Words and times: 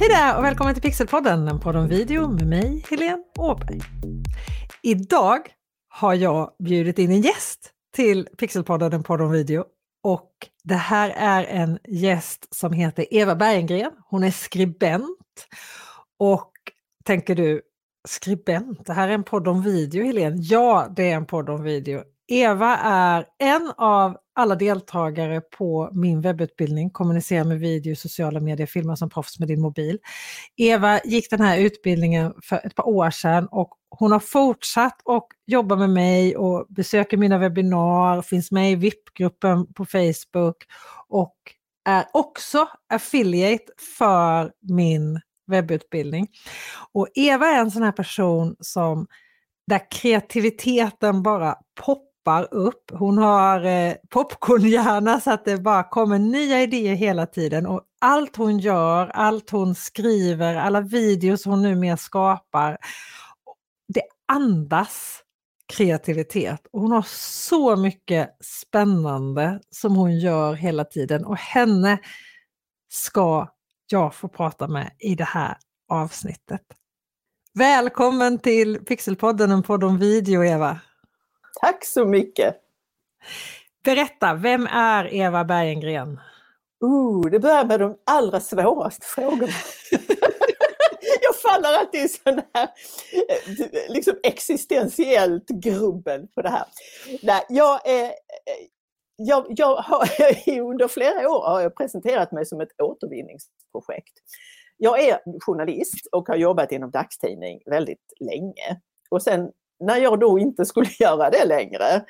Hej 0.00 0.08
där 0.08 0.38
och 0.38 0.44
välkommen 0.44 0.74
till 0.74 0.82
Pixelpodden, 0.82 1.48
en 1.48 1.60
podd 1.60 1.76
om 1.76 1.88
video 1.88 2.28
med 2.28 2.46
mig, 2.46 2.84
Helene 2.90 3.22
Åberg. 3.38 3.80
Idag 4.82 5.38
har 5.88 6.14
jag 6.14 6.50
bjudit 6.58 6.98
in 6.98 7.10
en 7.10 7.20
gäst 7.20 7.70
till 7.96 8.28
Pixelpodden, 8.38 8.92
en 8.92 9.02
podd 9.02 9.20
om 9.20 9.30
video. 9.30 9.64
Och 10.02 10.30
det 10.64 10.74
här 10.74 11.10
är 11.16 11.44
en 11.44 11.78
gäst 11.88 12.54
som 12.54 12.72
heter 12.72 13.14
Eva 13.14 13.36
Berggren. 13.36 13.92
Hon 14.10 14.24
är 14.24 14.30
skribent. 14.30 15.46
Och 16.18 16.52
tänker 17.04 17.34
du, 17.34 17.62
skribent, 18.08 18.86
det 18.86 18.92
här 18.92 19.08
är 19.08 19.12
en 19.12 19.24
podd 19.24 19.48
om 19.48 19.62
video, 19.62 20.04
Helene? 20.04 20.36
Ja, 20.40 20.88
det 20.96 21.10
är 21.10 21.16
en 21.16 21.26
podd 21.26 21.50
om 21.50 21.62
video. 21.62 22.02
Eva 22.28 22.76
är 22.76 23.26
en 23.38 23.72
av 23.76 24.16
alla 24.38 24.54
deltagare 24.54 25.40
på 25.40 25.90
min 25.92 26.20
webbutbildning 26.20 26.90
Kommunicera 26.90 27.44
med 27.44 27.60
video, 27.60 27.96
sociala 27.96 28.40
medier, 28.40 28.66
filma 28.66 28.96
som 28.96 29.10
proffs 29.10 29.38
med 29.38 29.48
din 29.48 29.60
mobil. 29.60 29.98
Eva 30.56 31.00
gick 31.04 31.30
den 31.30 31.40
här 31.40 31.58
utbildningen 31.58 32.34
för 32.42 32.66
ett 32.66 32.74
par 32.74 32.88
år 32.88 33.10
sedan 33.10 33.48
och 33.50 33.70
hon 33.90 34.12
har 34.12 34.20
fortsatt 34.20 35.00
och 35.04 35.28
jobba 35.46 35.76
med 35.76 35.90
mig 35.90 36.36
och 36.36 36.66
besöker 36.68 37.16
mina 37.16 37.38
webbinar, 37.38 38.22
finns 38.22 38.50
med 38.50 38.72
i 38.72 38.74
VIP-gruppen 38.74 39.72
på 39.72 39.84
Facebook 39.84 40.56
och 41.08 41.36
är 41.84 42.04
också 42.12 42.68
affiliate 42.88 43.64
för 43.98 44.52
min 44.60 45.20
webbutbildning. 45.46 46.28
Och 46.92 47.08
Eva 47.14 47.46
är 47.46 47.58
en 47.58 47.70
sån 47.70 47.82
här 47.82 47.92
person 47.92 48.56
som 48.60 49.06
där 49.66 49.90
kreativiteten 49.90 51.22
bara 51.22 51.56
poppar 51.84 52.07
poppar 52.28 52.54
upp. 52.54 52.90
Hon 52.90 53.18
har 53.18 53.64
eh, 53.64 53.94
popcornhjärna 54.08 55.20
så 55.20 55.30
att 55.30 55.44
det 55.44 55.58
bara 55.58 55.84
kommer 55.84 56.18
nya 56.18 56.62
idéer 56.62 56.94
hela 56.94 57.26
tiden 57.26 57.66
och 57.66 57.82
allt 58.00 58.36
hon 58.36 58.58
gör, 58.58 59.06
allt 59.06 59.50
hon 59.50 59.74
skriver, 59.74 60.54
alla 60.56 60.80
videos 60.80 61.44
hon 61.44 61.62
numera 61.62 61.96
skapar, 61.96 62.78
det 63.94 64.02
andas 64.32 65.20
kreativitet. 65.72 66.66
Och 66.72 66.80
hon 66.80 66.92
har 66.92 67.04
så 67.08 67.76
mycket 67.76 68.30
spännande 68.40 69.60
som 69.70 69.96
hon 69.96 70.18
gör 70.18 70.54
hela 70.54 70.84
tiden 70.84 71.24
och 71.24 71.36
henne 71.36 71.98
ska 72.88 73.48
jag 73.90 74.14
få 74.14 74.28
prata 74.28 74.68
med 74.68 74.90
i 74.98 75.14
det 75.14 75.24
här 75.24 75.56
avsnittet. 75.88 76.62
Välkommen 77.54 78.38
till 78.38 78.84
Pixelpodden, 78.84 79.50
en 79.50 79.62
podd 79.62 79.84
om 79.84 79.98
video, 79.98 80.44
Eva. 80.44 80.80
Tack 81.60 81.84
så 81.84 82.04
mycket! 82.04 82.56
Berätta, 83.84 84.34
vem 84.34 84.66
är 84.66 85.14
Eva 85.14 85.44
Bergengren? 85.44 86.20
Uh, 86.84 87.30
det 87.30 87.38
börjar 87.38 87.64
med 87.64 87.80
de 87.80 87.98
allra 88.06 88.40
svåraste 88.40 89.06
frågorna. 89.06 89.52
jag 91.22 91.36
faller 91.42 91.78
alltid 91.78 92.04
i 92.04 92.08
sån 92.08 92.42
här 92.54 92.68
eh, 93.28 93.92
liksom 93.92 94.14
existentiellt 94.22 95.48
grubbel 95.48 96.26
på 96.34 96.42
det 96.42 96.48
här. 96.48 96.64
Nej, 97.22 97.44
jag 97.48 97.88
är, 97.88 98.12
jag, 99.16 99.46
jag 99.48 99.76
har, 99.76 100.08
under 100.60 100.88
flera 100.88 101.30
år 101.30 101.46
har 101.46 101.60
jag 101.60 101.76
presenterat 101.76 102.32
mig 102.32 102.46
som 102.46 102.60
ett 102.60 102.80
återvinningsprojekt. 102.82 104.14
Jag 104.76 105.00
är 105.00 105.20
journalist 105.40 106.06
och 106.12 106.28
har 106.28 106.36
jobbat 106.36 106.72
inom 106.72 106.90
dagstidning 106.90 107.60
väldigt 107.66 108.12
länge. 108.20 108.80
Och 109.10 109.22
sen 109.22 109.52
när 109.80 109.96
jag 109.96 110.20
då 110.20 110.38
inte 110.38 110.64
skulle 110.64 110.88
göra 110.98 111.30
det 111.30 111.44
längre 111.44 112.04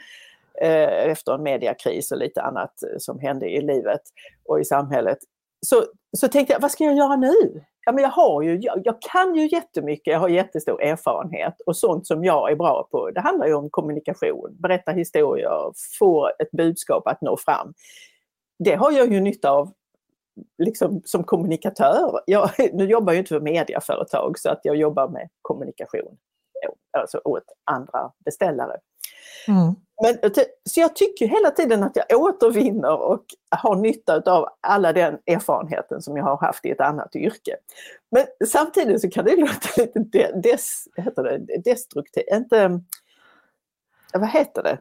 eh, 0.60 1.10
efter 1.10 1.34
en 1.34 1.42
mediakris 1.42 2.12
och 2.12 2.18
lite 2.18 2.42
annat 2.42 2.82
eh, 2.82 2.98
som 2.98 3.18
hände 3.18 3.48
i 3.48 3.60
livet 3.60 4.02
och 4.44 4.60
i 4.60 4.64
samhället. 4.64 5.18
Så, 5.66 5.84
så 6.16 6.28
tänkte 6.28 6.52
jag, 6.52 6.60
vad 6.60 6.70
ska 6.70 6.84
jag 6.84 6.96
göra 6.96 7.16
nu? 7.16 7.62
Ja, 7.86 7.92
men 7.92 8.02
jag, 8.04 8.10
har 8.10 8.42
ju, 8.42 8.58
jag, 8.58 8.80
jag, 8.84 9.02
kan 9.02 9.34
ju 9.34 9.48
jättemycket, 9.48 10.12
jag 10.12 10.20
har 10.20 10.28
jättestor 10.28 10.82
erfarenhet 10.82 11.60
och 11.66 11.76
sånt 11.76 12.06
som 12.06 12.24
jag 12.24 12.50
är 12.50 12.56
bra 12.56 12.88
på. 12.90 13.10
Det 13.10 13.20
handlar 13.20 13.46
ju 13.46 13.54
om 13.54 13.70
kommunikation, 13.70 14.56
berätta 14.58 14.92
historier, 14.92 15.72
få 15.98 16.30
ett 16.38 16.50
budskap 16.50 17.06
att 17.06 17.20
nå 17.20 17.36
fram. 17.36 17.74
Det 18.58 18.74
har 18.74 18.92
jag 18.92 19.12
ju 19.12 19.20
nytta 19.20 19.50
av 19.50 19.72
liksom, 20.58 21.02
som 21.04 21.24
kommunikatör. 21.24 22.20
Jag, 22.26 22.50
nu 22.72 22.84
jobbar 22.84 23.12
jag 23.12 23.20
inte 23.20 23.28
för 23.28 23.40
mediaföretag 23.40 24.38
så 24.38 24.50
att 24.50 24.60
jag 24.62 24.76
jobbar 24.76 25.08
med 25.08 25.28
kommunikation 25.42 26.16
alltså 26.98 27.20
åt 27.24 27.44
andra 27.64 28.12
beställare. 28.24 28.76
Mm. 29.48 29.74
Men, 30.02 30.30
så 30.64 30.80
jag 30.80 30.96
tycker 30.96 31.28
hela 31.28 31.50
tiden 31.50 31.82
att 31.82 31.96
jag 31.96 32.20
återvinner 32.20 33.00
och 33.00 33.24
har 33.50 33.76
nytta 33.76 34.32
av 34.32 34.48
alla 34.60 34.92
den 34.92 35.18
erfarenheten 35.26 36.02
som 36.02 36.16
jag 36.16 36.24
har 36.24 36.36
haft 36.36 36.64
i 36.64 36.70
ett 36.70 36.80
annat 36.80 37.16
yrke. 37.16 37.56
Men 38.10 38.26
samtidigt 38.46 39.00
så 39.00 39.10
kan 39.10 39.24
det 39.24 39.36
låta 39.36 39.68
lite 39.76 40.32
des, 40.32 40.84
heter 40.96 41.22
det, 41.22 41.62
destruktivt, 41.64 42.26
inte, 42.32 42.80
vad 44.12 44.28
heter 44.28 44.62
det? 44.62 44.78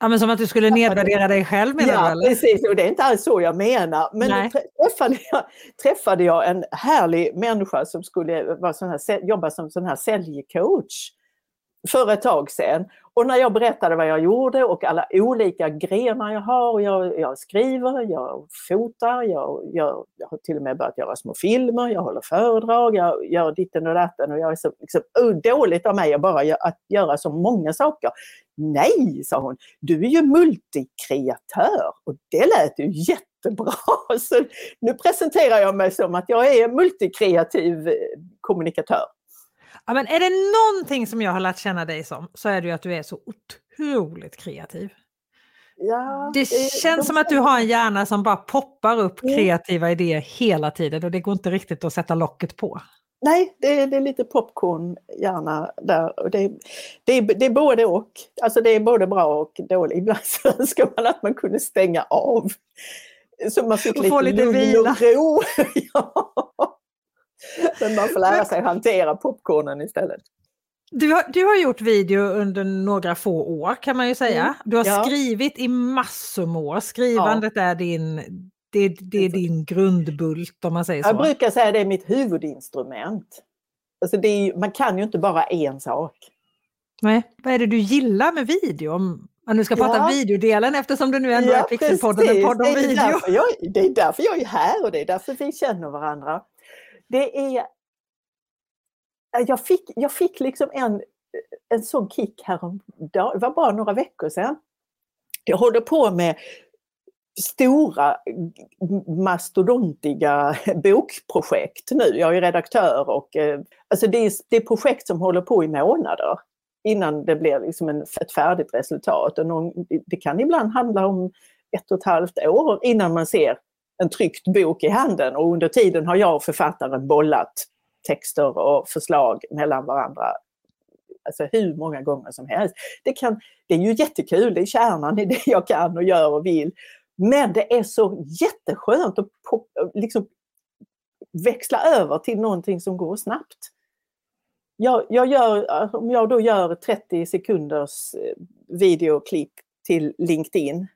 Ja, 0.00 0.08
men 0.08 0.20
som 0.20 0.30
att 0.30 0.38
du 0.38 0.46
skulle 0.46 0.70
nedvärdera 0.70 1.28
dig 1.28 1.44
själv 1.44 1.76
menar 1.76 1.92
ja, 1.92 2.14
du? 2.14 2.22
Ja, 2.22 2.28
precis. 2.28 2.68
Och 2.68 2.76
det 2.76 2.82
är 2.82 2.88
inte 2.88 3.02
alls 3.02 3.22
så 3.24 3.40
jag 3.40 3.56
menar. 3.56 4.10
Men 4.12 4.50
träffade 4.50 5.18
jag, 5.32 5.42
träffade 5.82 6.24
jag 6.24 6.48
en 6.48 6.64
härlig 6.70 7.36
människa 7.36 7.84
som 7.84 8.02
skulle 8.02 8.54
vara 8.54 8.72
sån 8.72 8.88
här, 8.88 9.28
jobba 9.28 9.50
som 9.50 9.70
sån 9.70 9.84
här 9.84 9.96
säljcoach 9.96 11.10
för 11.88 12.12
ett 12.12 12.22
tag 12.22 12.50
sedan. 12.50 12.84
Och 13.14 13.26
när 13.26 13.36
jag 13.36 13.52
berättade 13.52 13.96
vad 13.96 14.08
jag 14.08 14.20
gjorde 14.20 14.64
och 14.64 14.84
alla 14.84 15.06
olika 15.10 15.68
grenar 15.68 16.32
jag 16.32 16.40
har, 16.40 16.80
jag, 16.80 17.20
jag 17.20 17.38
skriver, 17.38 18.10
jag 18.10 18.46
fotar, 18.68 19.22
jag, 19.22 19.62
jag, 19.72 20.06
jag, 20.16 20.28
har 20.28 20.38
till 20.38 20.56
och 20.56 20.62
med 20.62 20.76
börjat 20.76 20.98
göra 20.98 21.16
små 21.16 21.34
filmer, 21.34 21.88
jag 21.88 22.02
håller 22.02 22.20
föredrag, 22.24 22.96
jag 22.96 23.26
gör 23.26 23.52
ditten 23.52 23.86
och 23.86 23.94
datten 23.94 24.32
och 24.32 24.38
jag 24.38 24.52
är 24.52 24.56
så 24.56 24.72
liksom, 24.80 25.00
dåligt 25.42 25.86
av 25.86 25.94
mig 25.94 26.14
att 26.14 26.20
bara 26.20 26.54
att 26.60 26.78
göra 26.88 27.18
så 27.18 27.30
många 27.30 27.72
saker. 27.72 28.10
Nej, 28.60 29.24
sa 29.24 29.40
hon, 29.40 29.56
du 29.80 30.04
är 30.04 30.08
ju 30.08 30.22
multikreatör 30.22 31.92
och 32.04 32.16
det 32.30 32.46
lät 32.46 32.78
ju 32.78 32.90
jättebra. 33.12 33.72
Så 34.20 34.44
nu 34.80 34.94
presenterar 34.94 35.58
jag 35.58 35.74
mig 35.74 35.90
som 35.90 36.14
att 36.14 36.24
jag 36.28 36.56
är 36.56 36.68
multikreativ 36.68 37.88
eh, 37.88 37.94
kommunikatör. 38.40 39.04
Ja, 39.86 39.94
men 39.94 40.06
är 40.06 40.20
det 40.20 40.30
någonting 40.30 41.06
som 41.06 41.22
jag 41.22 41.32
har 41.32 41.40
lärt 41.40 41.58
känna 41.58 41.84
dig 41.84 42.04
som 42.04 42.28
så 42.34 42.48
är 42.48 42.60
det 42.60 42.68
ju 42.68 42.74
att 42.74 42.82
du 42.82 42.94
är 42.94 43.02
så 43.02 43.18
otroligt 43.26 44.36
kreativ. 44.36 44.90
Ja, 45.76 46.30
det, 46.34 46.40
det 46.40 46.72
känns 46.72 47.00
de... 47.00 47.06
som 47.06 47.16
att 47.16 47.28
du 47.28 47.38
har 47.38 47.58
en 47.58 47.66
hjärna 47.66 48.06
som 48.06 48.22
bara 48.22 48.36
poppar 48.36 48.98
upp 48.98 49.22
mm. 49.22 49.36
kreativa 49.36 49.90
idéer 49.90 50.20
hela 50.20 50.70
tiden 50.70 51.04
och 51.04 51.10
det 51.10 51.20
går 51.20 51.32
inte 51.32 51.50
riktigt 51.50 51.84
att 51.84 51.92
sätta 51.92 52.14
locket 52.14 52.56
på. 52.56 52.80
Nej, 53.22 53.56
det 53.58 53.80
är, 53.80 53.86
det 53.86 53.96
är 53.96 54.00
lite 54.00 54.24
popcorn 54.24 54.96
gärna 55.18 55.72
där. 55.82 56.30
Det, 56.30 56.50
det, 57.04 57.20
det 57.20 57.46
är 57.46 57.50
både 57.50 57.84
och. 57.84 58.10
Alltså 58.42 58.60
det 58.60 58.70
är 58.70 58.80
både 58.80 59.06
bra 59.06 59.24
och 59.24 59.52
dåligt. 59.68 59.98
Ibland 59.98 60.20
så 60.22 60.48
önskar 60.48 60.92
man 60.96 61.06
att 61.06 61.22
man 61.22 61.34
kunde 61.34 61.60
stänga 61.60 62.02
av. 62.02 62.52
Så 63.50 63.66
man 63.66 63.78
fick 63.78 63.96
lite, 64.02 64.20
lite 64.22 64.44
lugn 64.44 64.86
och 64.86 65.00
ro. 65.00 65.42
ja. 65.92 66.32
Men 67.80 67.94
man 67.94 68.08
får 68.08 68.20
lära 68.20 68.44
sig 68.44 68.62
hantera 68.62 69.16
popcornen 69.16 69.80
istället. 69.80 70.22
Du 70.90 71.12
har, 71.12 71.24
du 71.32 71.44
har 71.44 71.56
gjort 71.56 71.80
video 71.80 72.20
under 72.20 72.64
några 72.64 73.14
få 73.14 73.42
år 73.42 73.82
kan 73.82 73.96
man 73.96 74.08
ju 74.08 74.14
säga. 74.14 74.42
Mm. 74.42 74.54
Du 74.64 74.76
har 74.76 74.84
ja. 74.84 75.04
skrivit 75.04 75.58
i 75.58 75.68
massor 75.68 76.56
år. 76.56 76.80
Skrivandet 76.80 77.52
ja. 77.56 77.62
är 77.62 77.74
din, 77.74 78.20
det, 78.72 78.88
det, 78.88 79.24
är 79.24 79.28
din 79.28 79.64
grundbult 79.64 80.64
om 80.64 80.74
man 80.74 80.84
säger 80.84 81.02
så. 81.02 81.08
Jag 81.08 81.16
brukar 81.16 81.50
säga 81.50 81.66
att 81.66 81.74
det 81.74 81.80
är 81.80 81.84
mitt 81.84 82.10
huvudinstrument. 82.10 83.42
Alltså 84.00 84.16
är, 84.16 84.56
man 84.56 84.70
kan 84.70 84.98
ju 84.98 85.04
inte 85.04 85.18
bara 85.18 85.44
en 85.44 85.80
sak. 85.80 86.16
Nej. 87.02 87.22
Vad 87.36 87.54
är 87.54 87.58
det 87.58 87.66
du 87.66 87.78
gillar 87.78 88.32
med 88.32 88.46
video? 88.46 88.92
Om 88.92 89.28
man 89.46 89.56
nu 89.56 89.64
ska 89.64 89.76
ja. 89.78 89.84
prata 89.84 90.08
videodelen 90.08 90.74
eftersom 90.74 91.10
du 91.10 91.18
nu 91.18 91.32
ändå 91.32 91.52
ja, 91.52 91.56
är 91.56 91.62
Pixelpodden, 91.62 92.36
en 92.36 92.42
podd 92.42 92.60
om 92.60 92.74
video. 92.74 93.20
Jag, 93.28 93.44
det 93.74 93.80
är 93.80 93.90
därför 93.90 94.22
jag 94.22 94.38
är 94.38 94.46
här 94.46 94.84
och 94.84 94.90
det 94.90 95.00
är 95.00 95.06
därför 95.06 95.36
vi 95.38 95.52
känner 95.52 95.90
varandra. 95.90 96.42
Det 97.08 97.38
är... 97.38 97.66
Jag 99.46 99.64
fick, 99.64 99.90
jag 99.96 100.12
fick 100.12 100.40
liksom 100.40 100.70
en, 100.72 101.02
en 101.68 101.82
sån 101.82 102.10
kick 102.10 102.42
härom, 102.44 102.80
det 103.12 103.18
var 103.18 103.54
bara 103.54 103.72
några 103.72 103.92
veckor 103.92 104.28
sedan. 104.28 104.56
Jag 105.44 105.56
håller 105.56 105.80
på 105.80 106.10
med 106.10 106.36
stora 107.40 108.16
mastodontiga 109.24 110.56
bokprojekt 110.74 111.90
nu. 111.90 112.18
Jag 112.18 112.36
är 112.36 112.40
redaktör 112.40 113.10
och 113.10 113.36
eh, 113.36 113.60
alltså 113.88 114.06
det, 114.06 114.18
är, 114.18 114.32
det 114.48 114.56
är 114.56 114.60
projekt 114.60 115.06
som 115.06 115.20
håller 115.20 115.40
på 115.40 115.64
i 115.64 115.68
månader 115.68 116.38
innan 116.84 117.24
det 117.24 117.36
blir 117.36 117.60
liksom 117.60 117.88
en, 117.88 118.02
ett 118.20 118.32
färdigt 118.32 118.74
resultat. 118.74 119.38
Och 119.38 119.46
någon, 119.46 119.72
det 120.06 120.16
kan 120.16 120.40
ibland 120.40 120.72
handla 120.72 121.06
om 121.06 121.30
ett 121.76 121.90
och 121.90 121.98
ett 121.98 122.04
halvt 122.04 122.38
år 122.38 122.78
innan 122.82 123.14
man 123.14 123.26
ser 123.26 123.58
en 124.02 124.08
tryckt 124.08 124.44
bok 124.44 124.84
i 124.84 124.88
handen 124.88 125.36
och 125.36 125.52
under 125.52 125.68
tiden 125.68 126.06
har 126.06 126.16
jag 126.16 126.36
och 126.36 126.42
författaren 126.42 127.06
bollat 127.06 127.52
texter 128.08 128.58
och 128.58 128.88
förslag 128.88 129.44
mellan 129.50 129.86
varandra 129.86 130.24
alltså 131.24 131.48
hur 131.52 131.74
många 131.74 132.02
gånger 132.02 132.30
som 132.30 132.48
helst. 132.48 132.74
Det, 133.04 133.12
kan, 133.12 133.40
det 133.68 133.74
är 133.74 133.78
ju 133.78 133.92
jättekul, 133.92 134.54
det 134.54 134.60
är 134.60 134.66
kärnan 134.66 135.18
i 135.18 135.24
det 135.24 135.46
jag 135.46 135.66
kan 135.66 135.96
och 135.96 136.02
gör 136.02 136.30
och 136.32 136.46
vill. 136.46 136.72
Men 137.20 137.52
det 137.52 137.74
är 137.74 137.82
så 137.82 138.24
jätteskönt 138.40 139.18
att 139.18 139.28
liksom 139.94 140.26
växla 141.44 141.84
över 141.84 142.18
till 142.18 142.40
någonting 142.40 142.80
som 142.80 142.96
går 142.96 143.16
snabbt. 143.16 143.58
Jag, 144.76 145.06
jag 145.08 145.26
gör, 145.26 145.96
om 145.96 146.10
jag 146.10 146.28
då 146.28 146.40
gör 146.40 146.74
30 146.74 147.26
sekunders 147.26 148.14
eh, 148.14 148.34
videoklipp 148.78 149.52
till 149.86 150.14
LinkedIn, 150.18 150.86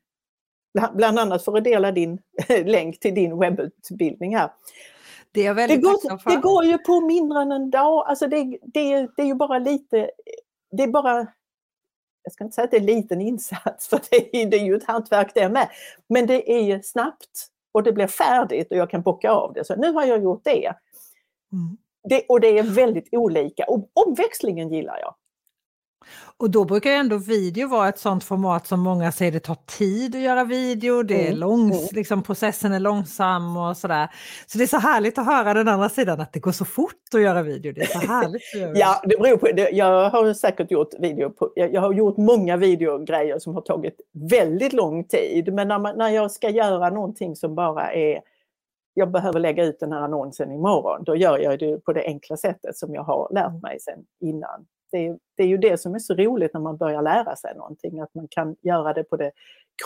bland 0.95 1.19
annat 1.19 1.45
för 1.45 1.57
att 1.57 1.65
dela 1.65 1.93
din 1.93 2.19
länk 2.65 3.01
till 3.01 3.15
din 3.15 3.39
webbutbildning 3.39 4.37
här. 4.37 4.51
Det, 5.33 5.47
är 5.47 5.55
det, 5.55 5.77
går, 5.77 6.31
det 6.31 6.41
går 6.41 6.65
ju 6.65 6.79
på 6.79 7.01
mindre 7.01 7.43
än 7.43 7.53
en 7.53 7.71
dag. 7.71 8.07
Alltså 8.07 8.27
det, 8.27 8.59
det, 8.63 9.09
det 9.17 9.23
är 9.23 9.27
ju 9.27 9.35
bara 9.35 9.59
lite, 9.59 10.11
det 10.71 10.83
är 10.83 10.89
bara 10.89 11.27
jag 12.25 12.33
ska 12.33 12.45
inte 12.45 12.55
säga 12.55 12.65
att 12.65 12.71
det 12.71 12.77
är 12.77 12.81
en 12.81 12.87
liten 12.87 13.21
insats, 13.21 13.89
för 13.91 14.01
det 14.11 14.43
är, 14.43 14.47
det 14.47 14.57
är 14.57 14.65
ju 14.65 14.77
ett 14.77 14.87
hantverk 14.87 15.31
det 15.35 15.49
med. 15.49 15.69
Men 16.09 16.27
det 16.27 16.53
är 16.53 16.83
snabbt 16.83 17.49
och 17.73 17.83
det 17.83 17.93
blir 17.93 18.07
färdigt 18.07 18.71
och 18.71 18.77
jag 18.77 18.91
kan 18.91 19.03
bocka 19.03 19.31
av 19.31 19.53
det. 19.53 19.65
Så 19.65 19.77
nu 19.77 19.93
har 19.93 20.05
jag 20.05 20.23
gjort 20.23 20.45
det. 20.45 20.75
Mm. 21.53 21.77
det 22.09 22.25
och 22.29 22.41
det 22.41 22.59
är 22.59 22.63
väldigt 22.63 23.09
olika. 23.13 23.65
Och 23.65 23.91
omväxlingen 24.07 24.73
gillar 24.73 24.99
jag. 24.99 25.15
Och 26.37 26.51
då 26.51 26.65
brukar 26.65 26.91
ändå 26.91 27.17
video 27.17 27.69
vara 27.69 27.89
ett 27.89 27.99
sånt 27.99 28.25
format 28.25 28.67
som 28.67 28.81
många 28.81 29.13
säger 29.13 29.33
det 29.33 29.41
tar 29.41 29.57
tid 29.79 30.15
att 30.15 30.21
göra 30.21 30.45
video, 30.45 31.03
det 31.03 31.23
är 31.23 31.27
mm. 31.27 31.39
långs, 31.39 31.81
mm. 31.81 31.89
liksom, 31.93 32.23
processen 32.23 32.73
är 32.73 32.81
långsam 32.81 33.57
och 33.57 33.77
sådär. 33.77 34.09
Så 34.47 34.59
det 34.59 34.65
är 34.65 34.69
så 34.69 34.79
härligt 34.79 35.19
att 35.19 35.27
höra 35.27 35.55
den 35.55 35.69
andra 35.69 35.89
sidan, 35.89 36.21
att 36.21 36.33
det 36.33 36.41
går 36.41 36.53
så 36.53 36.65
fort 36.65 37.15
att 37.15 37.21
göra 37.21 37.43
video. 37.43 37.73
Det 37.73 37.81
är 37.81 37.87
så 37.87 37.99
härligt 37.99 38.43
Ja, 38.79 39.03
det 39.05 39.17
beror 39.17 39.37
på. 39.37 39.47
Det. 39.47 39.71
Jag 39.71 40.11
har 40.11 40.35
säkert 40.35 40.71
gjort 40.71 40.95
video 40.99 41.31
på, 41.31 41.51
jag, 41.55 41.75
jag 41.75 41.81
har 41.81 41.93
gjort 41.93 42.17
många 42.17 42.57
videogrejer 42.57 43.39
som 43.39 43.55
har 43.55 43.63
tagit 43.63 44.01
väldigt 44.31 44.73
lång 44.73 45.05
tid. 45.05 45.55
Men 45.55 45.69
när, 45.69 45.79
man, 45.79 45.99
när 45.99 46.09
jag 46.09 46.31
ska 46.31 46.51
göra 46.51 46.91
någonting 46.91 47.37
som 47.37 47.55
bara 47.55 47.93
är 47.93 48.21
jag 48.95 49.11
behöver 49.11 49.41
lägga 49.41 49.65
ut 49.65 49.81
den 49.81 49.93
här 49.93 50.01
annonsen 50.01 50.53
imorgon, 50.53 51.05
då 51.05 51.17
gör 51.17 51.39
jag 51.39 51.59
det 51.59 51.85
på 51.85 51.93
det 51.93 52.05
enkla 52.05 52.37
sättet 52.37 52.77
som 52.77 52.95
jag 52.95 53.03
har 53.03 53.29
lärt 53.35 53.63
mig 53.63 53.81
sedan 53.81 54.05
innan 54.21 54.67
det 54.95 55.07
är, 55.07 55.17
det 55.37 55.43
är 55.43 55.47
ju 55.47 55.59
det 55.59 55.81
som 55.81 55.95
är 55.95 55.99
så 55.99 56.15
roligt 56.15 56.55
när 56.55 56.61
man 56.61 56.77
börjar 56.77 57.03
lära 57.03 57.37
sig 57.37 57.55
någonting, 57.57 58.01
att 58.01 58.15
man 58.15 58.27
kan 58.31 58.57
göra 58.63 58.93
det 58.93 59.05
på 59.05 59.17
det 59.17 59.31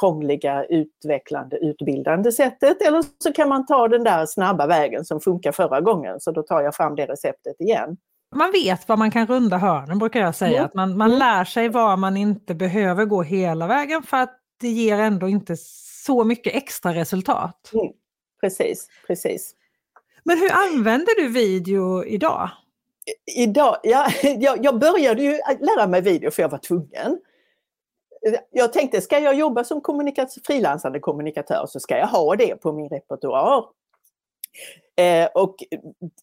krångliga, 0.00 0.64
utvecklande, 0.64 1.56
utbildande 1.56 2.32
sättet. 2.32 2.82
Eller 2.82 3.04
så 3.18 3.32
kan 3.32 3.48
man 3.48 3.66
ta 3.66 3.88
den 3.88 4.04
där 4.04 4.26
snabba 4.26 4.66
vägen 4.66 5.04
som 5.04 5.20
funkar 5.20 5.52
förra 5.52 5.80
gången, 5.80 6.20
så 6.20 6.30
då 6.30 6.42
tar 6.42 6.60
jag 6.60 6.74
fram 6.74 6.96
det 6.96 7.06
receptet 7.06 7.60
igen. 7.60 7.96
Man 8.36 8.52
vet 8.52 8.88
var 8.88 8.96
man 8.96 9.10
kan 9.10 9.26
runda 9.26 9.58
hörnen 9.58 9.98
brukar 9.98 10.20
jag 10.20 10.34
säga, 10.34 10.58
mm. 10.58 10.64
att 10.64 10.74
man, 10.74 10.96
man 10.96 11.08
mm. 11.08 11.18
lär 11.18 11.44
sig 11.44 11.68
var 11.68 11.96
man 11.96 12.16
inte 12.16 12.54
behöver 12.54 13.04
gå 13.04 13.22
hela 13.22 13.66
vägen 13.66 14.02
för 14.02 14.16
att 14.16 14.38
det 14.60 14.68
ger 14.68 14.98
ändå 14.98 15.28
inte 15.28 15.56
så 16.04 16.24
mycket 16.24 16.54
extra 16.54 16.94
resultat. 16.94 17.70
Mm. 17.74 17.92
Precis, 18.40 18.88
precis. 19.06 19.54
Men 20.24 20.38
hur 20.38 20.50
använder 20.52 21.22
du 21.22 21.28
video 21.28 22.04
idag? 22.04 22.50
Idag, 23.36 23.76
ja, 23.82 24.06
jag, 24.22 24.64
jag 24.64 24.78
började 24.78 25.22
ju 25.22 25.38
lära 25.60 25.86
mig 25.86 26.00
video 26.00 26.30
för 26.30 26.42
jag 26.42 26.48
var 26.48 26.58
tvungen. 26.58 27.18
Jag 28.50 28.72
tänkte, 28.72 29.00
ska 29.00 29.18
jag 29.18 29.34
jobba 29.34 29.64
som 29.64 29.80
kommunika 29.80 30.28
frilansande 30.46 31.00
kommunikatör 31.00 31.66
så 31.68 31.80
ska 31.80 31.98
jag 31.98 32.06
ha 32.06 32.36
det 32.36 32.56
på 32.56 32.72
min 32.72 32.88
repertoar. 32.88 33.64
Eh, 34.98 35.28
och 35.34 35.56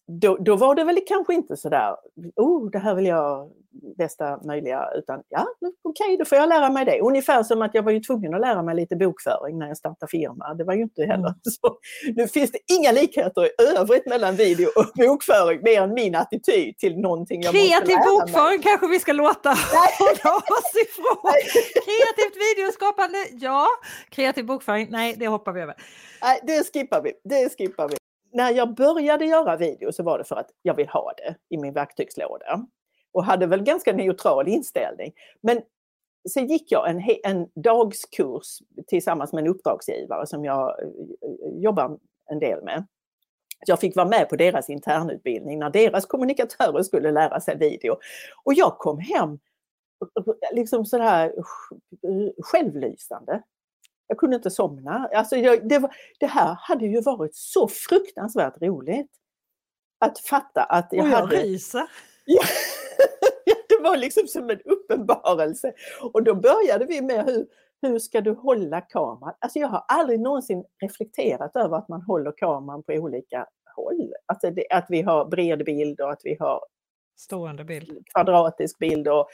då, 0.06 0.36
då, 0.36 0.56
var 0.56 0.74
det 0.74 0.84
väl 0.84 0.98
kanske 1.06 1.34
inte 1.34 1.56
sådär, 1.56 1.96
oh 2.36 2.70
det 2.70 2.78
här 2.78 2.94
vill 2.94 3.06
jag 3.06 3.50
bästa 3.98 4.38
möjliga, 4.44 4.88
utan 4.98 5.22
ja 5.28 5.46
okej 5.84 6.04
okay, 6.04 6.16
då 6.16 6.24
får 6.24 6.38
jag 6.38 6.48
lära 6.48 6.70
mig 6.70 6.84
det. 6.84 7.00
Ungefär 7.00 7.42
som 7.42 7.62
att 7.62 7.74
jag 7.74 7.82
var 7.82 7.92
ju 7.92 8.00
tvungen 8.00 8.34
att 8.34 8.40
lära 8.40 8.62
mig 8.62 8.76
lite 8.76 8.96
bokföring 8.96 9.58
när 9.58 9.68
jag 9.68 9.76
startade 9.76 10.10
firma. 10.10 10.54
Det 10.54 10.64
var 10.64 10.74
ju 10.74 10.82
inte 10.82 11.02
heller 11.02 11.28
mm. 11.28 11.40
så. 11.42 11.78
Nu 12.16 12.28
finns 12.28 12.52
det 12.52 12.58
inga 12.78 12.92
likheter 12.92 13.46
i 13.46 13.50
övrigt 13.78 14.06
mellan 14.06 14.36
video 14.36 14.68
och 14.76 14.86
bokföring 14.94 15.60
mer 15.62 15.82
än 15.82 15.94
min 15.94 16.14
attityd 16.14 16.78
till 16.78 16.98
någonting 17.00 17.42
jag 17.42 17.52
Kreativ 17.54 17.96
måste 17.96 18.10
lära 18.10 18.20
bokföring 18.20 18.58
mig. 18.58 18.62
kanske 18.62 18.86
vi 18.86 18.98
ska 18.98 19.12
låta 19.12 19.48
hålla 19.48 20.36
oss 20.56 20.72
ifrån. 20.84 21.32
Kreativt 21.86 22.36
videoskapande, 22.46 23.18
ja. 23.32 23.66
Kreativ 24.10 24.46
bokföring, 24.46 24.88
nej 24.90 25.14
det 25.18 25.28
hoppar 25.28 25.52
vi 25.52 25.60
över. 25.60 25.74
Nej, 26.22 26.40
det 26.42 26.72
skippar 26.72 27.02
vi. 27.02 27.12
Det 27.24 27.58
skippar 27.58 27.88
vi 27.88 27.96
när 28.32 28.52
jag 28.52 28.74
började 28.74 29.24
göra 29.24 29.56
video 29.56 29.92
så 29.92 30.02
var 30.02 30.18
det 30.18 30.24
för 30.24 30.36
att 30.36 30.50
jag 30.62 30.74
vill 30.74 30.88
ha 30.88 31.12
det 31.16 31.36
i 31.48 31.58
min 31.58 31.74
verktygslåda. 31.74 32.66
Och 33.12 33.24
hade 33.24 33.46
väl 33.46 33.62
ganska 33.62 33.92
neutral 33.92 34.48
inställning. 34.48 35.12
Men 35.40 35.60
sen 36.28 36.46
gick 36.46 36.72
jag 36.72 36.90
en, 36.90 37.02
en 37.24 37.48
dagskurs 37.54 38.58
tillsammans 38.86 39.32
med 39.32 39.44
en 39.44 39.50
uppdragsgivare 39.50 40.26
som 40.26 40.44
jag 40.44 40.82
eh, 40.82 41.62
jobbar 41.62 41.98
en 42.30 42.38
del 42.38 42.64
med. 42.64 42.86
Jag 43.66 43.80
fick 43.80 43.96
vara 43.96 44.08
med 44.08 44.28
på 44.28 44.36
deras 44.36 44.70
internutbildning 44.70 45.58
när 45.58 45.70
deras 45.70 46.06
kommunikatörer 46.06 46.82
skulle 46.82 47.10
lära 47.10 47.40
sig 47.40 47.56
video. 47.58 47.96
Och 48.44 48.54
jag 48.54 48.78
kom 48.78 48.98
hem 48.98 49.30
eh, 49.30 50.24
eh, 50.26 50.54
liksom 50.56 50.86
sådär 50.86 51.34
självlysande. 52.42 53.42
Jag 54.06 54.18
kunde 54.18 54.36
inte 54.36 54.50
somna. 54.50 55.08
Alltså 55.14 55.36
jag, 55.36 55.68
det, 55.68 55.78
var, 55.78 55.96
det, 56.20 56.26
här 56.26 56.56
hade 56.60 56.86
ju 56.86 57.00
varit 57.00 57.34
så 57.34 57.68
fruktansvärt 57.68 58.62
roligt. 58.62 59.10
Att 59.98 60.18
fatta 60.18 60.62
att 60.62 60.88
jag, 60.90 61.04
och 61.04 61.10
jag 61.10 61.16
hade... 61.16 61.36
ryser! 61.36 61.82
Ja, 63.48 63.54
det 63.68 63.82
var 63.82 63.96
liksom 63.96 64.26
som 64.26 64.50
en 64.50 64.60
uppenbarelse. 64.60 65.72
Och 66.12 66.22
då 66.22 66.34
började 66.34 66.86
vi 66.86 67.02
med 67.02 67.24
hur, 67.24 67.46
hur 67.82 67.98
ska 67.98 68.20
du 68.20 68.32
hålla 68.32 68.80
kameran? 68.80 69.34
Alltså 69.38 69.58
jag 69.58 69.68
har 69.68 69.84
aldrig 69.88 70.20
någonsin 70.20 70.64
reflekterat 70.82 71.56
över 71.56 71.76
att 71.76 71.88
man 71.88 72.02
håller 72.02 72.32
kameran 72.36 72.82
på 72.82 72.92
olika 72.92 73.46
håll. 73.76 74.12
Alltså 74.26 74.50
det, 74.50 74.66
att 74.70 74.86
vi 74.88 75.02
har 75.02 75.24
bred 75.24 75.64
bild 75.64 76.00
och 76.00 76.12
att 76.12 76.20
vi 76.24 76.36
har 76.40 76.60
Stående 77.16 77.64
bild. 77.64 78.06
kvadratisk 78.14 78.78
bild 78.78 79.08
och 79.08 79.28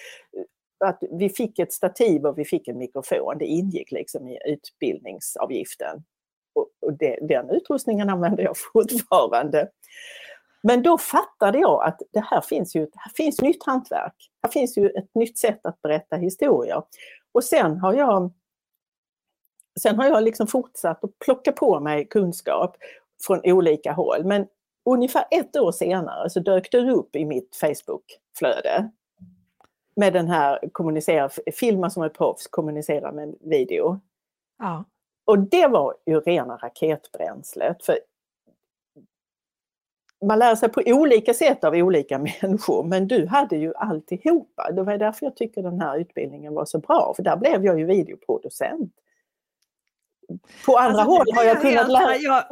att 0.82 1.02
vi 1.10 1.28
fick 1.28 1.58
ett 1.58 1.72
stativ 1.72 2.26
och 2.26 2.38
vi 2.38 2.44
fick 2.44 2.68
en 2.68 2.78
mikrofon. 2.78 3.38
Det 3.38 3.46
ingick 3.46 3.92
liksom 3.92 4.28
i 4.28 4.38
utbildningsavgiften. 4.46 6.04
Och, 6.54 6.68
och 6.86 6.92
det, 6.92 7.18
den 7.28 7.50
utrustningen 7.50 8.10
använder 8.10 8.42
jag 8.42 8.54
fortfarande. 8.72 9.68
Men 10.62 10.82
då 10.82 10.98
fattade 10.98 11.58
jag 11.58 11.84
att 11.84 12.00
det 12.12 12.24
här 12.30 12.40
finns 12.40 12.76
ju 12.76 12.80
här 12.80 13.12
finns 13.14 13.40
nytt 13.40 13.66
hantverk. 13.66 14.14
Här 14.42 14.50
finns 14.50 14.78
ju 14.78 14.90
ett 14.90 15.14
nytt 15.14 15.38
sätt 15.38 15.60
att 15.66 15.82
berätta 15.82 16.16
historier. 16.16 16.82
Och 17.32 17.44
sen 17.44 17.78
har 17.78 17.94
jag 17.94 18.32
Sen 19.80 19.96
har 19.96 20.06
jag 20.06 20.22
liksom 20.22 20.46
fortsatt 20.46 21.04
att 21.04 21.18
plocka 21.18 21.52
på 21.52 21.80
mig 21.80 22.08
kunskap 22.08 22.76
från 23.26 23.40
olika 23.44 23.92
håll. 23.92 24.24
Men 24.24 24.46
ungefär 24.90 25.24
ett 25.30 25.56
år 25.56 25.72
senare 25.72 26.30
så 26.30 26.40
dök 26.40 26.72
det 26.72 26.90
upp 26.90 27.16
i 27.16 27.24
mitt 27.24 27.56
Facebookflöde 27.56 28.90
med 29.94 30.12
den 30.12 30.28
här 30.28 30.68
kommunicera, 30.72 31.28
filma 31.52 31.90
som 31.90 32.02
ett 32.02 32.14
proffs, 32.14 32.46
kommunicera 32.46 33.12
med 33.12 33.34
video. 33.40 34.00
Ja. 34.58 34.84
Och 35.24 35.38
det 35.38 35.66
var 35.66 35.94
ju 36.06 36.20
rena 36.20 36.56
raketbränslet. 36.56 37.84
För 37.84 37.98
man 40.24 40.38
lär 40.38 40.54
sig 40.54 40.68
på 40.68 40.82
olika 40.86 41.34
sätt 41.34 41.64
av 41.64 41.74
olika 41.74 42.18
människor 42.42 42.84
men 42.84 43.08
du 43.08 43.26
hade 43.26 43.56
ju 43.56 43.74
alltihopa. 43.74 44.72
Det 44.72 44.82
var 44.82 44.98
därför 44.98 45.26
jag 45.26 45.36
tycker 45.36 45.62
den 45.62 45.80
här 45.80 45.98
utbildningen 45.98 46.54
var 46.54 46.64
så 46.64 46.78
bra 46.78 47.12
för 47.16 47.22
där 47.22 47.36
blev 47.36 47.64
jag 47.64 47.78
ju 47.78 47.86
videoproducent. 47.86 48.92
På 50.66 50.76
andra 50.76 51.00
alltså, 51.00 51.16
håll 51.16 51.26
har 51.34 51.44
jag 51.44 51.60
kunnat 51.60 51.88
lära 51.88 52.16
jag, 52.16 52.44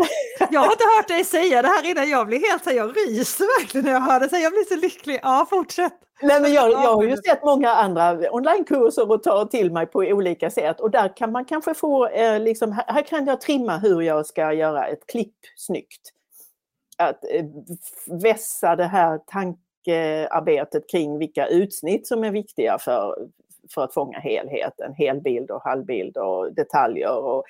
jag 0.51 0.61
har 0.61 0.73
inte 0.73 0.85
hört 0.97 1.09
dig 1.09 1.25
säga 1.25 1.63
det 1.63 1.69
här 1.69 1.91
innan, 1.91 2.09
jag 2.09 2.27
blir 2.27 2.51
helt 2.51 2.65
så 2.65 2.71
jag 2.71 2.97
ryser 2.97 3.61
verkligen 3.61 3.85
när 3.85 3.93
jag 3.93 4.01
hör 4.01 4.21
det, 4.21 4.29
så 4.29 4.37
jag 4.37 4.53
blir 4.53 4.65
så 4.65 4.77
lycklig. 4.77 5.21
Ja, 5.23 5.47
fortsätt! 5.51 5.93
Nej, 6.23 6.41
men 6.41 6.53
jag, 6.53 6.71
jag 6.71 6.95
har 6.95 7.03
ju 7.03 7.17
sett 7.17 7.45
många 7.45 7.71
andra 7.71 8.31
onlinekurser 8.31 9.11
och 9.11 9.23
tar 9.23 9.45
till 9.45 9.73
mig 9.73 9.87
på 9.87 9.99
olika 9.99 10.51
sätt 10.51 10.81
och 10.81 10.91
där 10.91 11.17
kan 11.17 11.33
man 11.33 11.45
kanske 11.45 11.75
få, 11.75 12.07
eh, 12.07 12.41
liksom, 12.41 12.73
här 12.87 13.03
kan 13.03 13.27
jag 13.27 13.41
trimma 13.41 13.77
hur 13.77 14.03
jag 14.03 14.27
ska 14.27 14.53
göra 14.53 14.87
ett 14.87 15.07
klipp 15.07 15.37
snyggt. 15.57 16.13
Att 16.99 17.25
eh, 17.25 17.45
vässa 18.23 18.77
det 18.77 18.85
här 18.85 19.21
tankearbetet 19.27 20.91
kring 20.91 21.19
vilka 21.19 21.47
utsnitt 21.47 22.07
som 22.07 22.25
är 22.25 22.31
viktiga 22.31 22.79
för, 22.79 23.29
för 23.75 23.85
att 23.85 23.95
fånga 23.95 24.19
helheten, 24.19 24.95
helbild 24.95 25.51
och 25.51 25.63
halvbild 25.63 26.17
och 26.17 26.55
detaljer. 26.55 27.17
Och 27.17 27.45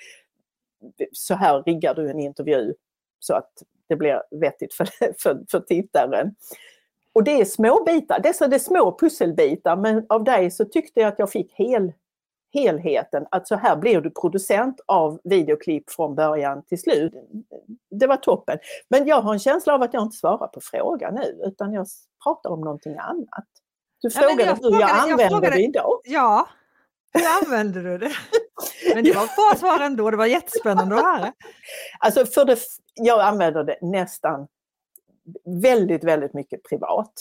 så 1.11 1.35
här 1.35 1.63
riggar 1.63 1.95
du 1.95 2.09
en 2.09 2.19
intervju 2.19 2.73
så 3.19 3.33
att 3.33 3.51
det 3.89 3.95
blir 3.95 4.23
vettigt 4.31 4.73
för, 4.73 4.85
för, 5.19 5.43
för 5.51 5.59
tittaren. 5.59 6.35
Och 7.13 7.23
det 7.23 7.41
är 7.41 7.45
små 7.45 7.83
bitar, 7.83 8.19
dessa 8.19 8.45
är 8.45 8.59
små 8.59 8.97
pusselbitar 8.99 9.75
men 9.75 10.05
av 10.09 10.23
dig 10.23 10.51
så 10.51 10.65
tyckte 10.65 10.99
jag 10.99 11.07
att 11.07 11.19
jag 11.19 11.31
fick 11.31 11.53
hel, 11.53 11.93
helheten, 12.53 13.25
att 13.31 13.47
så 13.47 13.55
här 13.55 13.75
blir 13.75 14.01
du 14.01 14.09
producent 14.09 14.81
av 14.85 15.19
videoklipp 15.23 15.89
från 15.89 16.15
början 16.15 16.63
till 16.63 16.81
slut. 16.81 17.13
Det 17.89 18.07
var 18.07 18.17
toppen. 18.17 18.57
Men 18.89 19.07
jag 19.07 19.21
har 19.21 19.33
en 19.33 19.39
känsla 19.39 19.73
av 19.73 19.81
att 19.81 19.93
jag 19.93 20.03
inte 20.03 20.17
svarar 20.17 20.47
på 20.47 20.59
frågan 20.63 21.15
nu 21.15 21.41
utan 21.45 21.73
jag 21.73 21.87
pratar 22.23 22.49
om 22.49 22.61
någonting 22.61 22.97
annat. 22.97 23.47
Du 24.01 24.09
frågade 24.09 24.43
ja, 24.43 24.57
hur 24.61 24.71
jag, 24.71 24.81
jag 24.81 24.89
använder 24.89 25.23
jag 25.23 25.31
frågade, 25.31 25.55
det 25.55 25.63
idag. 25.63 26.01
Ja, 26.03 26.47
hur 27.13 27.23
använder 27.41 27.83
du 27.83 27.97
det? 27.97 28.11
Men 28.93 29.03
det 29.03 29.13
var 29.13 29.35
bra 29.35 29.59
svar 29.59 29.85
ändå, 29.85 30.11
det 30.11 30.17
var 30.17 30.25
jättespännande 30.25 30.95
att 30.95 31.03
höra. 31.03 31.33
Alltså 31.99 32.25
för 32.25 32.45
det, 32.45 32.59
jag 32.95 33.21
använder 33.21 33.63
det 33.63 33.77
nästan 33.81 34.47
väldigt, 35.45 36.03
väldigt 36.03 36.33
mycket 36.33 36.63
privat. 36.63 37.13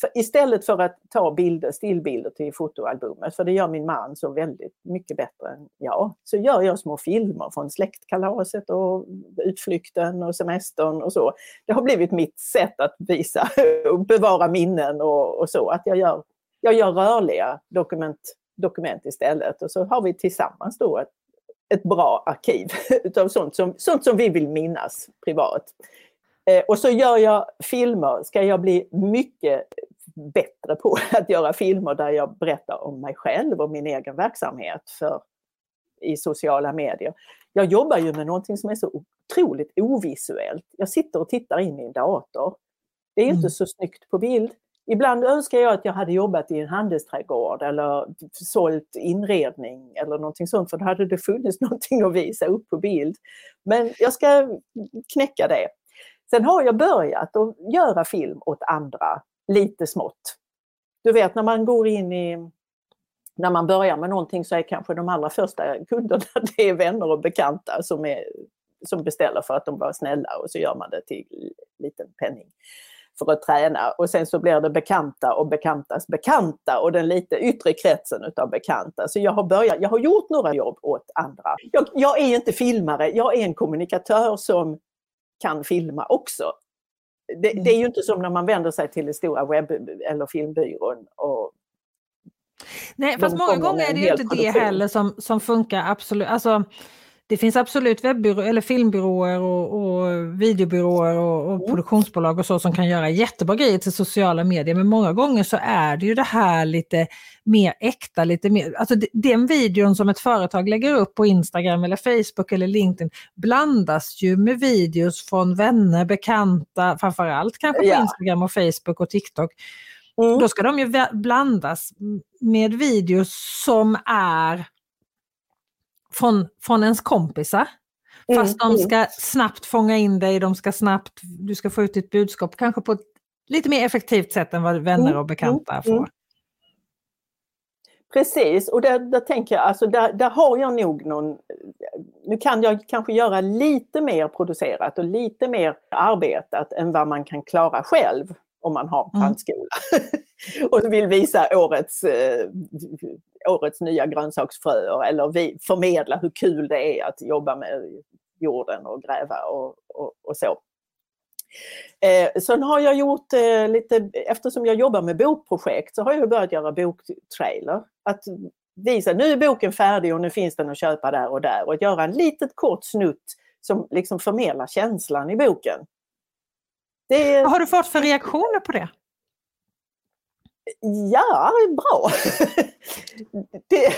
För 0.00 0.10
istället 0.14 0.66
för 0.66 0.78
att 0.78 0.96
ta 1.10 1.34
bilder, 1.34 1.72
stillbilder 1.72 2.30
till 2.30 2.54
fotoalbumet, 2.54 3.36
för 3.36 3.44
det 3.44 3.52
gör 3.52 3.68
min 3.68 3.86
man 3.86 4.16
så 4.16 4.32
väldigt 4.32 4.74
mycket 4.82 5.16
bättre 5.16 5.48
än 5.48 5.68
jag, 5.78 6.14
så 6.24 6.36
gör 6.36 6.62
jag 6.62 6.78
små 6.78 6.96
filmer 6.96 7.50
från 7.54 7.70
släktkalaset 7.70 8.70
och 8.70 9.06
utflykten 9.36 10.22
och 10.22 10.36
semestern 10.36 11.02
och 11.02 11.12
så. 11.12 11.32
Det 11.66 11.72
har 11.72 11.82
blivit 11.82 12.12
mitt 12.12 12.38
sätt 12.38 12.80
att 12.80 12.96
visa 12.98 13.48
och 13.92 14.00
bevara 14.06 14.48
minnen 14.48 15.00
och, 15.00 15.40
och 15.40 15.50
så, 15.50 15.70
att 15.70 15.82
jag 15.84 15.96
gör, 15.96 16.22
jag 16.60 16.74
gör 16.74 16.92
rörliga 16.92 17.60
dokument, 17.68 18.20
dokument 18.58 19.06
istället 19.06 19.62
och 19.62 19.70
så 19.70 19.84
har 19.84 20.02
vi 20.02 20.14
tillsammans 20.14 20.78
då 20.78 20.98
ett, 20.98 21.10
ett 21.74 21.82
bra 21.82 22.22
arkiv 22.26 22.68
utav 23.04 23.28
sånt 23.28 23.56
som, 23.56 23.74
sånt 23.76 24.04
som 24.04 24.16
vi 24.16 24.28
vill 24.28 24.48
minnas 24.48 25.08
privat. 25.24 25.64
Eh, 26.50 26.64
och 26.68 26.78
så 26.78 26.88
gör 26.88 27.16
jag 27.16 27.46
filmer, 27.64 28.22
ska 28.22 28.42
jag 28.42 28.60
bli 28.60 28.88
mycket 28.92 29.68
bättre 30.14 30.76
på 30.76 30.96
att 31.12 31.30
göra 31.30 31.52
filmer 31.52 31.94
där 31.94 32.10
jag 32.10 32.38
berättar 32.38 32.84
om 32.84 33.00
mig 33.00 33.14
själv 33.14 33.60
och 33.60 33.70
min 33.70 33.86
egen 33.86 34.16
verksamhet 34.16 34.82
för, 34.98 35.22
i 36.00 36.16
sociala 36.16 36.72
medier. 36.72 37.14
Jag 37.52 37.66
jobbar 37.66 37.98
ju 37.98 38.12
med 38.12 38.26
någonting 38.26 38.56
som 38.56 38.70
är 38.70 38.74
så 38.74 38.90
otroligt 39.32 39.72
ovisuellt. 39.76 40.64
Jag 40.78 40.88
sitter 40.88 41.20
och 41.20 41.28
tittar 41.28 41.58
in 41.58 41.80
i 41.80 41.84
en 41.84 41.92
dator. 41.92 42.56
Det 43.14 43.22
är 43.22 43.26
inte 43.26 43.38
mm. 43.38 43.50
så 43.50 43.66
snyggt 43.66 44.10
på 44.10 44.18
bild. 44.18 44.50
Ibland 44.90 45.24
önskar 45.24 45.58
jag 45.58 45.74
att 45.74 45.84
jag 45.84 45.92
hade 45.92 46.12
jobbat 46.12 46.50
i 46.50 46.58
en 46.58 46.68
handelsträdgård 46.68 47.62
eller 47.62 48.06
sålt 48.32 48.96
inredning 48.96 49.96
eller 49.96 50.18
någonting 50.18 50.46
sånt 50.46 50.70
för 50.70 50.76
då 50.76 50.84
hade 50.84 51.06
det 51.06 51.18
funnits 51.18 51.60
någonting 51.60 52.02
att 52.02 52.12
visa 52.12 52.46
upp 52.46 52.68
på 52.68 52.76
bild. 52.76 53.16
Men 53.64 53.92
jag 53.98 54.12
ska 54.12 54.58
knäcka 55.12 55.48
det. 55.48 55.68
Sen 56.30 56.44
har 56.44 56.62
jag 56.62 56.76
börjat 56.76 57.36
att 57.36 57.56
göra 57.72 58.04
film 58.04 58.38
åt 58.46 58.62
andra 58.62 59.22
lite 59.52 59.86
smått. 59.86 60.36
Du 61.04 61.12
vet 61.12 61.34
när 61.34 61.42
man 61.42 61.64
går 61.64 61.88
in 61.88 62.12
i 62.12 62.50
när 63.36 63.50
man 63.50 63.66
börjar 63.66 63.96
med 63.96 64.10
någonting 64.10 64.44
så 64.44 64.56
är 64.56 64.62
kanske 64.62 64.94
de 64.94 65.08
allra 65.08 65.30
första 65.30 65.84
kunderna 65.84 66.24
det 66.56 66.68
är 66.68 66.74
vänner 66.74 67.10
och 67.10 67.20
bekanta 67.20 67.82
som, 67.82 68.04
är, 68.04 68.24
som 68.86 69.04
beställer 69.04 69.42
för 69.42 69.54
att 69.54 69.64
de 69.64 69.78
var 69.78 69.92
snälla 69.92 70.28
och 70.42 70.50
så 70.50 70.58
gör 70.58 70.74
man 70.74 70.90
det 70.90 71.02
till 71.06 71.52
liten 71.78 72.06
penning 72.18 72.50
för 73.18 73.32
att 73.32 73.42
träna. 73.42 73.90
Och 73.98 74.10
sen 74.10 74.26
så 74.26 74.38
blir 74.38 74.60
det 74.60 74.70
bekanta 74.70 75.34
och 75.34 75.48
bekantas 75.48 76.06
bekanta 76.06 76.80
och 76.80 76.92
den 76.92 77.08
lite 77.08 77.36
yttre 77.36 77.72
kretsen 77.72 78.24
utav 78.24 78.50
bekanta. 78.50 79.08
Så 79.08 79.18
jag 79.18 79.32
har, 79.32 79.44
börjat, 79.44 79.76
jag 79.80 79.88
har 79.88 79.98
gjort 79.98 80.30
några 80.30 80.54
jobb 80.54 80.78
åt 80.82 81.10
andra. 81.14 81.56
Jag, 81.72 81.88
jag 81.94 82.18
är 82.20 82.34
inte 82.34 82.52
filmare, 82.52 83.10
jag 83.10 83.38
är 83.38 83.44
en 83.44 83.54
kommunikatör 83.54 84.36
som 84.36 84.78
kan 85.42 85.64
filma 85.64 86.06
också. 86.08 86.52
Det, 87.42 87.52
det, 87.52 87.70
är 87.70 87.78
ju 87.78 87.86
inte 87.86 88.02
som 88.02 88.22
när 88.22 88.30
man 88.30 88.46
vänder 88.46 88.70
sig 88.70 88.90
till 88.90 89.04
den 89.04 89.14
stora 89.14 89.44
webb 89.44 89.70
eller 90.10 90.26
filmbyrån. 90.26 91.06
Och 91.16 91.52
Nej, 92.96 93.18
fast 93.18 93.38
många 93.38 93.56
gånger 93.56 93.90
är 93.90 93.94
det 93.94 94.00
ju 94.00 94.10
inte 94.10 94.36
det 94.36 94.50
heller 94.50 94.88
som, 94.88 95.14
som 95.18 95.40
funkar 95.40 95.84
absolut. 95.90 96.28
Alltså, 96.28 96.64
det 97.28 97.36
finns 97.36 97.56
absolut 97.56 98.04
webbyrå, 98.04 98.40
eller 98.40 98.60
filmbyråer 98.60 99.40
och, 99.40 99.74
och 99.74 100.40
videobyråer 100.42 101.18
och, 101.18 101.46
och 101.46 101.54
mm. 101.54 101.66
produktionsbolag 101.66 102.38
och 102.38 102.46
så 102.46 102.58
som 102.58 102.72
kan 102.72 102.88
göra 102.88 103.10
jättebra 103.10 103.56
grejer 103.56 103.78
till 103.78 103.92
sociala 103.92 104.44
medier. 104.44 104.74
Men 104.74 104.86
många 104.86 105.12
gånger 105.12 105.42
så 105.42 105.58
är 105.62 105.96
det 105.96 106.06
ju 106.06 106.14
det 106.14 106.22
här 106.22 106.64
lite 106.64 107.06
mer 107.44 107.74
äkta, 107.80 108.24
lite 108.24 108.50
mer, 108.50 108.74
alltså 108.78 108.94
den 109.12 109.46
videon 109.46 109.94
som 109.94 110.08
ett 110.08 110.18
företag 110.18 110.68
lägger 110.68 110.94
upp 110.94 111.14
på 111.14 111.26
Instagram 111.26 111.84
eller 111.84 111.96
Facebook 111.96 112.52
eller 112.52 112.66
LinkedIn 112.66 113.10
blandas 113.34 114.22
ju 114.22 114.36
med 114.36 114.60
videos 114.60 115.26
från 115.26 115.54
vänner, 115.54 116.04
bekanta, 116.04 116.98
framförallt 117.00 117.58
kanske 117.58 117.82
på 117.82 117.88
ja. 117.88 118.00
Instagram 118.00 118.42
och 118.42 118.52
Facebook 118.52 119.00
och 119.00 119.10
TikTok. 119.10 119.50
Mm. 120.22 120.38
Då 120.38 120.48
ska 120.48 120.62
de 120.62 120.78
ju 120.78 120.92
blandas 121.12 121.92
med 122.40 122.74
videos 122.74 123.62
som 123.64 123.98
är 124.06 124.64
från, 126.18 126.48
från 126.62 126.82
ens 126.82 127.00
kompisar. 127.00 127.68
Fast 128.34 128.62
mm, 128.62 128.76
de 128.76 128.82
ska 128.82 128.96
mm. 128.96 129.08
snabbt 129.10 129.66
fånga 129.66 129.96
in 129.96 130.18
dig, 130.18 130.40
de 130.40 130.54
ska 130.54 130.72
snabbt, 130.72 131.20
du 131.22 131.54
ska 131.54 131.70
få 131.70 131.82
ut 131.82 131.94
ditt 131.94 132.10
budskap 132.10 132.56
kanske 132.56 132.80
på 132.80 132.92
ett 132.92 133.00
lite 133.46 133.68
mer 133.68 133.86
effektivt 133.86 134.32
sätt 134.32 134.54
än 134.54 134.62
vad 134.62 134.76
vänner 134.76 135.06
mm, 135.06 135.18
och 135.18 135.26
bekanta 135.26 135.72
mm, 135.72 135.82
får. 135.82 136.08
Precis, 138.12 138.68
och 138.68 138.80
där, 138.80 138.98
där 138.98 139.20
tänker 139.20 139.54
jag, 139.54 139.64
alltså 139.64 139.86
där, 139.86 140.12
där 140.12 140.30
har 140.30 140.58
jag 140.58 140.74
nog 140.74 141.06
någon... 141.06 141.38
Nu 142.24 142.36
kan 142.36 142.62
jag 142.62 142.88
kanske 142.88 143.12
göra 143.12 143.40
lite 143.40 144.00
mer 144.00 144.28
producerat 144.28 144.98
och 144.98 145.04
lite 145.04 145.48
mer 145.48 145.76
arbetat 145.90 146.72
än 146.72 146.92
vad 146.92 147.08
man 147.08 147.24
kan 147.24 147.42
klara 147.42 147.82
själv 147.82 148.34
om 148.60 148.72
man 148.72 148.88
har 148.88 149.10
plantskola. 149.10 149.68
Mm. 149.92 150.22
och 150.70 150.92
vill 150.92 151.06
visa 151.06 151.48
årets, 151.52 152.04
eh, 152.04 152.50
årets 153.48 153.80
nya 153.80 154.06
grönsaksfröer 154.06 155.04
eller 155.04 155.28
vi 155.28 155.58
förmedla 155.60 156.16
hur 156.16 156.30
kul 156.30 156.68
det 156.68 157.00
är 157.00 157.04
att 157.04 157.22
jobba 157.22 157.56
med 157.56 158.02
jorden 158.38 158.86
och 158.86 159.02
gräva 159.02 159.36
och, 159.50 159.74
och, 159.88 160.12
och 160.22 160.36
så. 160.36 160.58
Eh, 162.00 162.40
sen 162.40 162.62
har 162.62 162.80
jag 162.80 162.94
gjort 162.94 163.32
eh, 163.32 163.68
lite, 163.68 164.10
eftersom 164.12 164.66
jag 164.66 164.76
jobbar 164.76 165.02
med 165.02 165.16
bokprojekt 165.16 165.94
så 165.94 166.02
har 166.02 166.12
jag 166.12 166.28
börjat 166.28 166.52
göra 166.52 166.72
boktrailer. 166.72 167.82
Att 168.02 168.24
visa, 168.74 169.12
nu 169.12 169.24
är 169.24 169.36
boken 169.36 169.72
färdig 169.72 170.14
och 170.14 170.20
nu 170.20 170.30
finns 170.30 170.56
den 170.56 170.70
att 170.70 170.78
köpa 170.78 171.10
där 171.10 171.28
och 171.28 171.40
där 171.40 171.66
och 171.66 171.74
att 171.74 171.82
göra 171.82 172.04
en 172.04 172.12
litet 172.12 172.50
kort 172.54 172.84
snutt 172.84 173.24
som 173.60 173.88
liksom 173.90 174.18
förmedlar 174.18 174.66
känslan 174.66 175.30
i 175.30 175.36
boken. 175.36 175.86
Det... 177.08 177.42
Vad 177.42 177.50
har 177.50 177.58
du 177.58 177.66
fått 177.66 177.86
för 177.86 178.00
reaktioner 178.00 178.60
på 178.60 178.72
det? 178.72 178.88
Ja, 181.12 181.50
bra. 181.76 182.10
det, 183.68 183.92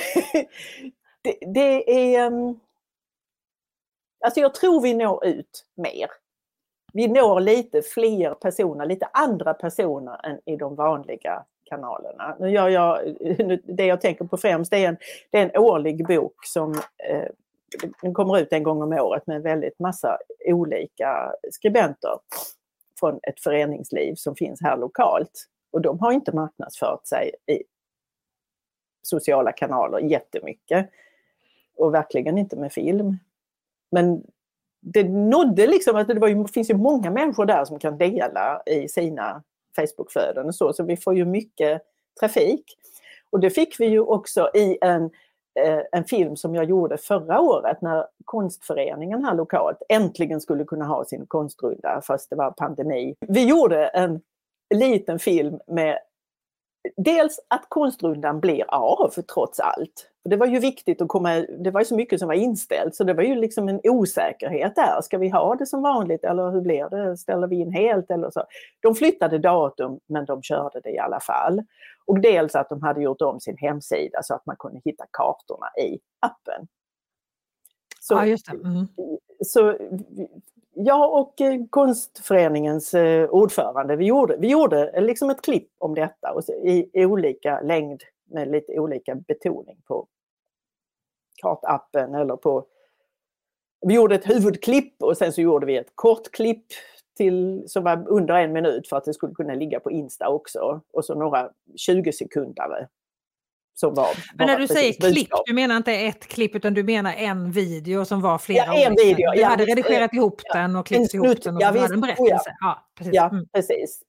det, 1.23 1.39
det, 1.55 2.15
är... 2.15 2.27
Ehm, 2.27 2.61
alltså 4.25 4.41
jag 4.41 4.55
tror 4.55 4.81
vi 4.81 4.95
når 4.95 5.27
ut 5.27 5.67
mer. 5.75 6.11
Vi 6.93 7.09
når 7.09 7.41
lite 7.41 7.83
fler 7.83 8.35
personer, 8.35 8.87
lite 8.87 9.09
andra 9.13 9.55
personer 9.55 10.27
än 10.27 10.41
i 10.45 10.57
de 10.57 10.75
vanliga 10.75 11.45
kanalerna. 11.65 12.37
Nu 12.41 12.51
gör 12.51 12.69
jag, 12.69 13.17
det 13.65 13.87
jag 13.87 14.01
tänker 14.01 14.25
på 14.25 14.37
främst 14.37 14.71
det 14.71 14.85
är 14.85 14.89
en, 14.89 14.97
det 15.31 15.39
är 15.39 15.43
en 15.43 15.63
årlig 15.63 16.07
bok 16.07 16.35
som 16.45 16.73
eh, 17.09 17.29
den 18.03 18.15
kommer 18.15 18.39
ut 18.39 18.53
en 18.53 18.63
gång 18.63 18.83
om 18.83 18.93
året 18.93 19.27
med 19.27 19.43
väldigt 19.43 19.79
massa 19.79 20.19
olika 20.47 21.33
skribenter 21.51 22.19
från 23.01 23.21
ett 23.23 23.41
föreningsliv 23.41 24.15
som 24.15 24.35
finns 24.35 24.63
här 24.63 24.77
lokalt. 24.77 25.47
Och 25.71 25.81
de 25.81 25.99
har 25.99 26.13
inte 26.13 26.33
marknadsfört 26.33 27.07
sig 27.07 27.35
i 27.47 27.63
sociala 29.03 29.53
kanaler 29.53 29.99
jättemycket. 29.99 30.91
Och 31.77 31.95
verkligen 31.95 32.39
inte 32.39 32.57
med 32.57 32.73
film. 32.73 33.17
Men 33.91 34.23
det 34.81 35.05
nådde 35.05 35.67
liksom 35.67 35.97
att 35.97 36.09
det 36.09 36.19
var 36.19 36.29
ju, 36.29 36.49
finns 36.49 36.71
ju 36.71 36.75
många 36.75 37.11
människor 37.11 37.47
där 37.47 37.65
som 37.65 37.79
kan 37.79 37.99
dela 37.99 38.63
i 38.67 38.89
sina 38.89 39.43
Facebookflöden 39.77 40.47
och 40.47 40.55
så, 40.55 40.73
så 40.73 40.85
vi 40.85 40.97
får 40.97 41.15
ju 41.15 41.25
mycket 41.25 41.83
trafik. 42.21 42.65
Och 43.31 43.41
det 43.41 43.51
fick 43.51 43.81
vi 43.81 43.87
ju 43.87 44.01
också 44.01 44.51
i 44.55 44.79
en 44.81 45.11
Eh, 45.55 45.81
en 45.93 46.05
film 46.05 46.37
som 46.37 46.55
jag 46.55 46.65
gjorde 46.65 46.99
förra 46.99 47.41
året 47.41 47.83
när 47.83 48.07
konstföreningen 48.25 49.25
här 49.25 49.35
lokalt 49.35 49.83
äntligen 49.89 50.41
skulle 50.41 50.65
kunna 50.65 50.85
ha 50.85 51.05
sin 51.05 51.27
konstrunda 51.27 52.01
fast 52.07 52.31
det 52.31 52.37
var 52.37 52.51
pandemi. 52.51 53.15
Vi 53.21 53.49
gjorde 53.49 53.87
en 53.87 54.21
liten 54.75 55.19
film 55.19 55.61
med 55.67 55.99
dels 56.97 57.41
att 57.49 57.65
konstrundan 57.69 58.41
blir 58.41 58.65
av 58.75 59.11
trots 59.35 59.61
allt. 59.61 60.11
Det 60.25 60.37
var 60.37 60.47
ju 60.47 60.59
viktigt 60.59 61.03
att 61.03 61.09
komma, 61.09 61.35
det 61.59 61.71
var 61.71 61.81
ju 61.81 61.85
så 61.85 61.97
mycket 61.97 62.19
som 62.19 62.29
var 62.29 62.35
inställt 62.35 62.95
så 62.95 63.05
det 63.05 63.15
var 63.15 63.23
ju 63.23 63.35
liksom 63.35 63.69
en 63.69 63.81
osäkerhet 63.85 64.77
där. 64.77 65.01
Ska 65.03 65.19
vi 65.19 65.29
ha 65.29 65.55
det 65.55 65.67
som 65.67 65.83
vanligt 65.83 66.25
eller 66.25 66.51
hur 66.51 66.61
blir 66.61 66.89
det? 66.91 67.17
Ställer 67.17 67.47
vi 67.47 67.57
in 67.57 67.73
helt 67.73 68.11
eller 68.11 68.31
så? 68.31 68.45
De 68.81 68.95
flyttade 68.95 69.39
datum 69.39 70.01
men 70.07 70.25
de 70.25 70.43
körde 70.43 70.81
det 70.81 70.91
i 70.91 70.99
alla 70.99 71.21
fall. 71.21 71.63
Och 72.07 72.21
dels 72.21 72.55
att 72.55 72.69
de 72.69 72.83
hade 72.83 73.03
gjort 73.03 73.23
om 73.23 73.41
sin 73.41 73.57
hemsida 73.57 74.23
så 74.23 74.35
att 74.35 74.47
man 74.47 74.57
kunde 74.59 74.81
hitta 74.85 75.05
kartorna 75.11 75.67
i 75.83 75.99
appen. 76.21 76.69
Så, 78.01 78.15
ja, 78.15 78.27
just 78.27 78.47
det. 78.47 78.53
Mm. 78.53 78.87
så 79.45 79.77
jag 80.75 81.21
och 81.21 81.41
eh, 81.41 81.61
konstföreningens 81.71 82.95
eh, 82.95 83.29
ordförande, 83.31 83.97
vi 83.97 84.07
gjorde, 84.07 84.37
vi 84.37 84.51
gjorde 84.51 84.89
eh, 84.89 85.03
liksom 85.03 85.31
ett 85.31 85.43
klipp 85.43 85.69
om 85.79 85.95
detta 85.95 86.33
och 86.33 86.43
i, 86.49 86.91
i 86.93 87.05
olika 87.05 87.61
längd 87.61 88.03
med 88.25 88.51
lite 88.51 88.79
olika 88.79 89.15
betoning 89.15 89.83
på 89.87 90.07
kartappen 91.43 92.15
eller 92.15 92.37
på... 92.37 92.67
Vi 93.87 93.95
gjorde 93.95 94.15
ett 94.15 94.31
huvudklipp 94.31 95.03
och 95.03 95.17
sen 95.17 95.33
så 95.33 95.41
gjorde 95.41 95.67
vi 95.67 95.77
ett 95.77 95.93
kortklipp 95.95 96.67
till, 97.17 97.65
som 97.67 97.85
var 97.85 98.09
under 98.09 98.35
en 98.35 98.53
minut 98.53 98.89
för 98.89 98.97
att 98.97 99.05
det 99.05 99.15
skulle 99.15 99.35
kunna 99.35 99.55
ligga 99.55 99.81
på 99.81 99.91
Insta 99.91 100.29
också. 100.29 100.81
Och 100.93 101.05
så 101.05 101.15
några 101.15 101.51
20 101.77 102.13
sekundare 102.13 102.89
som 103.81 103.95
var... 103.95 104.09
Men 104.35 104.47
när 104.47 104.59
du 104.59 104.69
säger 104.69 104.93
klipp, 104.93 105.15
budskap. 105.15 105.43
du 105.47 105.55
menar 105.55 105.77
inte 105.77 105.93
ett 105.93 106.27
klipp 106.27 106.55
utan 106.55 106.75
du 106.75 106.83
menar 106.85 107.13
en 107.13 107.53
video 107.53 108.05
som 108.05 108.21
var 108.21 108.39
flera 108.39 108.67
Ja, 108.67 108.75
en 108.75 108.95
video, 108.95 109.31
Du 109.33 109.41
ja, 109.41 109.49
hade 109.49 109.65
visst, 109.65 109.79
redigerat 109.79 110.15
ihop 110.15 110.41
ja. 110.45 110.59
den 110.59 110.77
och 110.77 110.87
klippt 110.87 111.15
ihop 111.15 111.43
den 111.43 111.57
och 111.57 111.63
ja, 111.63 111.71
visst, 111.73 111.89
det 111.89 111.95
en 111.95 112.01
ja. 112.01 112.07
berättelse. 112.07 112.57
Ja, 112.61 112.89
precis. 112.99 113.15
Ja, 113.15 113.29
Mm. 113.33 113.47
precis. 113.55 114.01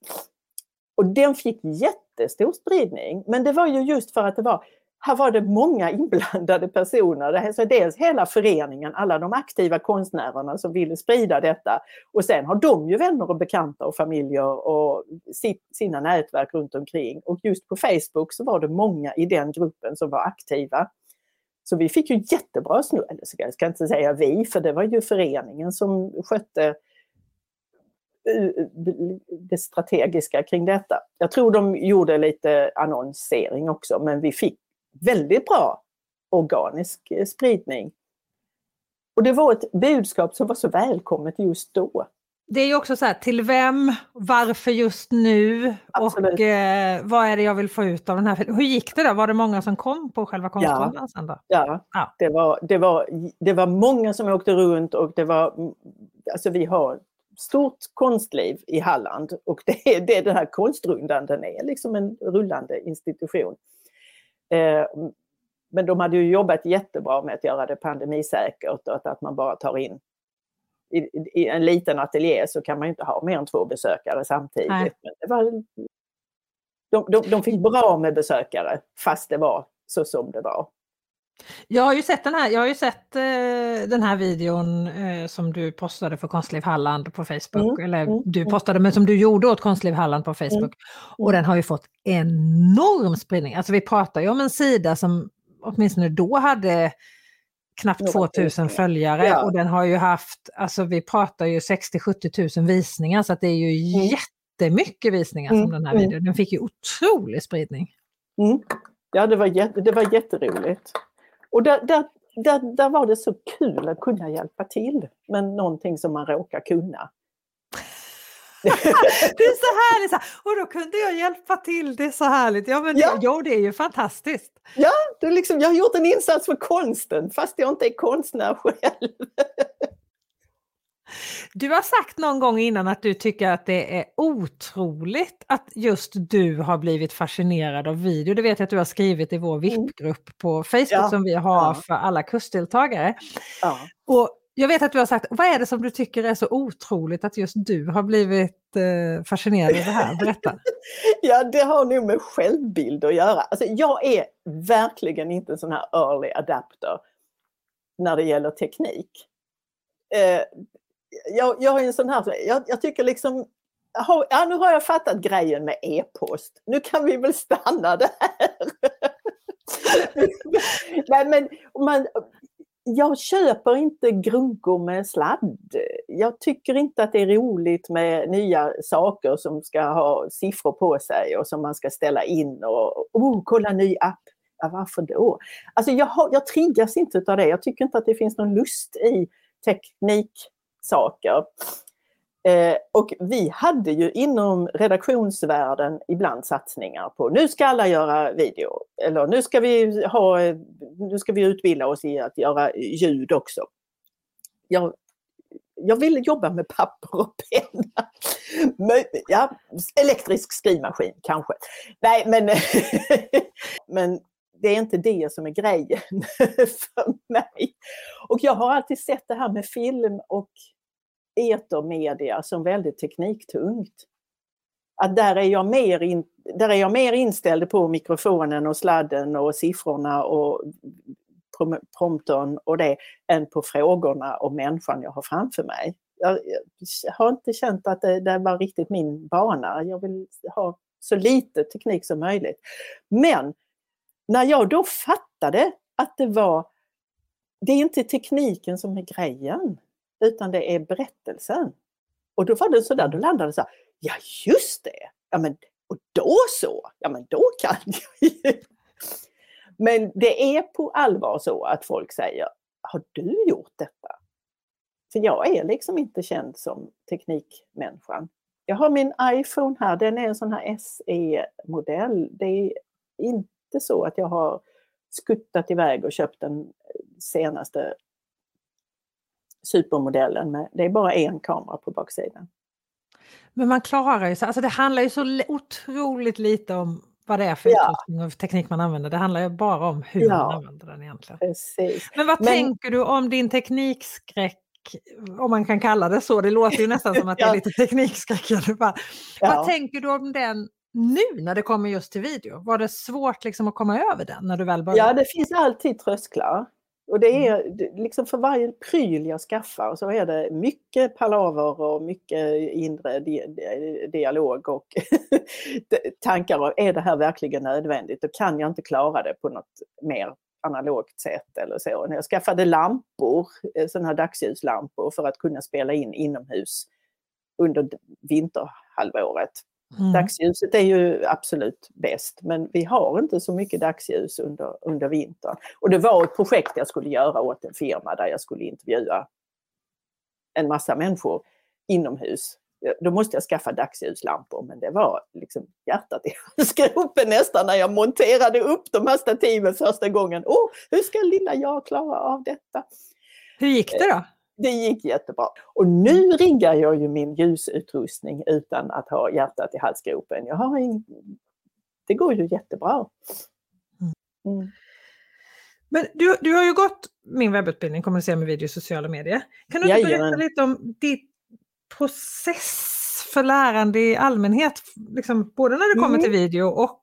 Och 0.96 1.06
den 1.06 1.34
fick 1.34 1.60
jättestor 1.64 2.52
spridning. 2.52 3.24
Men 3.26 3.44
det 3.44 3.52
var 3.52 3.66
ju 3.66 3.82
just 3.82 4.10
för 4.14 4.24
att 4.24 4.36
det 4.36 4.42
var, 4.42 4.64
här 5.04 5.16
var 5.16 5.30
det 5.30 5.42
många 5.42 5.90
inblandade 5.90 6.68
personer. 6.68 7.32
Alltså 7.32 7.64
dels 7.64 7.96
hela 7.96 8.26
föreningen, 8.26 8.94
alla 8.94 9.18
de 9.18 9.32
aktiva 9.32 9.78
konstnärerna 9.78 10.58
som 10.58 10.72
ville 10.72 10.96
sprida 10.96 11.40
detta. 11.40 11.82
Och 12.12 12.24
sen 12.24 12.44
har 12.44 12.54
de 12.54 12.90
ju 12.90 12.96
vänner 12.96 13.30
och 13.30 13.36
bekanta 13.36 13.86
och 13.86 13.96
familjer 13.96 14.68
och 14.68 15.04
sina 15.72 16.00
nätverk 16.00 16.54
runt 16.54 16.74
omkring. 16.74 17.20
Och 17.24 17.40
just 17.42 17.68
på 17.68 17.76
Facebook 17.76 18.32
så 18.32 18.44
var 18.44 18.60
det 18.60 18.68
många 18.68 19.14
i 19.14 19.26
den 19.26 19.52
gruppen 19.52 19.96
som 19.96 20.10
var 20.10 20.20
aktiva. 20.26 20.90
Så 21.64 21.76
vi 21.76 21.88
fick 21.88 22.10
ju 22.10 22.22
jättebra 22.30 22.82
snurr, 22.82 23.06
eller 23.10 23.24
ska 23.24 23.42
jag 23.42 23.54
ska 23.54 23.66
inte 23.66 23.88
säga 23.88 24.12
vi, 24.12 24.44
för 24.44 24.60
det 24.60 24.72
var 24.72 24.82
ju 24.82 25.00
föreningen 25.00 25.72
som 25.72 26.12
skötte 26.24 26.68
eh, 28.28 28.64
det 29.40 29.58
strategiska 29.58 30.42
kring 30.42 30.64
detta. 30.64 31.00
Jag 31.18 31.30
tror 31.30 31.50
de 31.50 31.76
gjorde 31.76 32.18
lite 32.18 32.70
annonsering 32.74 33.70
också 33.70 33.98
men 33.98 34.20
vi 34.20 34.32
fick 34.32 34.58
väldigt 35.00 35.44
bra 35.46 35.82
organisk 36.30 37.10
eh, 37.10 37.24
spridning. 37.24 37.92
Och 39.16 39.22
det 39.22 39.32
var 39.32 39.52
ett 39.52 39.72
budskap 39.72 40.34
som 40.34 40.46
var 40.46 40.54
så 40.54 40.68
välkommet 40.68 41.34
just 41.38 41.74
då. 41.74 42.06
Det 42.46 42.60
är 42.60 42.66
ju 42.66 42.74
också 42.74 42.96
så 42.96 43.04
här, 43.04 43.14
till 43.14 43.42
vem, 43.42 43.92
varför 44.12 44.70
just 44.70 45.12
nu 45.12 45.74
Absolut. 45.92 46.32
och 46.32 46.40
eh, 46.40 47.00
vad 47.04 47.26
är 47.26 47.36
det 47.36 47.42
jag 47.42 47.54
vill 47.54 47.70
få 47.70 47.84
ut 47.84 48.08
av 48.08 48.16
den 48.16 48.26
här? 48.26 48.36
Hur 48.36 48.62
gick 48.62 48.96
det 48.96 49.08
då? 49.08 49.14
Var 49.14 49.26
det 49.26 49.34
många 49.34 49.62
som 49.62 49.76
kom 49.76 50.12
på 50.12 50.26
själva 50.26 50.48
sen 51.08 51.26
då? 51.26 51.38
Ja, 51.46 51.84
Ja. 51.92 52.14
Det, 52.18 52.28
var, 52.28 52.58
det, 52.62 52.78
var, 52.78 53.08
det 53.40 53.52
var 53.52 53.66
många 53.66 54.14
som 54.14 54.28
åkte 54.28 54.52
runt 54.52 54.94
och 54.94 55.12
det 55.16 55.24
var, 55.24 55.72
alltså 56.32 56.50
vi 56.50 56.64
har 56.64 57.00
stort 57.38 57.78
konstliv 57.94 58.56
i 58.66 58.80
Halland 58.80 59.32
och 59.44 59.62
det 59.66 59.96
är 59.96 60.00
det 60.00 60.20
den 60.20 60.36
här 60.36 60.46
konstrundan, 60.52 61.26
den 61.26 61.44
är 61.44 61.64
liksom 61.64 61.96
en 61.96 62.16
rullande 62.20 62.80
institution. 62.80 63.54
Eh, 64.52 64.86
men 65.68 65.86
de 65.86 66.00
hade 66.00 66.16
ju 66.16 66.30
jobbat 66.30 66.66
jättebra 66.66 67.22
med 67.22 67.34
att 67.34 67.44
göra 67.44 67.66
det 67.66 67.76
pandemisäkert 67.76 68.88
och 68.88 69.06
att, 69.06 69.20
man 69.20 69.36
bara 69.36 69.56
tar 69.56 69.78
in 69.78 70.00
i, 71.34 71.48
en 71.48 71.64
liten 71.64 71.98
ateljé 71.98 72.46
så 72.48 72.62
kan 72.62 72.78
man 72.78 72.88
inte 72.88 73.04
ha 73.04 73.22
mer 73.24 73.38
än 73.38 73.46
två 73.46 73.64
besökare 73.64 74.24
samtidigt. 74.24 74.68
Nej. 74.68 74.92
Men 75.02 75.12
det 75.20 75.26
var, 75.26 75.62
de, 76.90 77.04
de, 77.08 77.30
de 77.30 77.42
fick 77.42 77.60
bra 77.60 77.98
med 77.98 78.14
besökare 78.14 78.80
fast 78.98 79.28
det 79.28 79.36
var 79.36 79.66
så 79.86 80.04
som 80.04 80.30
det 80.30 80.40
var. 80.40 80.66
Jag 81.68 81.82
har 81.82 81.94
ju 81.94 82.02
sett 82.02 82.24
den 82.24 82.34
här, 82.34 82.50
jag 82.50 82.60
har 82.60 82.66
ju 82.66 82.74
sett 82.74 83.16
eh, 83.16 83.88
den 83.88 84.02
här 84.02 84.16
videon 84.16 84.86
eh, 84.86 85.26
som 85.26 85.52
du 85.52 85.72
postade 85.72 86.16
för 86.16 86.28
Konstliv 86.28 86.62
Halland 86.64 87.14
på 87.14 87.24
Facebook, 87.24 87.78
Mm, 87.78 87.84
eller 87.84 88.02
mm, 88.02 88.22
du 88.24 88.40
mm. 88.40 88.50
postade 88.50 88.78
men 88.78 88.92
som 88.92 89.06
du 89.06 89.18
gjorde 89.18 89.48
åt 89.48 89.60
Konstliv 89.60 89.94
Halland 89.94 90.24
på 90.24 90.34
Facebook. 90.34 90.74
Och 91.18 91.32
den 91.32 91.44
har 91.44 91.56
ju 91.56 91.62
fått 91.62 91.84
enorm 92.04 93.16
spridning. 93.16 93.54
Alltså 93.54 93.72
vi 93.72 93.80
pratar 93.80 94.20
ju 94.20 94.28
om 94.28 94.40
en 94.40 94.50
sida 94.50 94.96
som 94.96 95.30
åtminstone 95.62 96.08
då 96.08 96.36
hade 96.36 96.92
knappt 97.80 98.00
Några 98.00 98.12
2000 98.12 98.44
tusen, 98.44 98.68
följare 98.68 99.26
ja. 99.26 99.42
och 99.42 99.52
den 99.52 99.66
har 99.66 99.84
ju 99.84 99.96
haft, 99.96 100.50
alltså 100.56 100.84
vi 100.84 101.00
pratar 101.02 101.46
ju 101.46 101.58
60-70 101.58 102.58
000 102.58 102.66
visningar 102.66 103.22
så 103.22 103.32
att 103.32 103.40
det 103.40 103.48
är 103.48 103.54
ju 103.54 103.94
Mm. 103.96 104.08
jättemycket 104.08 105.12
visningar 105.12 105.50
som 105.50 105.58
Mm, 105.58 105.70
den 105.70 105.86
här 105.86 105.94
mm. 105.94 106.08
videon. 106.08 106.24
Den 106.24 106.34
fick 106.34 106.52
ju 106.52 106.58
otrolig 106.58 107.42
spridning. 107.42 107.90
Mm. 108.42 108.60
Ja, 109.12 109.26
det 109.26 109.36
var, 109.36 109.46
jätte, 109.46 109.80
det 109.80 109.92
var 109.92 110.14
jätteroligt. 110.14 110.92
Och 111.52 111.62
där, 111.62 111.80
där, 111.86 112.04
där, 112.36 112.76
där 112.76 112.88
var 112.90 113.06
det 113.06 113.16
så 113.16 113.34
kul 113.58 113.88
att 113.88 114.00
kunna 114.00 114.30
hjälpa 114.30 114.64
till 114.64 115.08
med 115.28 115.44
någonting 115.44 115.98
som 115.98 116.12
man 116.12 116.26
råkar 116.26 116.60
kunna. 116.60 117.10
Det 119.36 119.44
är 119.44 119.56
så 119.56 119.94
härligt! 119.94 120.10
Så 120.10 120.16
här, 120.16 120.24
och 120.44 120.56
då 120.56 120.66
kunde 120.66 120.96
jag 120.98 121.14
hjälpa 121.14 121.56
till, 121.56 121.96
det 121.96 122.04
är 122.04 122.10
så 122.10 122.24
härligt. 122.24 122.68
Ja, 122.68 122.80
men 122.80 122.96
Ja. 122.98 123.12
Det, 123.14 123.18
jo, 123.22 123.42
det 123.42 123.54
är 123.54 123.60
ju 123.60 123.72
fantastiskt. 123.72 124.52
Det 125.20 125.26
är 125.26 125.30
liksom, 125.30 125.60
jag 125.60 125.68
har 125.68 125.74
gjort 125.74 125.94
en 125.94 126.06
insats 126.06 126.46
för 126.46 126.56
konsten 126.56 127.30
fast 127.30 127.54
jag 127.56 127.68
inte 127.68 127.86
är 127.86 127.96
konstnär 127.96 128.54
själv. 128.54 129.10
Du 131.54 131.68
har 131.68 131.82
sagt 131.82 132.18
någon 132.18 132.40
gång 132.40 132.58
innan 132.58 132.88
att 132.88 133.02
du 133.02 133.14
tycker 133.14 133.50
att 133.50 133.66
det 133.66 133.98
är 133.98 134.04
otroligt 134.16 135.44
att 135.46 135.68
just 135.74 136.12
du 136.14 136.56
har 136.56 136.78
blivit 136.78 137.12
fascinerad 137.12 137.88
av 137.88 138.02
video. 138.02 138.34
Det 138.34 138.42
vet 138.42 138.58
jag 138.58 138.64
att 138.64 138.70
du 138.70 138.78
har 138.78 138.84
skrivit 138.84 139.32
i 139.32 139.38
vår 139.38 139.58
VIP-grupp 139.58 140.38
på 140.38 140.64
Facebook 140.64 140.92
Mm. 140.92 141.04
Ja, 141.04 141.10
som 141.10 141.22
vi 141.22 141.34
har 141.34 141.66
ja. 141.66 141.74
för 141.74 141.94
alla 141.94 142.22
kursdeltagare. 142.22 143.14
Ja. 143.62 143.78
Och 144.06 144.38
jag 144.54 144.68
vet 144.68 144.82
att 144.82 144.92
du 144.92 144.98
har 144.98 145.06
sagt, 145.06 145.26
vad 145.30 145.46
är 145.46 145.58
det 145.58 145.66
som 145.66 145.82
du 145.82 145.90
tycker 145.90 146.24
är 146.24 146.34
så 146.34 146.46
otroligt 146.50 147.24
att 147.24 147.36
just 147.36 147.54
du 147.56 147.86
har 147.86 148.02
blivit 148.02 148.76
eh, 148.76 149.24
fascinerad 149.24 149.70
av 149.70 149.76
det 149.76 149.82
här? 149.82 150.16
Berätta. 150.16 150.58
ja, 151.22 151.44
det 151.44 151.58
har 151.60 151.84
nog 151.84 152.06
med 152.06 152.22
självbild 152.22 153.04
att 153.04 153.14
göra. 153.14 153.40
Alltså, 153.40 153.64
jag 153.64 154.04
är 154.04 154.24
verkligen 154.68 155.30
inte 155.30 155.52
en 155.52 155.58
sån 155.58 155.72
här 155.72 155.84
early 155.92 156.30
adapter 156.34 156.98
när 157.98 158.16
det 158.16 158.22
gäller 158.22 158.50
teknik. 158.50 159.10
Jag, 161.36 161.56
jag 161.60 161.72
har 161.72 161.80
en 161.80 161.92
sån 161.92 162.08
här, 162.08 162.46
jag, 162.46 162.62
jag 162.66 162.80
tycker 162.80 163.04
liksom, 163.04 163.46
ja, 164.30 164.46
nu 164.48 164.54
har 164.54 164.72
jag 164.72 164.84
fattat 164.84 165.20
grejen 165.20 165.64
med 165.64 165.76
e-post. 165.82 166.62
Nu 166.66 166.80
kan 166.80 167.04
vi 167.04 167.16
väl 167.16 167.34
stanna 167.34 167.96
där. 167.96 168.08
Nej, 171.08 171.26
men 171.26 171.48
man, 171.84 172.06
jag 172.84 173.18
köper 173.18 173.76
inte 173.76 174.10
grunkor 174.10 174.84
med 174.84 175.06
sladd. 175.06 175.76
Jag 176.06 176.40
tycker 176.40 176.74
inte 176.74 177.02
att 177.02 177.12
det 177.12 177.22
är 177.22 177.26
roligt 177.26 177.88
med 177.88 178.30
nya 178.30 178.72
saker 178.82 179.36
som 179.36 179.62
ska 179.62 179.82
ha 179.82 180.26
siffror 180.30 180.72
på 180.72 180.98
sig 180.98 181.36
och 181.36 181.46
som 181.46 181.62
man 181.62 181.74
ska 181.74 181.90
ställa 181.90 182.24
in 182.24 182.64
och 182.64 183.06
oh, 183.12 183.42
kolla 183.44 183.72
ny 183.72 183.96
app. 184.00 184.22
Ja, 184.58 184.70
varför 184.72 185.02
då? 185.02 185.38
Alltså 185.74 185.92
jag, 185.92 186.06
har, 186.06 186.28
jag 186.32 186.46
triggas 186.46 186.96
inte 186.96 187.22
av 187.26 187.36
det. 187.36 187.46
Jag 187.46 187.62
tycker 187.62 187.84
inte 187.84 187.98
att 187.98 188.06
det 188.06 188.14
finns 188.14 188.38
någon 188.38 188.54
lust 188.54 188.96
i 188.96 189.28
teknik 189.64 190.32
saker. 190.82 191.44
Eh, 192.44 192.76
och 192.92 193.12
vi 193.20 193.48
hade 193.48 193.92
ju 193.92 194.10
inom 194.10 194.68
redaktionsvärlden 194.68 196.00
ibland 196.08 196.46
satsningar 196.46 197.08
på 197.08 197.28
nu 197.28 197.48
ska 197.48 197.66
alla 197.66 197.88
göra 197.88 198.32
video 198.32 198.80
eller 199.04 199.26
nu 199.26 199.42
ska 199.42 199.60
vi, 199.60 200.04
ha, 200.06 200.38
nu 200.98 201.18
ska 201.18 201.32
vi 201.32 201.42
utbilda 201.42 201.86
oss 201.86 202.04
i 202.04 202.18
att 202.18 202.38
göra 202.38 202.76
ljud 202.76 203.32
också. 203.32 203.66
Jag, 204.68 204.94
jag 205.74 205.96
ville 205.96 206.20
jobba 206.20 206.50
med 206.50 206.68
papper 206.68 207.20
och 207.20 207.34
penna. 207.50 208.10
Ja, 209.28 209.50
elektrisk 210.00 210.52
skrivmaskin 210.52 211.14
kanske. 211.22 211.54
Nej 212.00 212.24
men, 212.26 212.50
men 213.88 214.20
det 214.62 214.68
är 214.68 214.78
inte 214.78 214.96
det 214.96 215.32
som 215.32 215.46
är 215.46 215.50
grejen 215.50 216.22
för 216.56 217.32
mig. 217.32 217.74
Och 218.28 218.38
jag 218.42 218.54
har 218.54 218.70
alltid 218.70 218.98
sett 218.98 219.24
det 219.28 219.34
här 219.34 219.52
med 219.52 219.66
film 219.66 220.20
och 220.28 220.50
etermedia 221.40 222.42
som 222.42 222.62
väldigt 222.62 222.98
tekniktungt. 222.98 223.94
Att 225.02 225.16
där 225.16 225.36
är, 225.36 225.42
jag 225.42 225.66
mer 225.66 226.02
in, 226.02 226.24
där 226.58 226.68
är 226.68 226.74
jag 226.74 226.92
mer 226.92 227.12
inställd 227.12 227.70
på 227.70 227.88
mikrofonen 227.88 228.66
och 228.66 228.76
sladden 228.76 229.36
och 229.36 229.54
siffrorna 229.54 230.24
och 230.24 230.62
prom- 231.58 231.80
promptern 231.98 232.58
och 232.64 232.76
det 232.76 232.96
än 233.32 233.46
på 233.46 233.62
frågorna 233.62 234.36
och 234.36 234.52
människan 234.52 235.02
jag 235.02 235.10
har 235.10 235.22
framför 235.22 235.64
mig. 235.64 235.94
Jag, 236.16 236.38
jag 237.02 237.12
har 237.12 237.28
inte 237.28 237.52
känt 237.52 237.86
att 237.86 238.00
det, 238.00 238.20
det 238.20 238.38
var 238.38 238.58
riktigt 238.58 238.90
min 238.90 239.26
bana. 239.26 239.82
Jag 239.82 240.00
vill 240.00 240.26
ha 240.54 240.78
så 241.00 241.16
lite 241.16 241.64
teknik 241.64 242.06
som 242.06 242.20
möjligt. 242.20 242.56
Men 243.08 243.54
när 244.28 244.44
jag 244.44 244.68
då 244.68 244.84
fattade 244.84 245.72
att 245.96 246.16
det 246.16 246.26
var, 246.26 246.66
det 247.60 247.72
är 247.72 247.76
inte 247.76 248.04
tekniken 248.04 248.78
som 248.78 248.98
är 248.98 249.02
grejen, 249.02 249.78
utan 250.24 250.50
det 250.50 250.74
är 250.74 250.78
berättelsen. 250.78 251.72
Och 252.34 252.44
då 252.46 252.54
var 252.54 252.68
det 252.68 252.82
sådär, 252.82 253.08
då 253.08 253.18
landade 253.18 253.48
det 253.48 253.52
så 253.52 253.60
här, 253.60 253.70
ja 254.00 254.14
just 254.46 254.84
det, 254.84 255.10
ja 255.30 255.38
men 255.38 255.56
och 255.86 255.98
då 256.12 256.36
så, 256.60 256.90
ja 256.98 257.08
men 257.08 257.26
då 257.30 257.42
kan 257.62 257.76
jag 257.86 258.30
ju. 258.30 258.62
Men 259.76 260.12
det 260.14 260.56
är 260.56 260.62
på 260.62 260.90
allvar 260.90 261.38
så 261.38 261.64
att 261.64 261.84
folk 261.84 262.12
säger, 262.12 262.48
har 262.80 263.02
du 263.12 263.44
gjort 263.48 263.72
detta? 263.76 264.08
För 265.12 265.18
jag 265.18 265.56
är 265.56 265.64
liksom 265.64 265.98
inte 265.98 266.22
känd 266.22 266.56
som 266.56 266.90
teknikmänniskan. 267.10 268.28
Jag 268.66 268.76
har 268.76 268.90
min 268.90 269.12
iPhone 269.22 269.76
här, 269.80 269.96
den 269.96 270.18
är 270.18 270.28
en 270.28 270.34
sån 270.34 270.52
här 270.52 270.76
SE-modell. 270.78 272.28
Det 272.32 272.44
är 272.44 272.72
inte 273.18 273.48
så 273.80 274.04
att 274.04 274.18
jag 274.18 274.26
har 274.26 274.60
skuttat 275.10 275.70
iväg 275.70 276.04
och 276.04 276.12
köpt 276.12 276.40
den 276.40 276.72
senaste 277.18 277.94
supermodellen. 279.62 280.50
Med, 280.50 280.68
det 280.72 280.84
är 280.84 280.88
bara 280.88 281.12
en 281.12 281.40
kamera 281.40 281.76
på 281.76 281.90
baksidan. 281.90 282.48
Men 283.54 283.68
man 283.68 283.80
klarar 283.80 284.28
ju 284.28 284.36
sig, 284.36 284.46
alltså 284.46 284.60
det 284.60 284.68
handlar 284.68 285.02
ju 285.02 285.10
så 285.10 285.22
li- 285.22 285.44
otroligt 285.48 286.38
lite 286.38 286.74
om 286.74 287.02
vad 287.26 287.38
det 287.38 287.44
är 287.44 287.54
för 287.54 287.70
Ja. 287.70 287.90
utrustning 287.90 288.26
och 288.26 288.38
teknik 288.38 288.70
man 288.70 288.80
använder. 288.80 289.10
Det 289.10 289.16
handlar 289.16 289.40
ju 289.40 289.48
bara 289.48 289.88
om 289.88 290.02
hur 290.02 290.20
Ja. 290.20 290.28
man 290.38 290.54
använder 290.56 290.86
den 290.86 291.02
egentligen. 291.02 291.38
Precis. 291.38 292.08
Men 292.16 292.26
vad 292.26 292.40
Men- 292.40 292.46
tänker 292.52 292.90
du 292.90 293.04
om 293.04 293.30
din 293.30 293.48
teknikskräck? 293.50 294.58
Om 295.38 295.50
man 295.50 295.64
kan 295.64 295.80
kalla 295.80 296.08
det 296.08 296.20
så. 296.20 296.40
Det 296.40 296.50
låter 296.50 296.78
ju 296.78 296.86
nästan 296.86 297.14
som 297.14 297.28
att 297.28 297.38
det 297.38 297.44
är 297.44 297.52
lite 297.54 297.70
teknikskräck. 297.70 298.50
Ja. 298.50 298.94
Vad 299.40 299.66
tänker 299.66 300.00
du 300.00 300.10
om 300.10 300.32
den 300.32 300.68
nu 300.92 301.42
när 301.42 301.54
det 301.54 301.62
kommer 301.62 301.88
just 301.90 302.12
till 302.12 302.20
video? 302.20 302.58
Var 302.64 302.78
det 302.78 302.88
svårt 302.88 303.44
liksom 303.44 303.68
att 303.68 303.74
komma 303.74 304.00
över 304.12 304.24
den 304.24 304.46
när 304.46 304.56
du 304.56 304.64
väl 304.64 304.82
började? 304.82 305.08
Ja, 305.08 305.12
det 305.14 305.24
finns 305.24 305.52
alltid 305.52 305.98
trösklar. 305.98 306.66
Och 307.06 307.20
det 307.20 307.46
Mm. 307.46 307.52
är 307.52 308.02
liksom 308.02 308.26
för 308.26 308.38
varje 308.38 308.72
pryl 308.72 309.26
jag 309.26 309.40
skaffar 309.40 309.96
så 309.96 310.10
är 310.10 310.26
det 310.26 310.50
mycket 310.50 311.16
palaver 311.16 311.80
och 311.80 312.02
mycket 312.02 312.54
inre 312.72 313.20
di 313.20 313.46
di 313.48 314.06
dialog 314.12 314.68
och 314.68 314.86
tankar. 316.20 316.58
om, 316.58 316.72
Är 316.76 316.92
det 316.92 317.00
här 317.00 317.16
verkligen 317.16 317.62
nödvändigt? 317.62 318.24
Och 318.24 318.30
kan 318.34 318.58
jag 318.60 318.70
inte 318.70 318.82
klara 318.82 319.22
det 319.22 319.34
på 319.42 319.48
något 319.48 319.82
mer 320.02 320.34
analogt 320.60 321.20
sätt 321.20 321.58
eller 321.58 321.78
så. 321.78 322.06
När 322.06 322.14
jag 322.14 322.24
skaffade 322.24 322.64
lampor, 322.64 323.46
eh, 323.74 323.86
sådana 323.88 324.08
här 324.08 324.14
dagsljuslampor 324.14 325.10
för 325.10 325.24
att 325.28 325.38
kunna 325.38 325.62
spela 325.62 325.92
in 325.92 326.14
inomhus 326.14 326.84
under 327.58 327.88
vinterhalvåret. 328.20 329.50
Mm. 329.98 330.12
Dagsljuset 330.12 330.74
är 330.74 330.80
ju 330.80 331.24
absolut 331.26 331.88
bäst 331.94 332.38
men 332.42 332.70
vi 332.72 332.84
har 332.84 333.18
inte 333.18 333.40
så 333.40 333.54
mycket 333.54 333.80
dagsljus 333.80 334.38
under, 334.38 334.76
under 334.82 335.08
vintern. 335.08 335.56
Och 335.80 335.90
det 335.90 335.98
var 335.98 336.24
ett 336.24 336.36
projekt 336.36 336.72
jag 336.76 336.88
skulle 336.88 337.08
göra 337.08 337.40
åt 337.40 337.64
en 337.64 337.74
firma 337.74 338.14
där 338.14 338.26
jag 338.26 338.40
skulle 338.40 338.64
intervjua 338.64 339.28
en 340.54 340.68
massa 340.68 340.96
människor 340.96 341.42
inomhus. 341.88 342.58
Då 343.00 343.10
måste 343.10 343.36
jag 343.36 343.42
skaffa 343.42 343.72
dagsljuslampor 343.72 344.62
men 344.62 344.80
det 344.80 344.90
var 344.90 345.20
liksom 345.34 345.66
hjärtat 345.86 346.26
i 346.26 346.30
halsgropen 346.56 347.28
nästan 347.28 347.66
när 347.66 347.74
jag 347.74 347.92
monterade 347.92 348.60
upp 348.60 348.92
de 348.92 349.06
här 349.06 349.16
stativen 349.16 349.74
första 349.74 350.08
gången. 350.08 350.42
Åh, 350.46 350.70
hur 350.90 350.98
ska 350.98 351.18
lilla 351.18 351.54
jag 351.54 351.86
klara 351.86 352.20
av 352.20 352.42
detta? 352.42 352.84
Hur 353.58 353.68
gick 353.68 353.90
det 353.90 354.10
då? 354.10 354.24
Det 354.62 354.70
gick 354.70 355.04
jättebra. 355.04 355.46
Och 355.74 355.86
nu 355.86 356.30
riggar 356.30 356.74
jag 356.74 357.00
ju 357.00 357.08
min 357.08 357.34
ljusutrustning 357.34 358.42
utan 358.46 358.90
att 358.90 359.08
ha 359.08 359.30
hjärtat 359.30 359.74
i 359.74 359.78
halsgropen. 359.78 360.46
Jag 360.46 360.56
har 360.56 360.78
ing... 360.78 361.04
Det 362.06 362.14
går 362.14 362.34
ju 362.34 362.46
jättebra. 362.46 363.06
Mm. 364.44 364.70
Men 365.88 366.06
du, 366.14 366.36
du 366.40 366.54
har 366.54 366.64
ju 366.64 366.74
gått 366.74 367.06
min 367.24 367.52
webbutbildning, 367.52 368.02
kommunicera 368.02 368.36
med 368.36 368.46
video 368.46 368.66
och 368.66 368.70
sociala 368.70 369.08
medier. 369.08 369.42
Kan 369.72 369.80
du 369.82 369.96
inte 369.96 370.08
berätta 370.08 370.36
lite 370.36 370.62
om 370.62 370.94
ditt 371.00 371.30
process 371.98 372.88
för 373.32 373.42
lärande 373.42 374.00
i 374.00 374.16
allmänhet? 374.16 374.82
Liksom, 375.10 375.52
både 375.56 375.76
när 375.76 375.94
det 375.94 376.00
kommer 376.00 376.18
Mm. 376.18 376.22
till 376.22 376.30
video 376.30 376.66
och, 376.66 377.02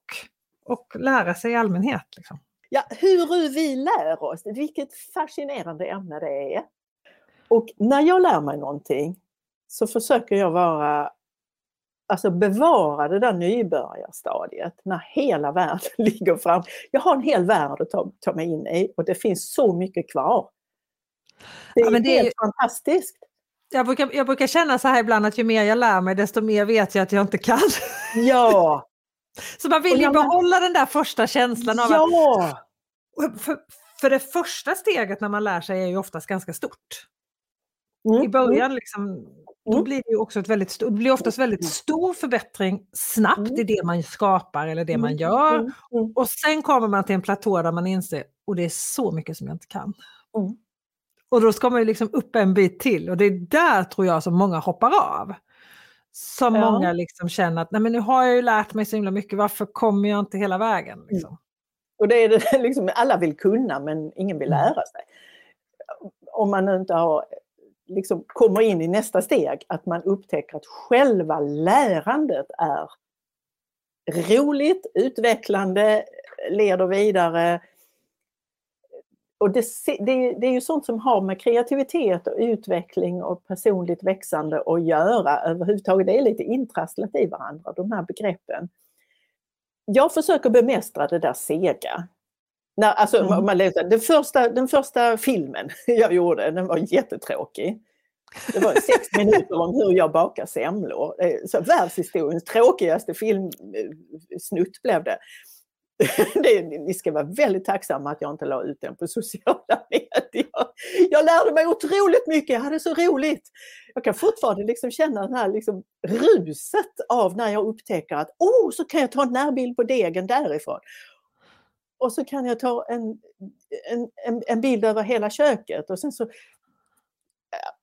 och 0.65 0.95
lära 0.99 1.33
sig 1.33 1.51
i 1.51 1.55
allmänhet. 1.55 2.05
Liksom. 2.17 2.39
Ja, 2.69 2.83
hur 2.89 3.49
vi 3.53 3.75
lär 3.75 4.23
oss, 4.23 4.41
vilket 4.45 4.93
fascinerande 4.93 5.85
ämne 5.85 6.19
det 6.19 6.53
är. 6.55 6.63
Och 7.49 7.65
när 7.77 8.01
jag 8.01 8.21
lär 8.21 8.41
mig 8.41 8.57
någonting 8.57 9.15
så 9.67 9.87
försöker 9.87 10.35
jag 10.35 10.51
vara, 10.51 11.11
alltså 12.07 12.31
bevara 12.31 13.07
det 13.07 13.19
där 13.19 13.33
nybörjarstadiet 13.33 14.73
när 14.85 14.99
hela 15.15 15.51
världen 15.51 15.79
ligger 15.97 16.37
fram. 16.37 16.63
Jag 16.91 17.01
har 17.01 17.15
en 17.15 17.21
hel 17.21 17.45
värld 17.45 17.81
att 17.81 17.89
ta, 17.89 18.11
ta 18.19 18.33
mig 18.33 18.45
in 18.45 18.67
i 18.67 18.93
och 18.97 19.05
det 19.05 19.15
finns 19.15 19.53
så 19.53 19.73
mycket 19.73 20.11
kvar. 20.11 20.49
Det 21.75 21.81
är, 21.81 21.85
Ja, 21.91 21.99
det 21.99 22.09
är 22.09 22.15
helt 22.15 22.27
ju- 22.27 22.31
fantastiskt. 22.41 23.17
Jag, 23.71 23.85
brukar, 23.85 24.09
jag 24.13 24.25
brukar 24.25 24.47
känna 24.47 24.79
så 24.79 24.87
här 24.87 24.99
ibland 24.99 25.25
att 25.25 25.37
ju 25.37 25.43
mer 25.43 25.63
jag 25.63 25.77
lär 25.77 26.01
mig 26.01 26.15
desto 26.15 26.41
mer 26.41 26.65
vet 26.65 26.95
jag 26.95 27.03
att 27.03 27.11
jag 27.11 27.21
inte 27.21 27.37
kan. 27.37 27.59
Ja, 28.15 28.87
Så 29.57 29.69
man 29.69 29.81
vill 29.81 30.01
ju 30.01 30.09
behålla 30.09 30.59
den 30.59 30.73
där 30.73 30.85
första 30.85 31.27
känslan 31.27 31.79
av 31.79 31.85
att 31.85 31.91
ja, 31.91 32.57
Och 33.17 33.41
För, 33.41 33.57
för 34.01 34.09
det 34.09 34.19
första 34.19 34.75
steget 34.75 35.21
när 35.21 35.29
man 35.29 35.43
lär 35.43 35.61
sig 35.61 35.83
är 35.83 35.87
ju 35.87 35.97
oftast 35.97 36.27
ganska 36.27 36.53
stort. 36.53 37.07
Mm, 38.05 38.23
I 38.23 38.27
början 38.29 38.75
liksom, 38.75 39.25
då 39.65 39.71
Mm. 39.73 39.83
blir 39.83 39.95
det 40.05 40.09
ju 40.11 40.17
också 40.17 40.39
ett 40.39 40.49
väldigt, 40.49 40.79
det 40.79 40.91
blir 40.91 41.11
oftast 41.11 41.37
väldigt 41.37 41.65
stor 41.65 42.13
förbättring 42.13 42.85
snabbt 42.93 43.37
Mm. 43.49 43.55
i 43.59 43.63
det 43.63 43.83
man 43.83 44.03
skapar 44.03 44.67
eller 44.67 44.85
det 44.85 44.97
man 44.97 45.09
Mm, 45.09 45.17
gör. 45.19 45.55
mm, 45.55 45.71
mm. 45.91 46.11
Och 46.15 46.29
sen 46.29 46.61
kommer 46.61 46.87
man 46.87 47.03
till 47.03 47.15
en 47.15 47.21
platå 47.21 47.61
där 47.61 47.71
man 47.71 47.87
inser, 47.87 48.23
och 48.47 48.55
det 48.55 48.65
är 48.65 48.69
så 48.69 49.11
mycket 49.11 49.37
som 49.37 49.47
jag 49.47 49.55
inte 49.55 49.67
kan. 49.67 49.93
Mm. 50.37 50.57
Och 51.29 51.41
då 51.41 51.53
ska 51.53 51.69
man 51.69 51.79
ju 51.79 51.85
liksom 51.85 52.09
upp 52.13 52.35
en 52.35 52.53
bit 52.53 52.79
till 52.79 53.09
och 53.09 53.17
det 53.17 53.25
är 53.25 53.31
där 53.31 53.83
tror 53.83 54.07
jag 54.07 54.23
som 54.23 54.33
många 54.33 54.57
hoppar 54.59 54.91
av. 55.19 55.33
Som 56.11 56.55
Ja. 56.55 56.71
många 56.71 56.93
liksom 56.93 57.29
känner 57.29 57.61
att 57.61 57.71
Nej, 57.71 57.81
men 57.81 57.91
nu 57.91 57.99
har 57.99 58.25
jag 58.25 58.35
ju 58.35 58.41
lärt 58.41 58.73
mig 58.73 58.85
så 58.85 58.95
himla 58.95 59.11
mycket, 59.11 59.37
varför 59.39 59.65
kommer 59.65 60.09
jag 60.09 60.19
inte 60.19 60.37
hela 60.37 60.57
vägen? 60.57 61.05
Liksom? 61.09 61.37
Och 61.99 62.07
det 62.07 62.15
är 62.15 62.29
det 62.29 62.39
liksom, 62.63 62.89
alla 62.95 63.17
vill 63.17 63.37
kunna 63.37 63.79
men 63.79 64.11
ingen 64.15 64.39
vill 64.39 64.47
Mm. 64.53 64.59
lära 64.59 64.73
sig. 64.85 65.01
Om 66.31 66.51
man 66.51 66.69
inte 66.69 66.93
har, 66.93 67.25
liksom, 67.89 68.23
kommer 68.27 68.61
in 68.61 68.81
i 68.81 68.87
nästa 68.87 69.21
steg, 69.21 69.63
att 69.67 69.85
man 69.85 70.03
upptäcker 70.03 70.57
att 70.57 70.65
själva 70.65 71.39
lärandet 71.39 72.45
är 72.57 72.89
roligt, 74.11 74.85
utvecklande, 74.93 76.05
leder 76.49 76.87
vidare. 76.87 77.61
Och 79.37 79.51
det, 79.51 79.65
det, 79.85 80.33
det 80.33 80.47
är 80.47 80.51
ju 80.51 80.61
sånt 80.61 80.85
som 80.85 80.99
har 80.99 81.21
med 81.21 81.41
kreativitet 81.41 82.27
och 82.27 82.37
utveckling 82.37 83.23
och 83.23 83.47
personligt 83.47 84.03
växande 84.03 84.63
att 84.65 84.83
göra 84.83 85.39
överhuvudtaget. 85.39 86.07
Det 86.07 86.17
är 86.17 86.21
lite 86.21 86.43
intrasslat 86.43 87.15
i 87.15 87.25
varandra, 87.25 87.73
de 87.73 87.91
här 87.91 88.03
begreppen 88.03 88.69
jag 89.93 90.13
försöker 90.13 90.49
bemästra 90.49 91.07
det 91.07 91.19
där 91.19 91.33
sega. 91.33 92.07
När, 92.79 92.93
alltså, 92.93 93.17
Mm. 93.17 93.45
man 93.45 93.57
läser, 93.57 93.83
den, 93.83 93.99
första, 93.99 94.49
den 94.49 94.67
första 94.67 95.17
filmen 95.17 95.69
jag 95.87 96.13
gjorde, 96.13 96.51
den 96.51 96.67
var 96.67 96.77
jättetråkig. 96.93 97.81
Det 98.53 98.59
var 98.59 98.73
sex 98.73 99.07
minuter 99.17 99.53
om 99.55 99.73
hur 99.75 99.97
jag 99.97 100.11
bakar 100.11 100.45
semlor. 100.45 101.15
Eh, 101.23 101.35
Så 101.45 101.61
världshistoriens 101.61 102.43
tråkigaste 102.43 103.13
filmsnutt 103.13 104.81
blev 104.83 105.03
det. 105.03 105.17
det. 106.43 106.61
Ni 106.61 106.93
ska 106.93 107.11
vara 107.11 107.23
väldigt 107.23 107.65
tacksamma 107.65 108.11
att 108.11 108.21
jag 108.21 108.31
inte 108.31 108.45
la 108.45 108.63
ut 108.63 108.77
den 108.81 108.95
på 108.95 109.07
sociala 109.07 109.83
medier. 109.89 110.49
Jag 111.11 111.25
lärde 111.25 111.53
mig 111.53 111.67
otroligt 111.67 112.27
mycket, 112.27 112.53
jag 112.53 112.59
hade 112.59 112.79
så 112.79 112.93
roligt. 112.93 113.43
Jag 113.93 114.03
kan 114.03 114.13
fortfarande 114.13 114.63
liksom 114.63 114.91
känna 114.91 115.21
den 115.21 115.33
här 115.35 115.47
liksom 115.49 115.83
ruset 116.07 116.93
av 117.09 117.37
när 117.37 117.49
jag 117.49 117.67
upptäcker 117.67 118.15
att 118.15 118.29
oh, 118.39 118.71
så 118.71 118.85
kan 118.85 119.01
jag 119.01 119.11
ta 119.11 119.23
en 119.23 119.31
närbild 119.33 119.75
på 119.75 119.83
degen 119.83 120.27
därifrån. 120.27 120.79
Och 121.99 122.13
så 122.13 122.25
kan 122.25 122.45
jag 122.45 122.59
ta 122.59 122.85
en, 122.89 123.17
en, 124.25 124.43
en, 124.47 124.61
bild 124.61 124.85
över 124.85 125.03
hela 125.03 125.29
köket 125.29 125.89
och 125.89 125.99
sen 125.99 126.11
så... 126.11 126.29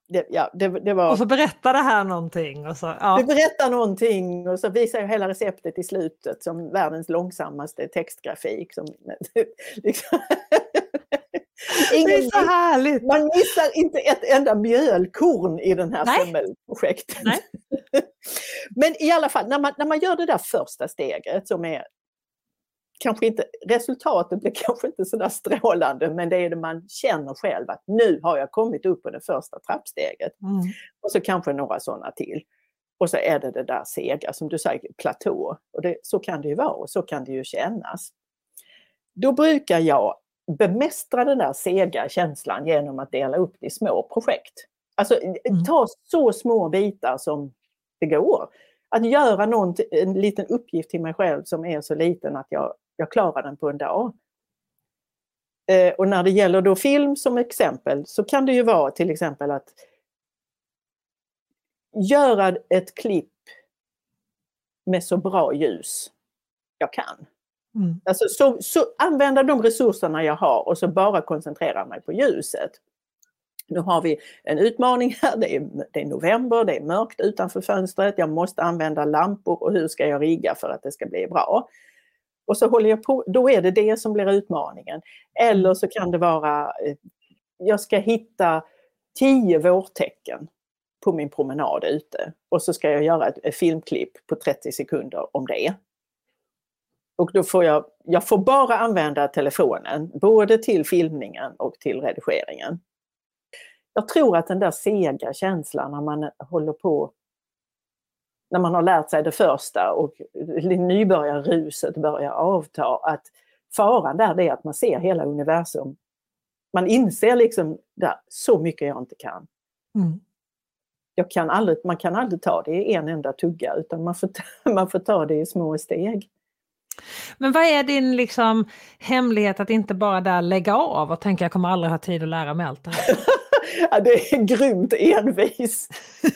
Det, 0.09 0.27
ja, 0.31 0.51
det, 0.55 0.69
det 0.69 0.95
var... 0.95 1.11
Och 1.11 1.19
så 1.19 1.27
berättar 1.27 1.73
det 1.73 1.79
här 1.79 2.05
någonting. 2.05 2.67
Och 2.67 2.77
så, 2.77 2.87
Du 2.87 2.93
ja. 3.01 3.25
berättar 3.27 3.71
någonting 3.71 4.49
och 4.49 4.61
så 4.61 4.69
visar 4.69 5.01
jag 5.01 5.09
hela 5.09 5.29
receptet 5.29 5.79
i 5.79 5.83
slutet 5.83 6.43
som 6.43 6.71
världens 6.73 7.09
långsammaste 7.09 7.89
textgrafik. 7.89 8.75
Som, 8.75 8.87
liksom. 9.77 10.19
Det 11.91 11.97
Ingen, 11.97 12.11
är 12.11 12.23
så 12.23 12.39
härligt! 12.39 13.03
man 13.03 13.25
missar 13.25 13.71
inte 13.75 13.99
ett 13.99 14.25
enda 14.25 14.55
mjölkorn 14.55 15.59
i 15.59 15.75
den 15.75 15.93
här 15.93 16.05
semmelprojektet. 16.05 17.23
Men 18.77 19.03
i 19.03 19.11
alla 19.11 19.29
fall, 19.29 19.49
när 19.49 19.59
man, 19.59 19.73
när 19.79 19.87
man 19.87 19.99
gör 19.99 20.17
det 20.17 20.27
där 20.27 20.39
första 20.39 20.89
steget 20.89 21.49
som 21.49 21.65
är 21.65 21.85
kanske 22.99 23.27
inte, 23.27 23.45
resultatet 23.67 24.41
blir 24.41 24.53
kanske 24.67 24.87
inte 24.87 25.05
sådär 25.05 25.29
strålande 25.29 26.11
men 26.11 26.29
det 26.29 26.37
är 26.37 26.51
det 26.51 26.57
man 26.57 26.89
känner 26.89 27.35
själv 27.35 27.71
att 27.71 27.83
nu 27.87 28.21
har 28.23 28.39
jag 28.39 28.51
kommit 28.51 28.87
upp 28.87 29.03
på 29.03 29.11
det 29.11 29.21
första 29.21 29.59
trappsteget. 29.59 30.41
Mm. 30.43 30.61
Och 31.01 31.13
så 31.13 31.21
kanske 31.21 31.53
några 31.53 31.81
sådana 31.81 32.11
till. 32.11 32.43
Och 32.99 33.11
så 33.11 33.17
är 33.17 33.39
det 33.39 33.51
det 33.51 33.63
där 33.63 33.83
sega, 33.85 34.33
som 34.33 34.49
du 34.49 34.59
säger, 34.59 34.81
platå. 34.97 35.59
Och 35.73 35.83
det, 35.83 35.97
så 36.03 36.19
kan 36.19 36.41
det 36.41 36.49
ju 36.49 36.55
vara 36.55 36.69
och 36.69 36.91
så 36.91 37.03
kan 37.03 37.25
det 37.25 37.33
ju 37.33 37.45
kännas. 37.45 38.09
Då 39.15 39.33
brukar 39.33 39.79
jag 39.79 40.15
bemästra 40.59 41.25
den 41.25 41.39
där 41.39 41.53
sega 41.53 42.09
känslan 42.09 42.67
genom 42.67 42.99
att 42.99 43.13
dela 43.13 43.37
upp 43.37 43.55
det 43.61 43.67
i 43.67 43.71
små 43.71 44.09
projekt. 44.13 44.55
Alltså 44.95 45.19
ta 45.67 45.87
så 46.05 46.33
små 46.33 46.69
bitar 46.69 47.19
som 47.19 47.55
det 48.01 48.07
går. 48.07 48.49
Att 48.89 49.07
göra 49.07 49.47
något, 49.47 49.81
en 49.91 50.13
liten 50.13 50.47
uppgift 50.47 50.91
till 50.91 51.01
mig 51.01 51.15
själv 51.15 51.45
som 51.45 51.65
är 51.65 51.81
så 51.81 51.95
liten 51.95 52.37
att 52.37 52.47
jag, 52.49 52.75
jag 52.97 53.11
klarar 53.11 53.43
den 53.43 53.57
på 53.57 53.71
en 53.71 53.79
dag. 53.79 54.13
Eh, 55.69 55.95
och 55.95 56.09
när 56.09 56.23
det 56.23 56.31
gäller 56.31 56.63
då 56.63 56.77
film 56.77 57.17
som 57.17 57.39
exempel 57.39 58.07
så 58.07 58.25
kan 58.25 58.47
det 58.47 58.53
ju 58.53 58.63
vara 58.63 58.91
till 58.91 59.11
exempel 59.11 59.51
att 59.51 59.75
göra 62.11 62.57
ett 62.69 62.95
klipp 62.95 63.33
med 64.87 65.05
så 65.05 65.17
bra 65.17 65.55
ljus 65.55 66.11
jag 66.79 66.93
kan. 66.93 67.27
Mm. 67.75 68.01
Alltså 68.05 68.29
så, 68.29 68.63
så 68.63 68.81
använda 68.99 69.43
de 69.43 69.63
resurserna 69.63 70.25
jag 70.25 70.37
har 70.37 70.69
och 70.69 70.79
så 70.79 70.89
bara 70.89 71.23
koncentrera 71.23 71.87
mig 71.87 72.01
på 72.01 72.13
ljuset. 72.13 72.71
Nu 73.69 73.81
har 73.81 74.03
vi 74.03 74.19
en 74.45 74.59
utmaning 74.59 75.17
här, 75.23 75.37
det 75.37 75.57
är, 75.57 75.69
det 75.93 76.01
är 76.01 76.07
november, 76.07 76.65
det 76.65 76.77
är 76.77 76.83
mörkt 76.83 77.21
utanför 77.21 77.61
fönstret, 77.61 78.15
jag 78.19 78.31
måste 78.31 78.63
använda 78.63 79.05
lampor 79.05 79.63
och 79.63 79.73
hur 79.73 79.89
ska 79.89 80.07
jag 80.07 80.23
rigga 80.23 80.55
för 80.55 80.71
att 80.71 80.83
det 80.83 80.93
ska 80.93 81.07
bli 81.07 81.27
bra? 81.27 81.69
Och 82.47 82.57
så 82.57 82.69
håller 82.69 82.91
jag 82.91 83.03
på, 83.03 83.25
då 83.27 83.51
är 83.51 83.63
det 83.63 83.71
det 83.71 84.01
som 84.01 84.13
blir 84.13 84.31
utmaningen. 84.31 85.01
Eller 85.41 85.75
så 85.75 85.89
kan 85.89 86.11
det 86.11 86.19
vara, 86.19 86.73
eh, 86.85 86.97
jag 87.57 87.81
ska 87.81 87.99
hitta 87.99 88.63
tio 89.19 89.59
vårtecken 89.59 90.49
på 91.05 91.13
min 91.13 91.31
promenad 91.31 91.85
ute 91.85 92.33
och 92.49 92.63
så 92.63 92.73
ska 92.73 92.91
jag 92.91 93.03
göra 93.03 93.29
ett, 93.29 93.39
ett 93.43 93.55
filmklipp 93.55 94.27
på 94.27 94.37
30 94.37 94.73
sekunder 94.73 95.37
om 95.37 95.47
det. 95.47 95.75
Och 97.19 97.31
då 97.33 97.43
får 97.43 97.65
jag, 97.65 97.85
jag 98.05 98.29
får 98.29 98.39
bara 98.39 98.79
använda 98.79 99.29
telefonen, 99.29 100.11
både 100.15 100.59
till 100.59 100.87
filmningen 100.87 101.53
och 101.57 101.75
till 101.75 102.01
redigeringen. 102.01 102.81
Jag 103.93 104.09
tror 104.09 104.37
att 104.37 104.47
den 104.47 104.59
där 104.59 104.71
sega 104.71 105.33
känslan 105.33 105.91
när 105.91 106.01
man 106.01 106.31
håller 106.39 106.73
på 106.73 107.13
när 108.51 108.61
man 108.61 108.75
har 108.75 108.83
lärt 108.83 109.11
sig 109.11 109.23
det 109.23 109.33
första 109.33 109.93
och 109.93 110.21
nybörjarruset 110.79 111.97
börjar 111.97 112.31
avta, 112.31 112.97
att 112.97 113.23
faran 113.77 114.17
där 114.17 114.41
är 114.41 114.53
att 114.53 114.65
man 114.65 114.75
ser 114.75 114.99
hela 114.99 115.25
universum. 115.25 115.97
Man 116.73 116.87
inser 116.87 117.37
liksom 117.37 117.79
där, 117.95 118.15
så 118.29 118.59
mycket 118.59 118.89
jag 118.89 118.99
inte 118.99 119.15
kan. 119.19 119.47
Mm. 119.95 120.21
Jag 121.15 121.31
kan 121.31 121.51
aldrig, 121.51 121.79
man 121.85 121.97
kan 121.97 122.17
aldrig 122.17 122.43
ta 122.43 122.63
det 122.63 122.75
i 122.75 122.95
en 122.95 123.09
enda 123.09 123.33
tugga 123.33 123.75
utan 123.75 124.05
man 124.05 124.15
får, 124.15 124.31
man 124.75 124.91
får 124.91 124.99
ta 124.99 125.27
det 125.27 125.35
i 125.35 125.47
små 125.47 125.79
steg. 125.79 126.31
Men 127.39 127.53
vad 127.53 127.63
är 127.63 127.83
din 127.83 128.17
liksom 128.17 128.69
hemlighet 128.99 129.61
att 129.61 129.71
inte 129.71 129.95
bara 129.95 130.21
där 130.21 130.43
lägga 130.43 130.77
av 130.77 131.13
och 131.13 131.21
tänka 131.21 131.45
jag 131.45 131.53
kommer 131.53 131.69
aldrig 131.69 131.91
ha 131.91 131.99
tid 131.99 132.23
att 132.23 132.29
lära 132.29 132.55
mig 132.55 132.67
allt 132.67 132.85
det 132.85 132.91
här? 132.91 133.17
ja, 133.91 134.01
det 134.01 134.11
är 134.11 134.43
grymt 134.43 134.93
envis. 134.93 135.89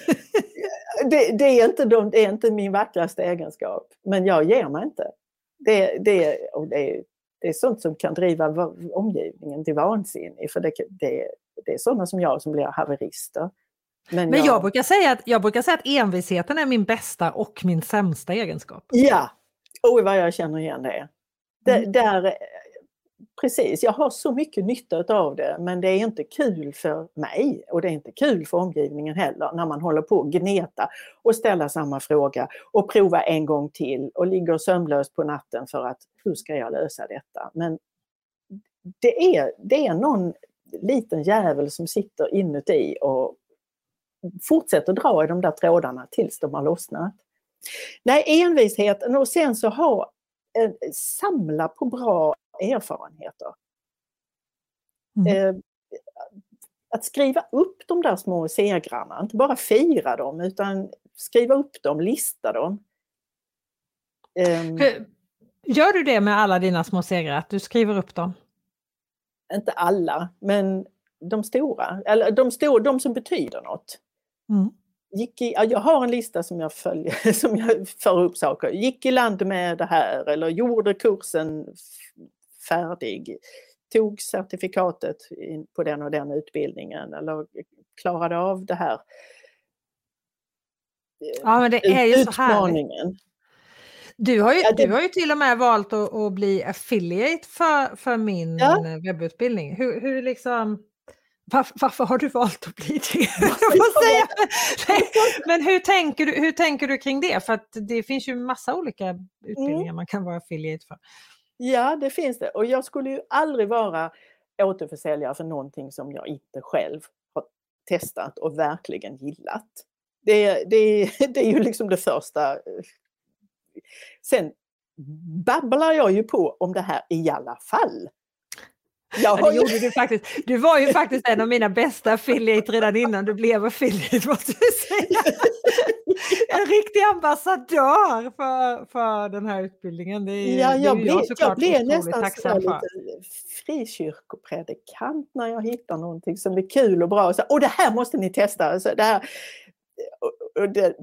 det, 1.05 1.39
det, 1.39 1.45
är 1.45 1.65
inte 1.65 1.85
de, 1.85 2.11
det 2.11 2.25
är 2.25 2.33
inte 2.33 2.51
min 2.51 2.73
vackraste 2.73 3.23
egenskap, 3.23 3.87
men 4.05 4.27
jag 4.27 4.45
ger 4.45 4.69
mig 4.69 4.85
inte. 4.85 5.11
Det, 5.59 5.99
det, 5.99 6.39
och 6.53 6.69
det, 6.69 7.03
det 7.41 7.49
är 7.49 7.53
sånt 7.53 7.81
som 7.81 7.95
kan 7.95 8.15
driva 8.15 8.67
omgivningen 8.93 9.65
till 9.65 9.75
vansinne, 9.75 10.49
för 10.53 10.61
det, 10.61 10.73
det, 10.91 11.29
det 11.67 11.73
är 11.73 11.79
sådana 11.79 12.07
som 12.07 12.21
jag 12.21 12.43
som 12.43 12.53
blir 12.53 12.65
haverister. 12.65 13.51
Men, 14.11 14.31
men 14.31 14.39
jag, 14.39 14.47
jag, 14.47 14.63
brukar 14.63 14.83
säga 14.83 15.13
att, 15.13 15.21
jag 15.25 15.43
brukar 15.43 15.63
säga 15.63 15.75
att 15.75 15.87
envisheten 15.87 16.59
är 16.59 16.67
min 16.67 16.85
bästa 16.85 17.31
och 17.31 17.61
min 17.65 17.83
sämsta 17.83 18.33
egenskap. 18.33 18.85
Ja, 18.91 19.31
oj 19.83 20.03
vad 20.03 20.19
jag 20.19 20.35
känner 20.35 20.59
igen 20.59 20.83
det. 20.83 21.09
det 21.65 21.77
mm. 21.77 21.93
där, 21.93 22.35
precis, 23.41 23.83
jag 23.83 23.93
har 23.93 24.11
så 24.11 24.33
mycket 24.33 24.65
nytta 24.65 25.15
av 25.15 25.37
det 25.37 25.57
men 25.61 25.81
det 25.81 25.89
är 25.89 25.97
inte 25.97 26.25
kul 26.25 26.73
för 26.75 27.09
mig 27.15 27.65
och 27.69 27.81
det 27.83 27.89
är 27.89 27.93
inte 27.93 28.13
kul 28.13 28.47
för 28.47 28.59
omgivningen 28.59 29.15
heller 29.15 29.53
när 29.53 29.67
man 29.67 29.81
håller 29.81 30.03
på 30.03 30.23
att 30.23 30.29
gneta 30.29 30.89
och 31.23 31.37
ställa 31.37 31.69
samma 31.69 32.01
fråga 32.01 32.49
och 32.73 32.91
prova 32.91 33.21
en 33.21 33.47
gång 33.47 33.71
till 33.71 34.11
och 34.15 34.27
ligger 34.27 34.59
sömnlös 34.59 35.11
på 35.11 35.25
natten 35.25 35.67
för 35.67 35.87
att 35.87 35.99
hur 36.25 36.35
ska 36.35 36.57
jag 36.57 36.73
lösa 36.73 37.07
detta? 37.07 37.51
Men 37.55 37.79
det 39.01 39.37
är, 39.37 39.53
det 39.59 39.87
är 39.87 39.95
någon 39.95 40.33
liten 40.83 41.23
jävel 41.23 41.71
som 41.71 41.87
sitter 41.87 42.35
inuti 42.35 42.97
och 43.01 43.37
fortsätter 44.43 44.93
dra 44.93 45.25
i 45.25 45.27
de 45.27 45.41
där 45.41 45.51
trådarna 45.51 46.07
tills 46.11 46.39
de 46.39 46.55
har 46.55 46.63
lossnat. 46.63 47.15
Nej, 48.03 48.25
envisheten 48.27 49.17
och 49.17 49.29
sen 49.29 49.57
så 49.57 49.69
ha, 49.69 50.13
eh, 50.59 50.71
samla 50.93 51.69
på 51.69 51.85
bra 51.85 52.35
erfarenheter. 52.61 53.55
Mm. 55.17 55.49
Eh, 55.49 55.61
att 56.91 57.05
skriva 57.05 57.47
upp 57.53 57.83
de 57.87 58.03
där 58.03 58.17
små 58.17 58.49
segrarna, 58.49 59.21
inte 59.23 59.37
bara 59.37 59.57
fira 59.57 60.17
dem 60.17 60.41
utan 60.41 60.91
skriva 61.15 61.55
upp 61.55 61.83
dem, 61.83 62.01
lista 62.01 62.53
dem. 62.53 62.85
Um, 64.41 64.79
Gör 65.67 65.93
du 65.93 66.03
det 66.03 66.21
med 66.21 66.39
alla 66.39 66.59
dina 66.59 66.85
små 66.85 67.03
segrar, 67.03 67.39
att 67.39 67.51
du 67.51 67.59
skriver 67.61 67.99
upp 67.99 68.15
dem? 68.15 68.33
Inte 69.55 69.73
alla, 69.73 70.29
men 70.39 70.87
de 71.31 71.45
stora, 71.45 72.03
eller 72.07 72.31
de, 72.31 72.51
stora, 72.51 72.83
de 72.83 73.01
som 73.01 73.13
betyder 73.13 73.63
något. 73.63 73.99
Mm. 74.49 74.71
Gick 75.13 75.43
i, 75.43 75.55
jag 75.69 75.79
har 75.79 76.05
en 76.05 76.11
lista 76.11 76.43
som 76.43 76.61
jag 76.61 76.73
följer, 76.73 77.33
som 77.33 77.57
jag 77.57 77.89
för 77.89 78.23
upp 78.23 78.37
saker. 78.37 78.71
Gick 78.71 79.07
i 79.07 79.11
land 79.11 79.47
med 79.47 79.79
det 79.79 79.85
här 79.85 80.29
eller 80.29 80.49
gjorde 80.49 80.95
kursen 80.95 81.67
färdig. 82.71 83.37
Tog 83.93 84.21
certifikatet 84.21 85.17
på 85.77 85.83
den 85.83 86.03
och 86.03 86.11
den 86.11 86.31
utbildningen 86.33 87.15
eller 87.15 87.47
klarade 88.03 88.39
av 88.39 88.67
det 88.67 88.75
här. 88.75 88.99
Ja 91.43 91.61
men 91.61 91.71
det 91.71 91.87
är 91.87 92.05
ju 92.05 92.25
så 92.25 92.31
härligt. 92.31 93.21
Du 94.17 94.41
har 94.41 94.55
ju, 94.55 94.61
ja, 94.61 94.73
det... 94.73 94.87
du 94.87 94.93
har 94.93 95.01
ju 95.01 95.09
till 95.09 95.31
och 95.31 95.39
med 95.39 95.59
valt 95.59 95.93
att, 95.93 96.15
att 96.15 96.33
bli 96.33 96.65
affiliate 96.65 97.49
för, 97.49 97.97
för 97.97 98.17
min 98.17 98.59
ja. 98.59 98.85
webbutbildning. 99.05 99.77
Hur, 99.77 100.01
hur 100.01 100.23
liksom, 100.23 100.83
varför, 101.45 101.75
varför, 101.81 102.05
har 102.05 102.19
du 102.19 102.29
valt 102.29 102.67
att 102.67 102.75
bli 102.75 103.01
det? 103.13 103.29
Men 105.47 105.63
hur 105.63 105.79
tänker, 105.79 106.27
du, 106.27 106.33
hur 106.33 106.53
tänker 106.53 106.89
du 106.89 106.99
kring 106.99 107.21
det? 107.21 107.47
För 107.47 107.53
att 107.53 107.69
det 107.89 108.03
finns 108.03 108.29
ju 108.29 108.37
massa 108.37 108.75
olika 108.75 109.15
utbildningar 109.45 109.83
mm. 109.83 109.97
man 109.97 110.07
kan 110.07 110.25
vara 110.25 110.37
affiliate 110.37 110.87
för. 110.87 110.97
Ja, 111.63 111.97
det 111.97 112.11
finns 112.11 112.39
det. 112.39 112.49
Och 112.49 112.65
jag 112.65 112.85
skulle 112.85 113.11
ju 113.11 113.21
aldrig 113.29 113.69
vara 113.69 114.11
återförsäljare 114.63 115.35
för 115.35 115.45
någonting 115.45 115.93
som 115.93 116.13
jag 116.13 116.27
inte 116.27 116.61
själv 116.63 117.01
har 117.35 117.45
testat 117.89 118.39
och 118.39 118.59
verkligen 118.59 119.17
gillat. 119.17 119.67
Det, 120.23 120.65
det, 120.65 121.11
det 121.29 121.41
är 121.41 121.53
ju 121.53 121.59
liksom 121.59 121.89
det 121.89 121.97
första. 121.97 122.59
Sen 124.23 124.53
babblar 125.47 125.93
jag 125.93 126.13
ju 126.13 126.23
på 126.23 126.57
om 126.61 126.73
det 126.73 126.81
här 126.81 127.03
i 127.09 127.31
alla 127.31 127.57
fall. 127.57 128.09
Jag 129.23 129.41
ja, 129.41 129.51
det 129.51 129.57
gjorde 129.57 129.79
du 129.79 129.91
faktiskt. 129.91 130.25
Du 130.47 130.57
var 130.57 130.79
ju 130.79 130.93
faktiskt 130.93 131.29
en 131.29 131.41
av 131.41 131.49
mina 131.49 131.69
bästa 131.69 132.13
affiliate 132.13 132.73
redan 132.73 132.97
innan 132.97 133.25
du 133.25 133.35
blev 133.35 133.65
affiliate 133.65 134.29
måste 134.29 134.53
jag 134.61 134.75
säga. 134.75 135.23
En 136.49 136.67
riktig 136.67 137.01
ambassadör 137.15 138.31
för, 138.37 138.85
för 138.85 139.29
den 139.29 139.47
här 139.47 139.63
utbildningen. 139.63 140.25
Det 140.25 140.33
är, 140.33 140.59
ja, 140.59 140.77
jag, 140.77 140.99
det 140.99 141.35
jag 141.39 141.57
blev 141.57 141.87
nästan 141.87 142.31
så 142.31 142.59
lite 142.59 142.81
frikyrkopredikant 143.65 145.31
när 145.33 145.47
jag 145.47 145.63
hittar 145.63 145.97
någonting 145.97 146.37
som 146.37 146.59
är 146.59 146.71
kul 146.71 147.03
och 147.03 147.09
bra. 147.09 147.29
Och, 147.29 147.37
så, 147.37 147.43
och 147.49 147.61
det 147.61 147.67
här 147.67 147.95
måste 147.95 148.17
ni 148.17 148.33
testa! 148.33 148.81
Så 148.81 148.95
det 148.95 149.03
här, 149.03 149.29
och 150.61 150.69
det, 150.69 150.97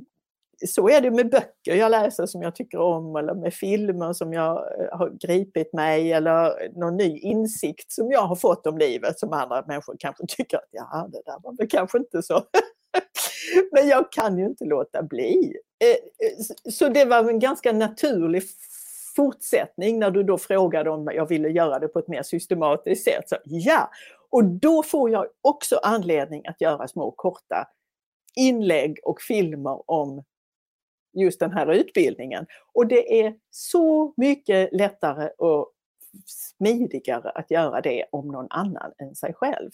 så 0.65 0.89
är 0.89 1.01
det 1.01 1.11
med 1.11 1.29
böcker 1.29 1.75
jag 1.75 1.91
läser 1.91 2.25
som 2.25 2.41
jag 2.41 2.55
tycker 2.55 2.79
om 2.79 3.15
eller 3.15 3.33
med 3.33 3.53
filmer 3.53 4.13
som 4.13 4.33
jag 4.33 4.57
eh, 4.57 4.97
har 4.97 5.09
gripit 5.09 5.73
mig 5.73 6.13
eller 6.13 6.69
någon 6.79 6.97
ny 6.97 7.17
insikt 7.17 7.91
som 7.91 8.11
jag 8.11 8.21
har 8.21 8.35
fått 8.35 8.67
om 8.67 8.77
livet 8.77 9.19
som 9.19 9.33
andra 9.33 9.63
människor 9.67 9.95
kanske 9.99 10.23
tycker 10.27 10.57
att 10.57 10.69
ja, 10.71 11.09
det 11.11 11.21
där 11.25 11.39
var 11.43 11.57
väl 11.57 11.69
kanske 11.69 11.97
inte 11.97 12.23
så. 12.23 12.33
Men 13.71 13.87
jag 13.87 14.11
kan 14.11 14.37
ju 14.37 14.45
inte 14.45 14.65
låta 14.65 15.03
bli. 15.03 15.57
Eh, 15.79 16.27
eh, 16.27 16.71
så 16.71 16.89
det 16.89 17.05
var 17.05 17.29
en 17.29 17.39
ganska 17.39 17.71
naturlig 17.71 18.43
fortsättning 19.15 19.99
när 19.99 20.11
du 20.11 20.23
då 20.23 20.37
frågade 20.37 20.89
om 20.89 21.09
jag 21.13 21.25
ville 21.29 21.49
göra 21.49 21.79
det 21.79 21.87
på 21.87 21.99
ett 21.99 22.07
mer 22.07 22.23
systematiskt 22.23 23.03
sätt. 23.03 23.29
Så, 23.29 23.35
ja, 23.43 23.89
och 24.29 24.43
då 24.43 24.83
får 24.83 25.09
jag 25.09 25.27
också 25.41 25.79
anledning 25.83 26.47
att 26.47 26.61
göra 26.61 26.87
små 26.87 27.11
korta 27.11 27.67
inlägg 28.35 28.99
och 29.03 29.21
filmer 29.21 29.91
om 29.91 30.23
just 31.13 31.39
den 31.39 31.51
här 31.51 31.71
utbildningen. 31.71 32.45
Och 32.73 32.87
det 32.87 33.21
är 33.21 33.35
så 33.49 34.13
mycket 34.17 34.73
lättare 34.73 35.29
och 35.37 35.71
smidigare 36.25 37.29
att 37.29 37.51
göra 37.51 37.81
det 37.81 38.05
om 38.11 38.27
någon 38.27 38.47
annan 38.49 38.91
än 38.97 39.15
sig 39.15 39.33
själv. 39.33 39.69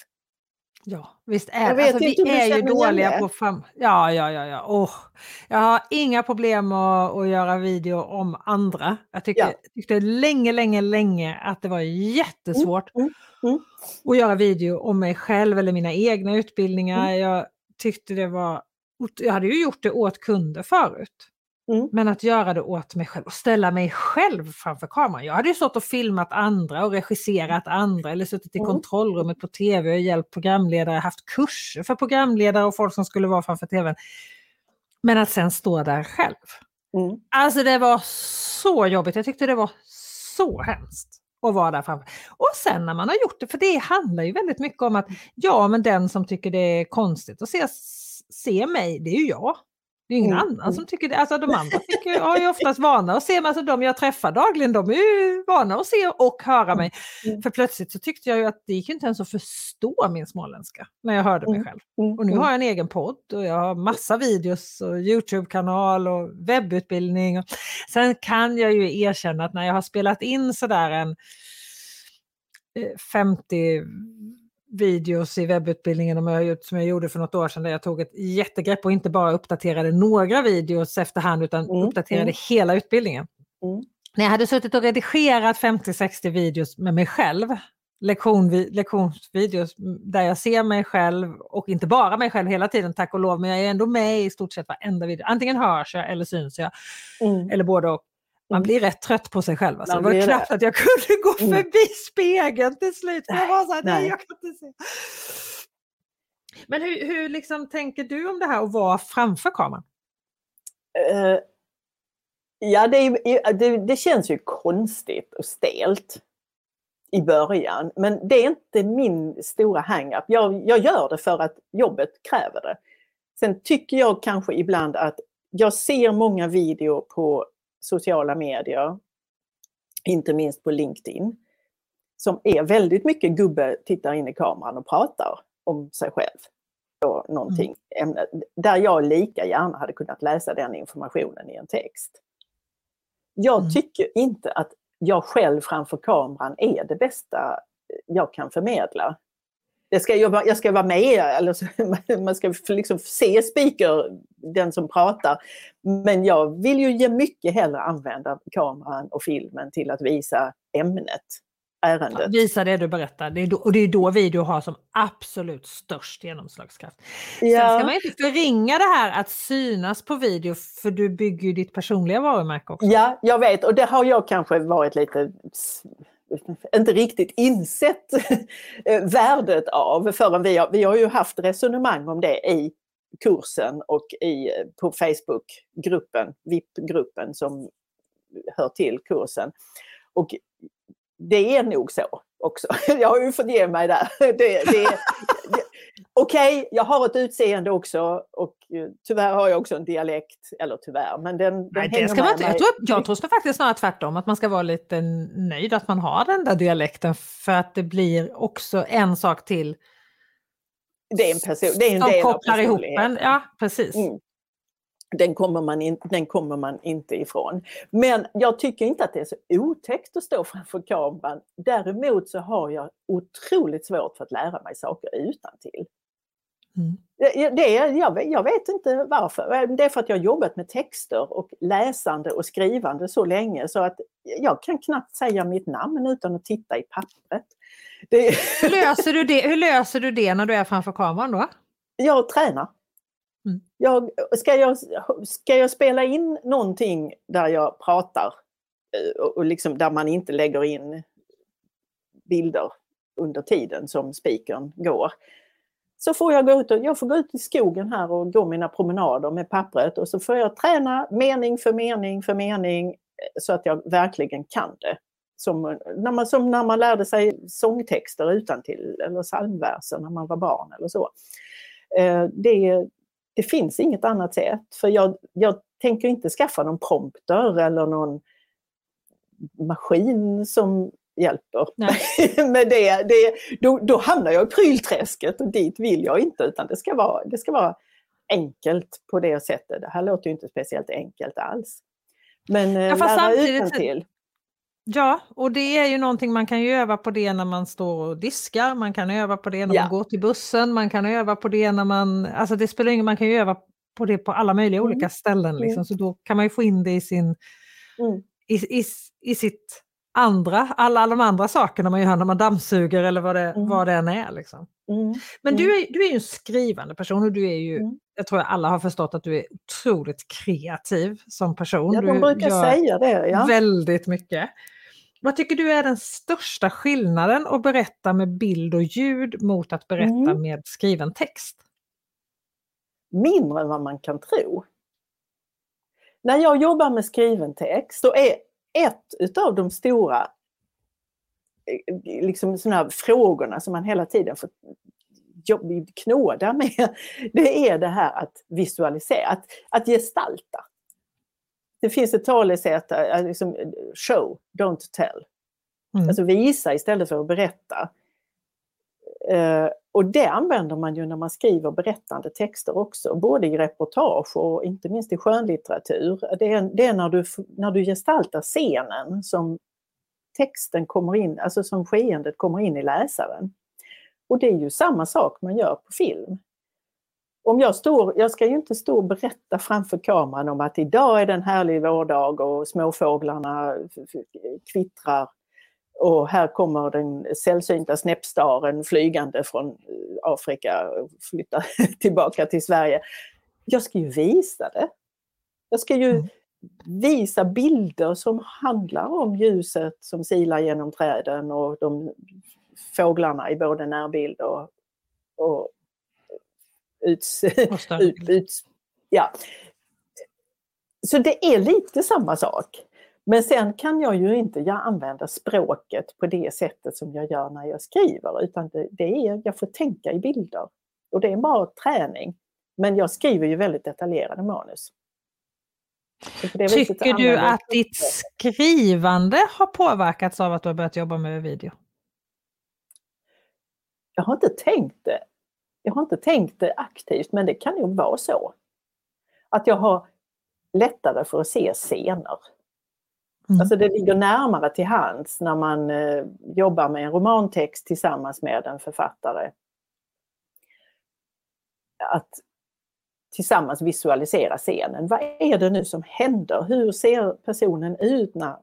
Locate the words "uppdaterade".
79.31-79.91, 81.87-82.23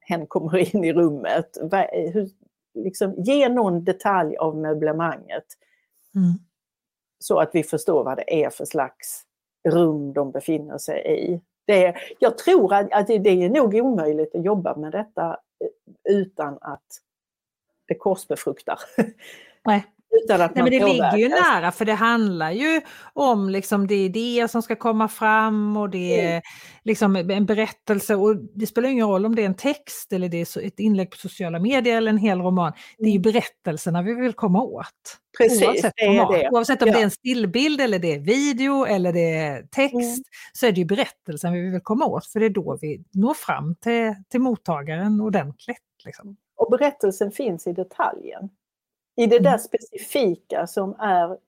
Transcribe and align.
hen 0.00 0.26
kommer 0.26 0.74
in 0.74 0.84
i 0.84 0.92
rummet? 0.92 1.58
Hur, 2.12 2.28
liksom, 2.74 3.14
ge 3.18 3.48
någon 3.48 3.84
detalj 3.84 4.36
av 4.36 4.56
möblemanget. 4.56 5.44
Mm. 6.14 6.32
Så 7.18 7.38
att 7.38 7.50
vi 7.52 7.62
förstår 7.62 8.04
vad 8.04 8.16
det 8.16 8.44
är 8.44 8.50
för 8.50 8.64
slags 8.64 9.24
rum 9.68 10.12
de 10.12 10.30
befinner 10.30 10.78
sig 10.78 11.24
i. 11.24 11.40
Det 11.68 11.94
jag 12.18 12.38
tror 12.38 12.74
att, 12.74 12.92
att 12.92 13.06
det 13.06 13.28
är 13.44 13.48
nog 13.48 13.74
omöjligt 13.74 14.34
att 14.34 14.44
jobba 14.44 14.76
med 14.76 14.92
detta 14.92 15.30
eh, 15.30 16.12
utan 16.14 16.58
att 16.60 16.86
det 17.86 17.94
korsbefruktar. 17.94 18.78
Nej. 19.64 19.86
Utan 20.10 20.40
att 20.40 20.54
Nej, 20.54 20.64
men 20.64 20.72
det 20.72 20.86
ligger 20.86 21.16
ju 21.16 21.28
nära 21.28 21.72
för 21.72 21.84
det 21.84 21.92
handlar 21.92 22.50
ju 22.50 22.80
om 23.12 23.48
liksom 23.48 23.86
det 23.86 24.04
idéer 24.04 24.46
som 24.46 24.62
ska 24.62 24.76
komma 24.76 25.08
fram 25.08 25.76
och 25.76 25.90
det 25.90 26.20
är 26.20 26.30
mm. 26.30 26.42
liksom 26.84 27.16
en 27.16 27.46
berättelse 27.46 28.14
och 28.14 28.36
det 28.36 28.66
spelar 28.66 28.88
ingen 28.88 29.08
roll 29.08 29.26
om 29.26 29.34
det 29.34 29.42
är 29.42 29.46
en 29.46 29.56
text 29.56 30.12
eller 30.12 30.28
det 30.28 30.36
är 30.36 30.66
ett 30.66 30.78
inlägg 30.80 31.10
på 31.10 31.16
sociala 31.16 31.58
medier 31.58 31.96
eller 31.96 32.10
en 32.10 32.18
hel 32.18 32.40
roman. 32.40 32.72
Det 32.98 33.04
är 33.04 33.10
ju 33.10 33.12
mm. 33.12 33.22
berättelserna 33.22 34.02
vi 34.02 34.14
vill 34.14 34.32
komma 34.32 34.62
åt. 34.62 34.84
Precis, 35.38 35.62
oavsett, 35.62 35.92
det 35.96 36.02
är 36.02 36.32
det. 36.32 36.50
oavsett 36.50 36.82
om 36.82 36.88
ja. 36.88 36.94
det 36.94 37.00
är 37.00 37.04
en 37.04 37.10
stillbild 37.10 37.80
eller 37.80 37.98
det 37.98 38.14
är 38.14 38.18
video 38.18 38.84
eller 38.84 39.12
det 39.12 39.34
är 39.34 39.62
text 39.62 39.94
mm. 39.94 40.24
så 40.52 40.66
är 40.66 40.72
det 40.72 40.78
ju 40.78 40.84
berättelsen 40.84 41.52
vi 41.52 41.70
vill 41.70 41.80
komma 41.80 42.06
åt 42.06 42.26
för 42.26 42.40
det 42.40 42.46
är 42.46 42.50
då 42.50 42.78
vi 42.80 43.04
når 43.14 43.34
fram 43.34 43.74
till, 43.74 44.14
till 44.30 44.40
mottagaren 44.40 45.20
ordentligt. 45.20 45.78
Liksom. 46.04 46.36
Och 46.56 46.70
berättelsen 46.70 47.30
finns 47.30 47.66
i 47.66 47.72
detaljen 47.72 48.50
i 49.18 49.26
det 49.26 49.38
där 49.38 49.50
mm. 49.50 49.58
specifika 49.58 50.66
som 50.66 50.96
är 50.98 51.38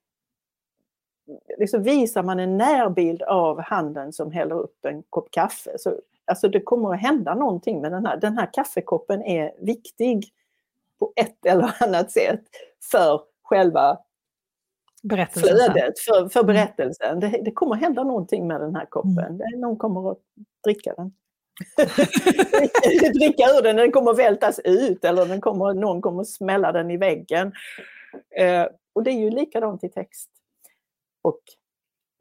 liksom 1.59 1.83
visar 1.83 2.23
man 2.23 2.41
en 2.41 2.57
närbild 2.57 3.23
av 3.23 3.61
handen 3.61 4.13
som 4.13 4.33
häller 4.33 4.55
upp 4.55 4.85
en 4.85 5.03
kopp 5.11 5.31
kaffe. 5.31 5.71
Så, 5.79 6.01
alltså 6.25 6.49
det 6.49 6.61
kommer 6.61 6.95
att 6.95 7.01
hända 7.01 7.35
någonting 7.35 7.81
med 7.81 7.93
den 7.93 8.07
här. 8.07 8.17
Den 8.17 8.39
här 8.39 8.53
kaffekoppen 8.53 9.23
är 9.23 9.53
viktig 9.59 10.29
på 10.99 11.13
ett 11.17 11.47
eller 11.47 11.75
annat 11.83 12.11
sätt 12.11 12.43
för 12.91 13.21
själva 13.43 13.99
berättelsen. 15.03 15.57
flödet, 15.57 15.99
för, 15.99 16.29
för 16.29 16.41
mm. 16.41 16.55
berättelsen. 16.55 17.21
Det, 17.21 17.29
det, 17.29 17.53
kommer 17.53 17.75
att 17.75 17.81
hända 17.81 18.05
någonting 18.05 18.47
med 18.47 18.61
den 18.61 18.77
här 18.77 18.87
koppen. 18.87 19.19
Mm. 19.19 19.61
Någon 19.61 19.77
kommer 19.77 20.11
att 20.11 20.19
dricka 20.65 20.95
den. 20.97 21.13
dricka 23.15 23.45
ur 23.45 23.63
den, 23.63 23.77
den 23.77 23.93
kommer 23.93 24.15
vältas 24.15 24.61
ut 24.65 25.05
eller 25.05 25.27
den 25.27 25.41
kommer, 25.41 25.75
någon 25.75 26.01
kommer 26.01 26.25
smälla 26.25 26.73
den 26.73 26.91
i 26.91 26.97
väggen. 26.97 27.53
Eh, 28.37 28.67
och 28.93 29.03
det 29.03 29.11
är 29.11 29.19
ju 29.19 29.31
likadant 29.31 29.85
i 29.85 29.89
text 29.89 30.31
och 31.23 31.41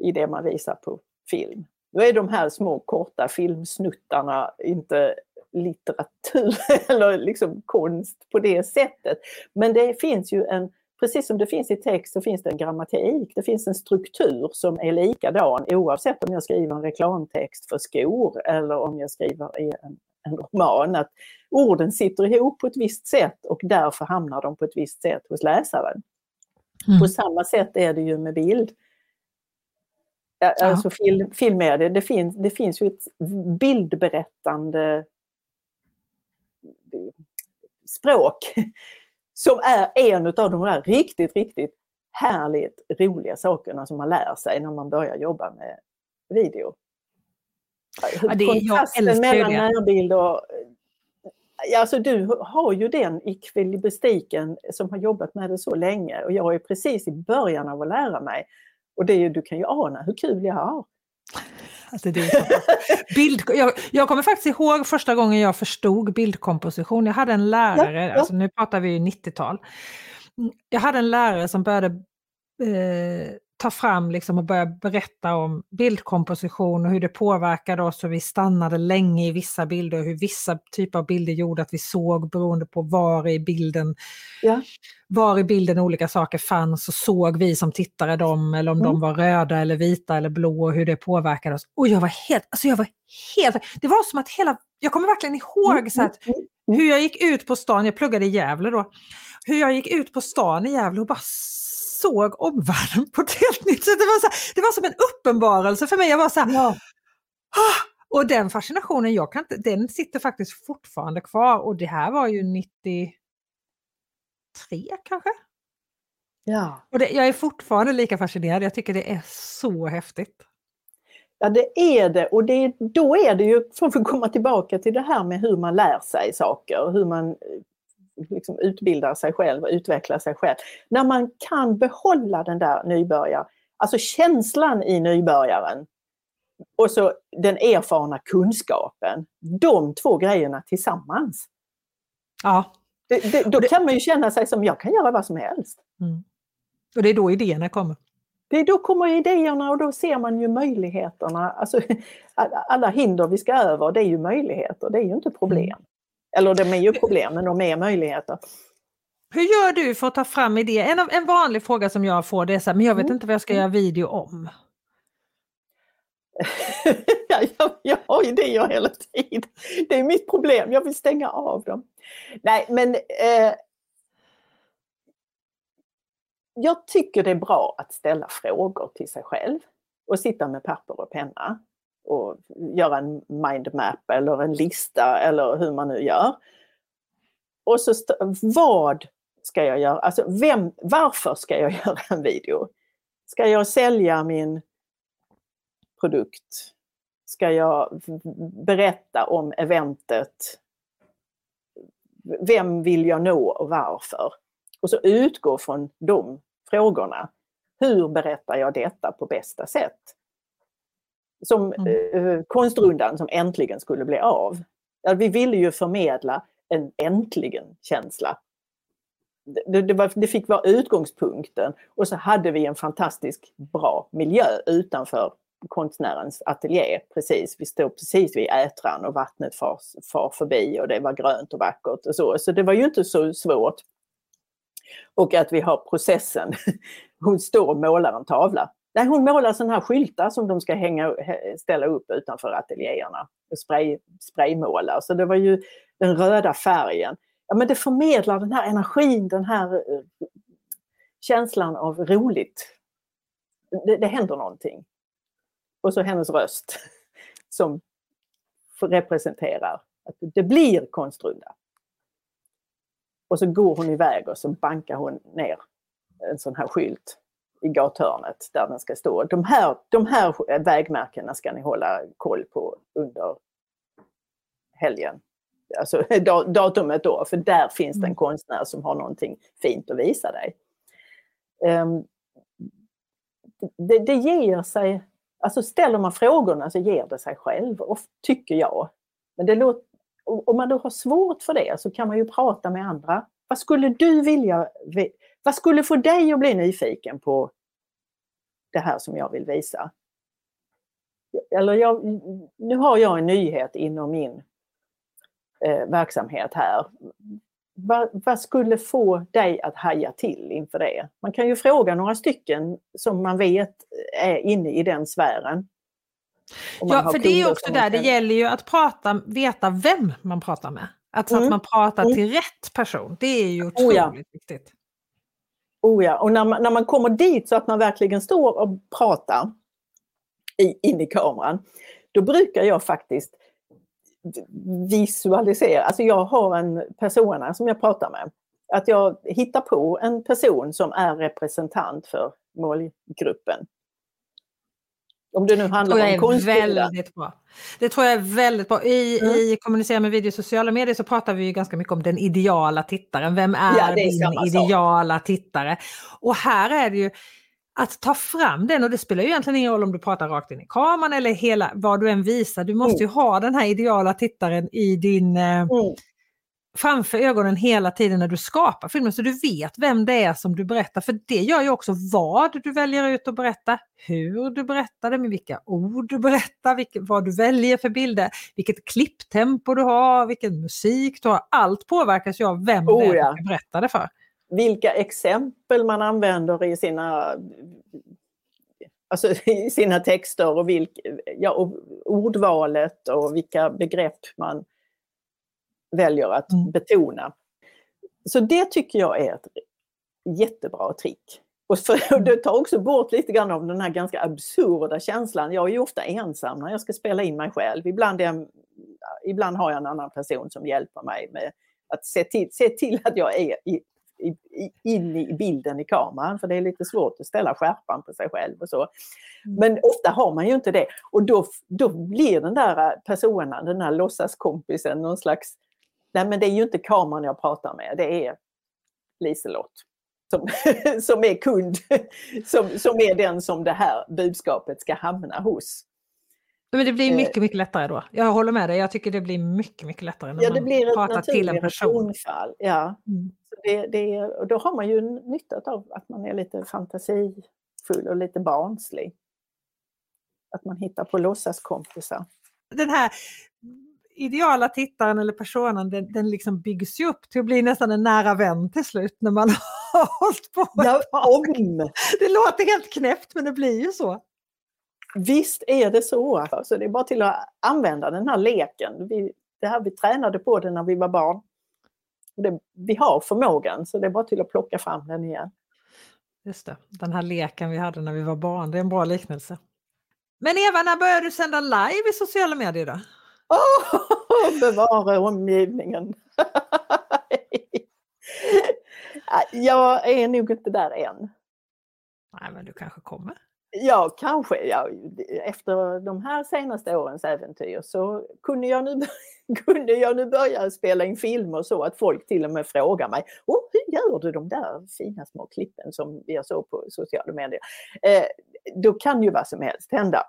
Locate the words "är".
2.02-2.14, 14.80-14.91, 27.78-27.93, 31.62-31.78, 39.64-39.92, 56.56-56.60, 59.14-59.30, 62.20-63.16, 117.28-117.34, 119.12-119.22, 121.80-122.10, 123.16-123.36, 147.09-147.13, 148.59-148.65, 153.99-154.05, 154.97-155.03, 156.73-156.77, 157.61-157.77, 162.55-162.59, 169.99-170.03, 177.32-177.36, 314.22-314.38, 317.42-317.52, 323.28-323.48, 340.91-341.15, 348.13-348.19, 353.55-353.77, 354.01-354.05, 356.86-356.89, 370.24-370.34, 383.09-383.15, 399.22-399.34, 405.70-405.74, 408.22-408.48, 413.40-413.56, 416.56-416.62, 426.45-426.51, 428.28-428.38, 431.24-431.41, 432.99-433.16, 446.26-446.34, 465.67-465.91, 466.86-466.89, 474.07-474.11, 478.78-478.80, 490.10-490.28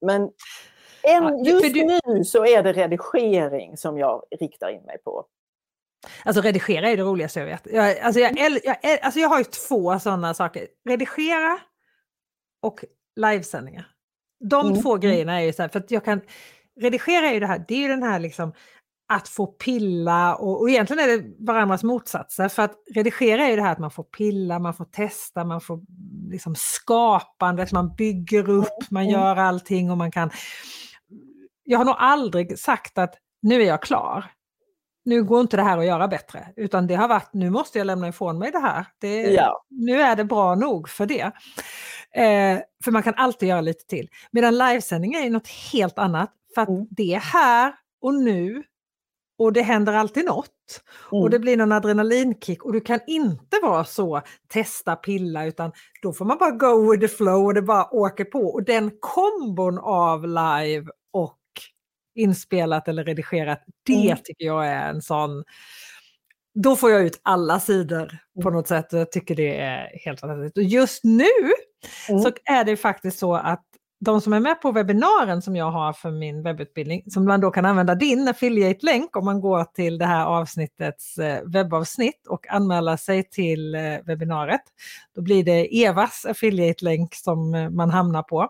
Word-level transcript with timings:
Men 0.00 0.30
än, 1.08 1.44
just 1.44 1.74
du... 1.74 2.00
nu 2.06 2.24
så 2.24 2.46
är 2.46 2.62
det 2.62 2.72
redigering 2.72 3.76
som 3.76 3.98
jag 3.98 4.22
riktar 4.40 4.68
in 4.68 4.82
mig 4.82 4.98
på. 5.04 5.24
Alltså 6.24 6.42
redigera 6.42 6.88
är 6.88 6.96
det 6.96 7.02
roligaste 7.02 7.40
jag 7.40 7.46
vet. 7.46 7.66
Jag, 7.72 7.98
alltså, 7.98 8.20
jag, 8.20 8.60
jag, 8.64 8.76
alltså 9.02 9.20
jag 9.20 9.28
har 9.28 9.38
ju 9.38 9.44
två 9.44 9.98
sådana 9.98 10.34
saker. 10.34 10.66
Redigera 10.88 11.58
och 12.62 12.84
livesändningar. 13.16 13.86
De 14.50 14.66
mm. 14.66 14.82
två 14.82 14.90
mm. 14.90 15.00
grejerna 15.00 15.40
är 15.40 15.44
ju 15.44 15.52
så 15.52 15.62
här, 15.62 15.68
för 15.68 15.78
att 15.78 15.90
jag 15.90 16.04
kan 16.04 16.20
redigera 16.80 17.26
är 17.26 17.34
ju 17.34 17.40
det 17.40 17.46
här, 17.46 17.64
det 17.68 17.74
är 17.74 17.78
ju 17.78 17.88
den 17.88 18.02
här 18.02 18.18
liksom 18.18 18.52
att 19.12 19.28
få 19.28 19.46
pilla 19.46 20.34
och, 20.34 20.60
och 20.60 20.70
egentligen 20.70 21.04
är 21.04 21.16
det 21.16 21.24
varandras 21.38 21.82
motsatser 21.82 22.48
för 22.48 22.62
att 22.62 22.74
redigera 22.94 23.44
är 23.44 23.50
ju 23.50 23.56
det 23.56 23.62
här 23.62 23.72
att 23.72 23.78
man 23.78 23.90
får 23.90 24.02
pilla, 24.02 24.58
man 24.58 24.74
får 24.74 24.84
testa, 24.84 25.44
man 25.44 25.60
får 25.60 25.80
liksom 26.30 26.54
skapandet, 26.56 27.72
man 27.72 27.94
bygger 27.94 28.50
upp, 28.50 28.90
man 28.90 29.02
mm. 29.02 29.12
gör 29.12 29.36
allting 29.36 29.90
och 29.90 29.98
man 29.98 30.10
kan... 30.10 30.30
Jag 31.70 31.78
har 31.78 31.84
nog 31.84 31.94
aldrig 31.98 32.58
sagt 32.58 32.98
att 32.98 33.14
nu 33.42 33.62
är 33.62 33.66
jag 33.66 33.82
klar. 33.82 34.24
Nu 35.04 35.24
går 35.24 35.40
inte 35.40 35.56
det 35.56 35.62
här 35.62 35.78
att 35.78 35.86
göra 35.86 36.08
bättre, 36.08 36.48
utan 36.56 36.86
det 36.86 36.94
har 36.94 37.08
varit 37.08 37.32
nu 37.32 37.50
måste 37.50 37.78
jag 37.78 37.86
lämna 37.86 38.08
ifrån 38.08 38.38
mig 38.38 38.50
det 38.50 38.58
här. 38.58 38.86
Det, 39.00 39.22
ja. 39.22 39.64
Nu 39.70 40.00
är 40.00 40.16
det 40.16 40.24
bra 40.24 40.54
nog 40.54 40.88
för 40.88 41.06
det. 41.06 41.32
Eh, 42.14 42.60
för 42.84 42.90
man 42.90 43.02
kan 43.02 43.14
alltid 43.14 43.48
göra 43.48 43.60
lite 43.60 43.86
till. 43.86 44.08
Medan 44.30 44.58
livesändning 44.58 45.14
är 45.14 45.30
något 45.30 45.48
helt 45.72 45.98
annat. 45.98 46.32
För 46.54 46.62
att 46.62 46.68
mm. 46.68 46.86
det 46.90 47.14
är 47.14 47.20
här 47.20 47.74
och 48.02 48.14
nu 48.14 48.62
och 49.38 49.52
det 49.52 49.62
händer 49.62 49.92
alltid 49.92 50.24
något. 50.24 50.82
Mm. 51.12 51.22
Och 51.22 51.30
det 51.30 51.38
blir 51.38 51.56
någon 51.56 51.72
adrenalinkick 51.72 52.64
och 52.64 52.72
du 52.72 52.80
kan 52.80 53.00
inte 53.06 53.56
vara 53.62 53.84
så 53.84 54.22
testa, 54.48 54.96
pilla 54.96 55.46
utan 55.46 55.72
då 56.02 56.12
får 56.12 56.24
man 56.24 56.38
bara 56.38 56.50
go 56.50 56.90
with 56.90 57.00
the 57.00 57.16
flow 57.16 57.44
och 57.44 57.54
det 57.54 57.62
bara 57.62 57.94
åker 57.94 58.24
på. 58.24 58.40
Och 58.40 58.64
den 58.64 58.90
kombon 59.00 59.78
av 59.78 60.26
live 60.26 60.86
inspelat 62.18 62.88
eller 62.88 63.04
redigerat, 63.04 63.64
det 63.86 64.06
mm. 64.06 64.18
tycker 64.24 64.46
jag 64.46 64.66
är 64.66 64.88
en 64.88 65.02
sån 65.02 65.44
då 66.62 66.76
får 66.76 66.90
jag 66.90 67.02
ut 67.02 67.20
alla 67.22 67.60
sidor 67.60 68.18
på 68.42 68.48
mm. 68.48 68.54
något 68.54 68.68
sätt 68.68 68.92
och 68.92 68.98
jag 68.98 69.12
tycker 69.12 69.34
det 69.34 69.60
är 69.60 69.98
helt 70.04 70.20
fantastiskt. 70.20 70.56
Och 70.56 70.62
just 70.62 71.04
nu 71.04 71.24
mm. 72.08 72.22
så 72.22 72.30
är 72.44 72.64
det 72.64 72.76
faktiskt 72.76 73.18
så 73.18 73.34
att 73.34 73.64
de 74.00 74.20
som 74.20 74.32
är 74.32 74.40
med 74.40 74.60
på 74.60 74.72
webbinaren 74.72 75.42
som 75.42 75.56
jag 75.56 75.70
har 75.70 75.92
för 75.92 76.10
min 76.10 76.42
webbutbildning, 76.42 77.02
som 77.06 77.24
man 77.24 77.40
då 77.40 77.50
kan 77.50 77.64
använda 77.64 77.94
din 77.94 78.28
affiliate-länk 78.28 79.16
om 79.16 79.24
man 79.24 79.40
går 79.40 79.64
till 79.64 79.98
det 79.98 80.06
här 80.06 80.24
avsnittets 80.26 81.18
eh, 81.18 81.42
webbavsnitt 81.44 82.26
och 82.28 82.50
anmäla 82.50 82.96
sig 82.96 83.30
till 83.30 83.74
eh, 83.74 83.80
webbinariet. 84.04 84.60
Då 85.14 85.22
blir 85.22 85.44
det 85.44 85.84
Evas 85.84 86.26
affiliate-länk 86.28 87.14
som 87.14 87.54
eh, 87.54 87.70
man 87.70 87.90
hamnar 87.90 88.22
på. 88.22 88.48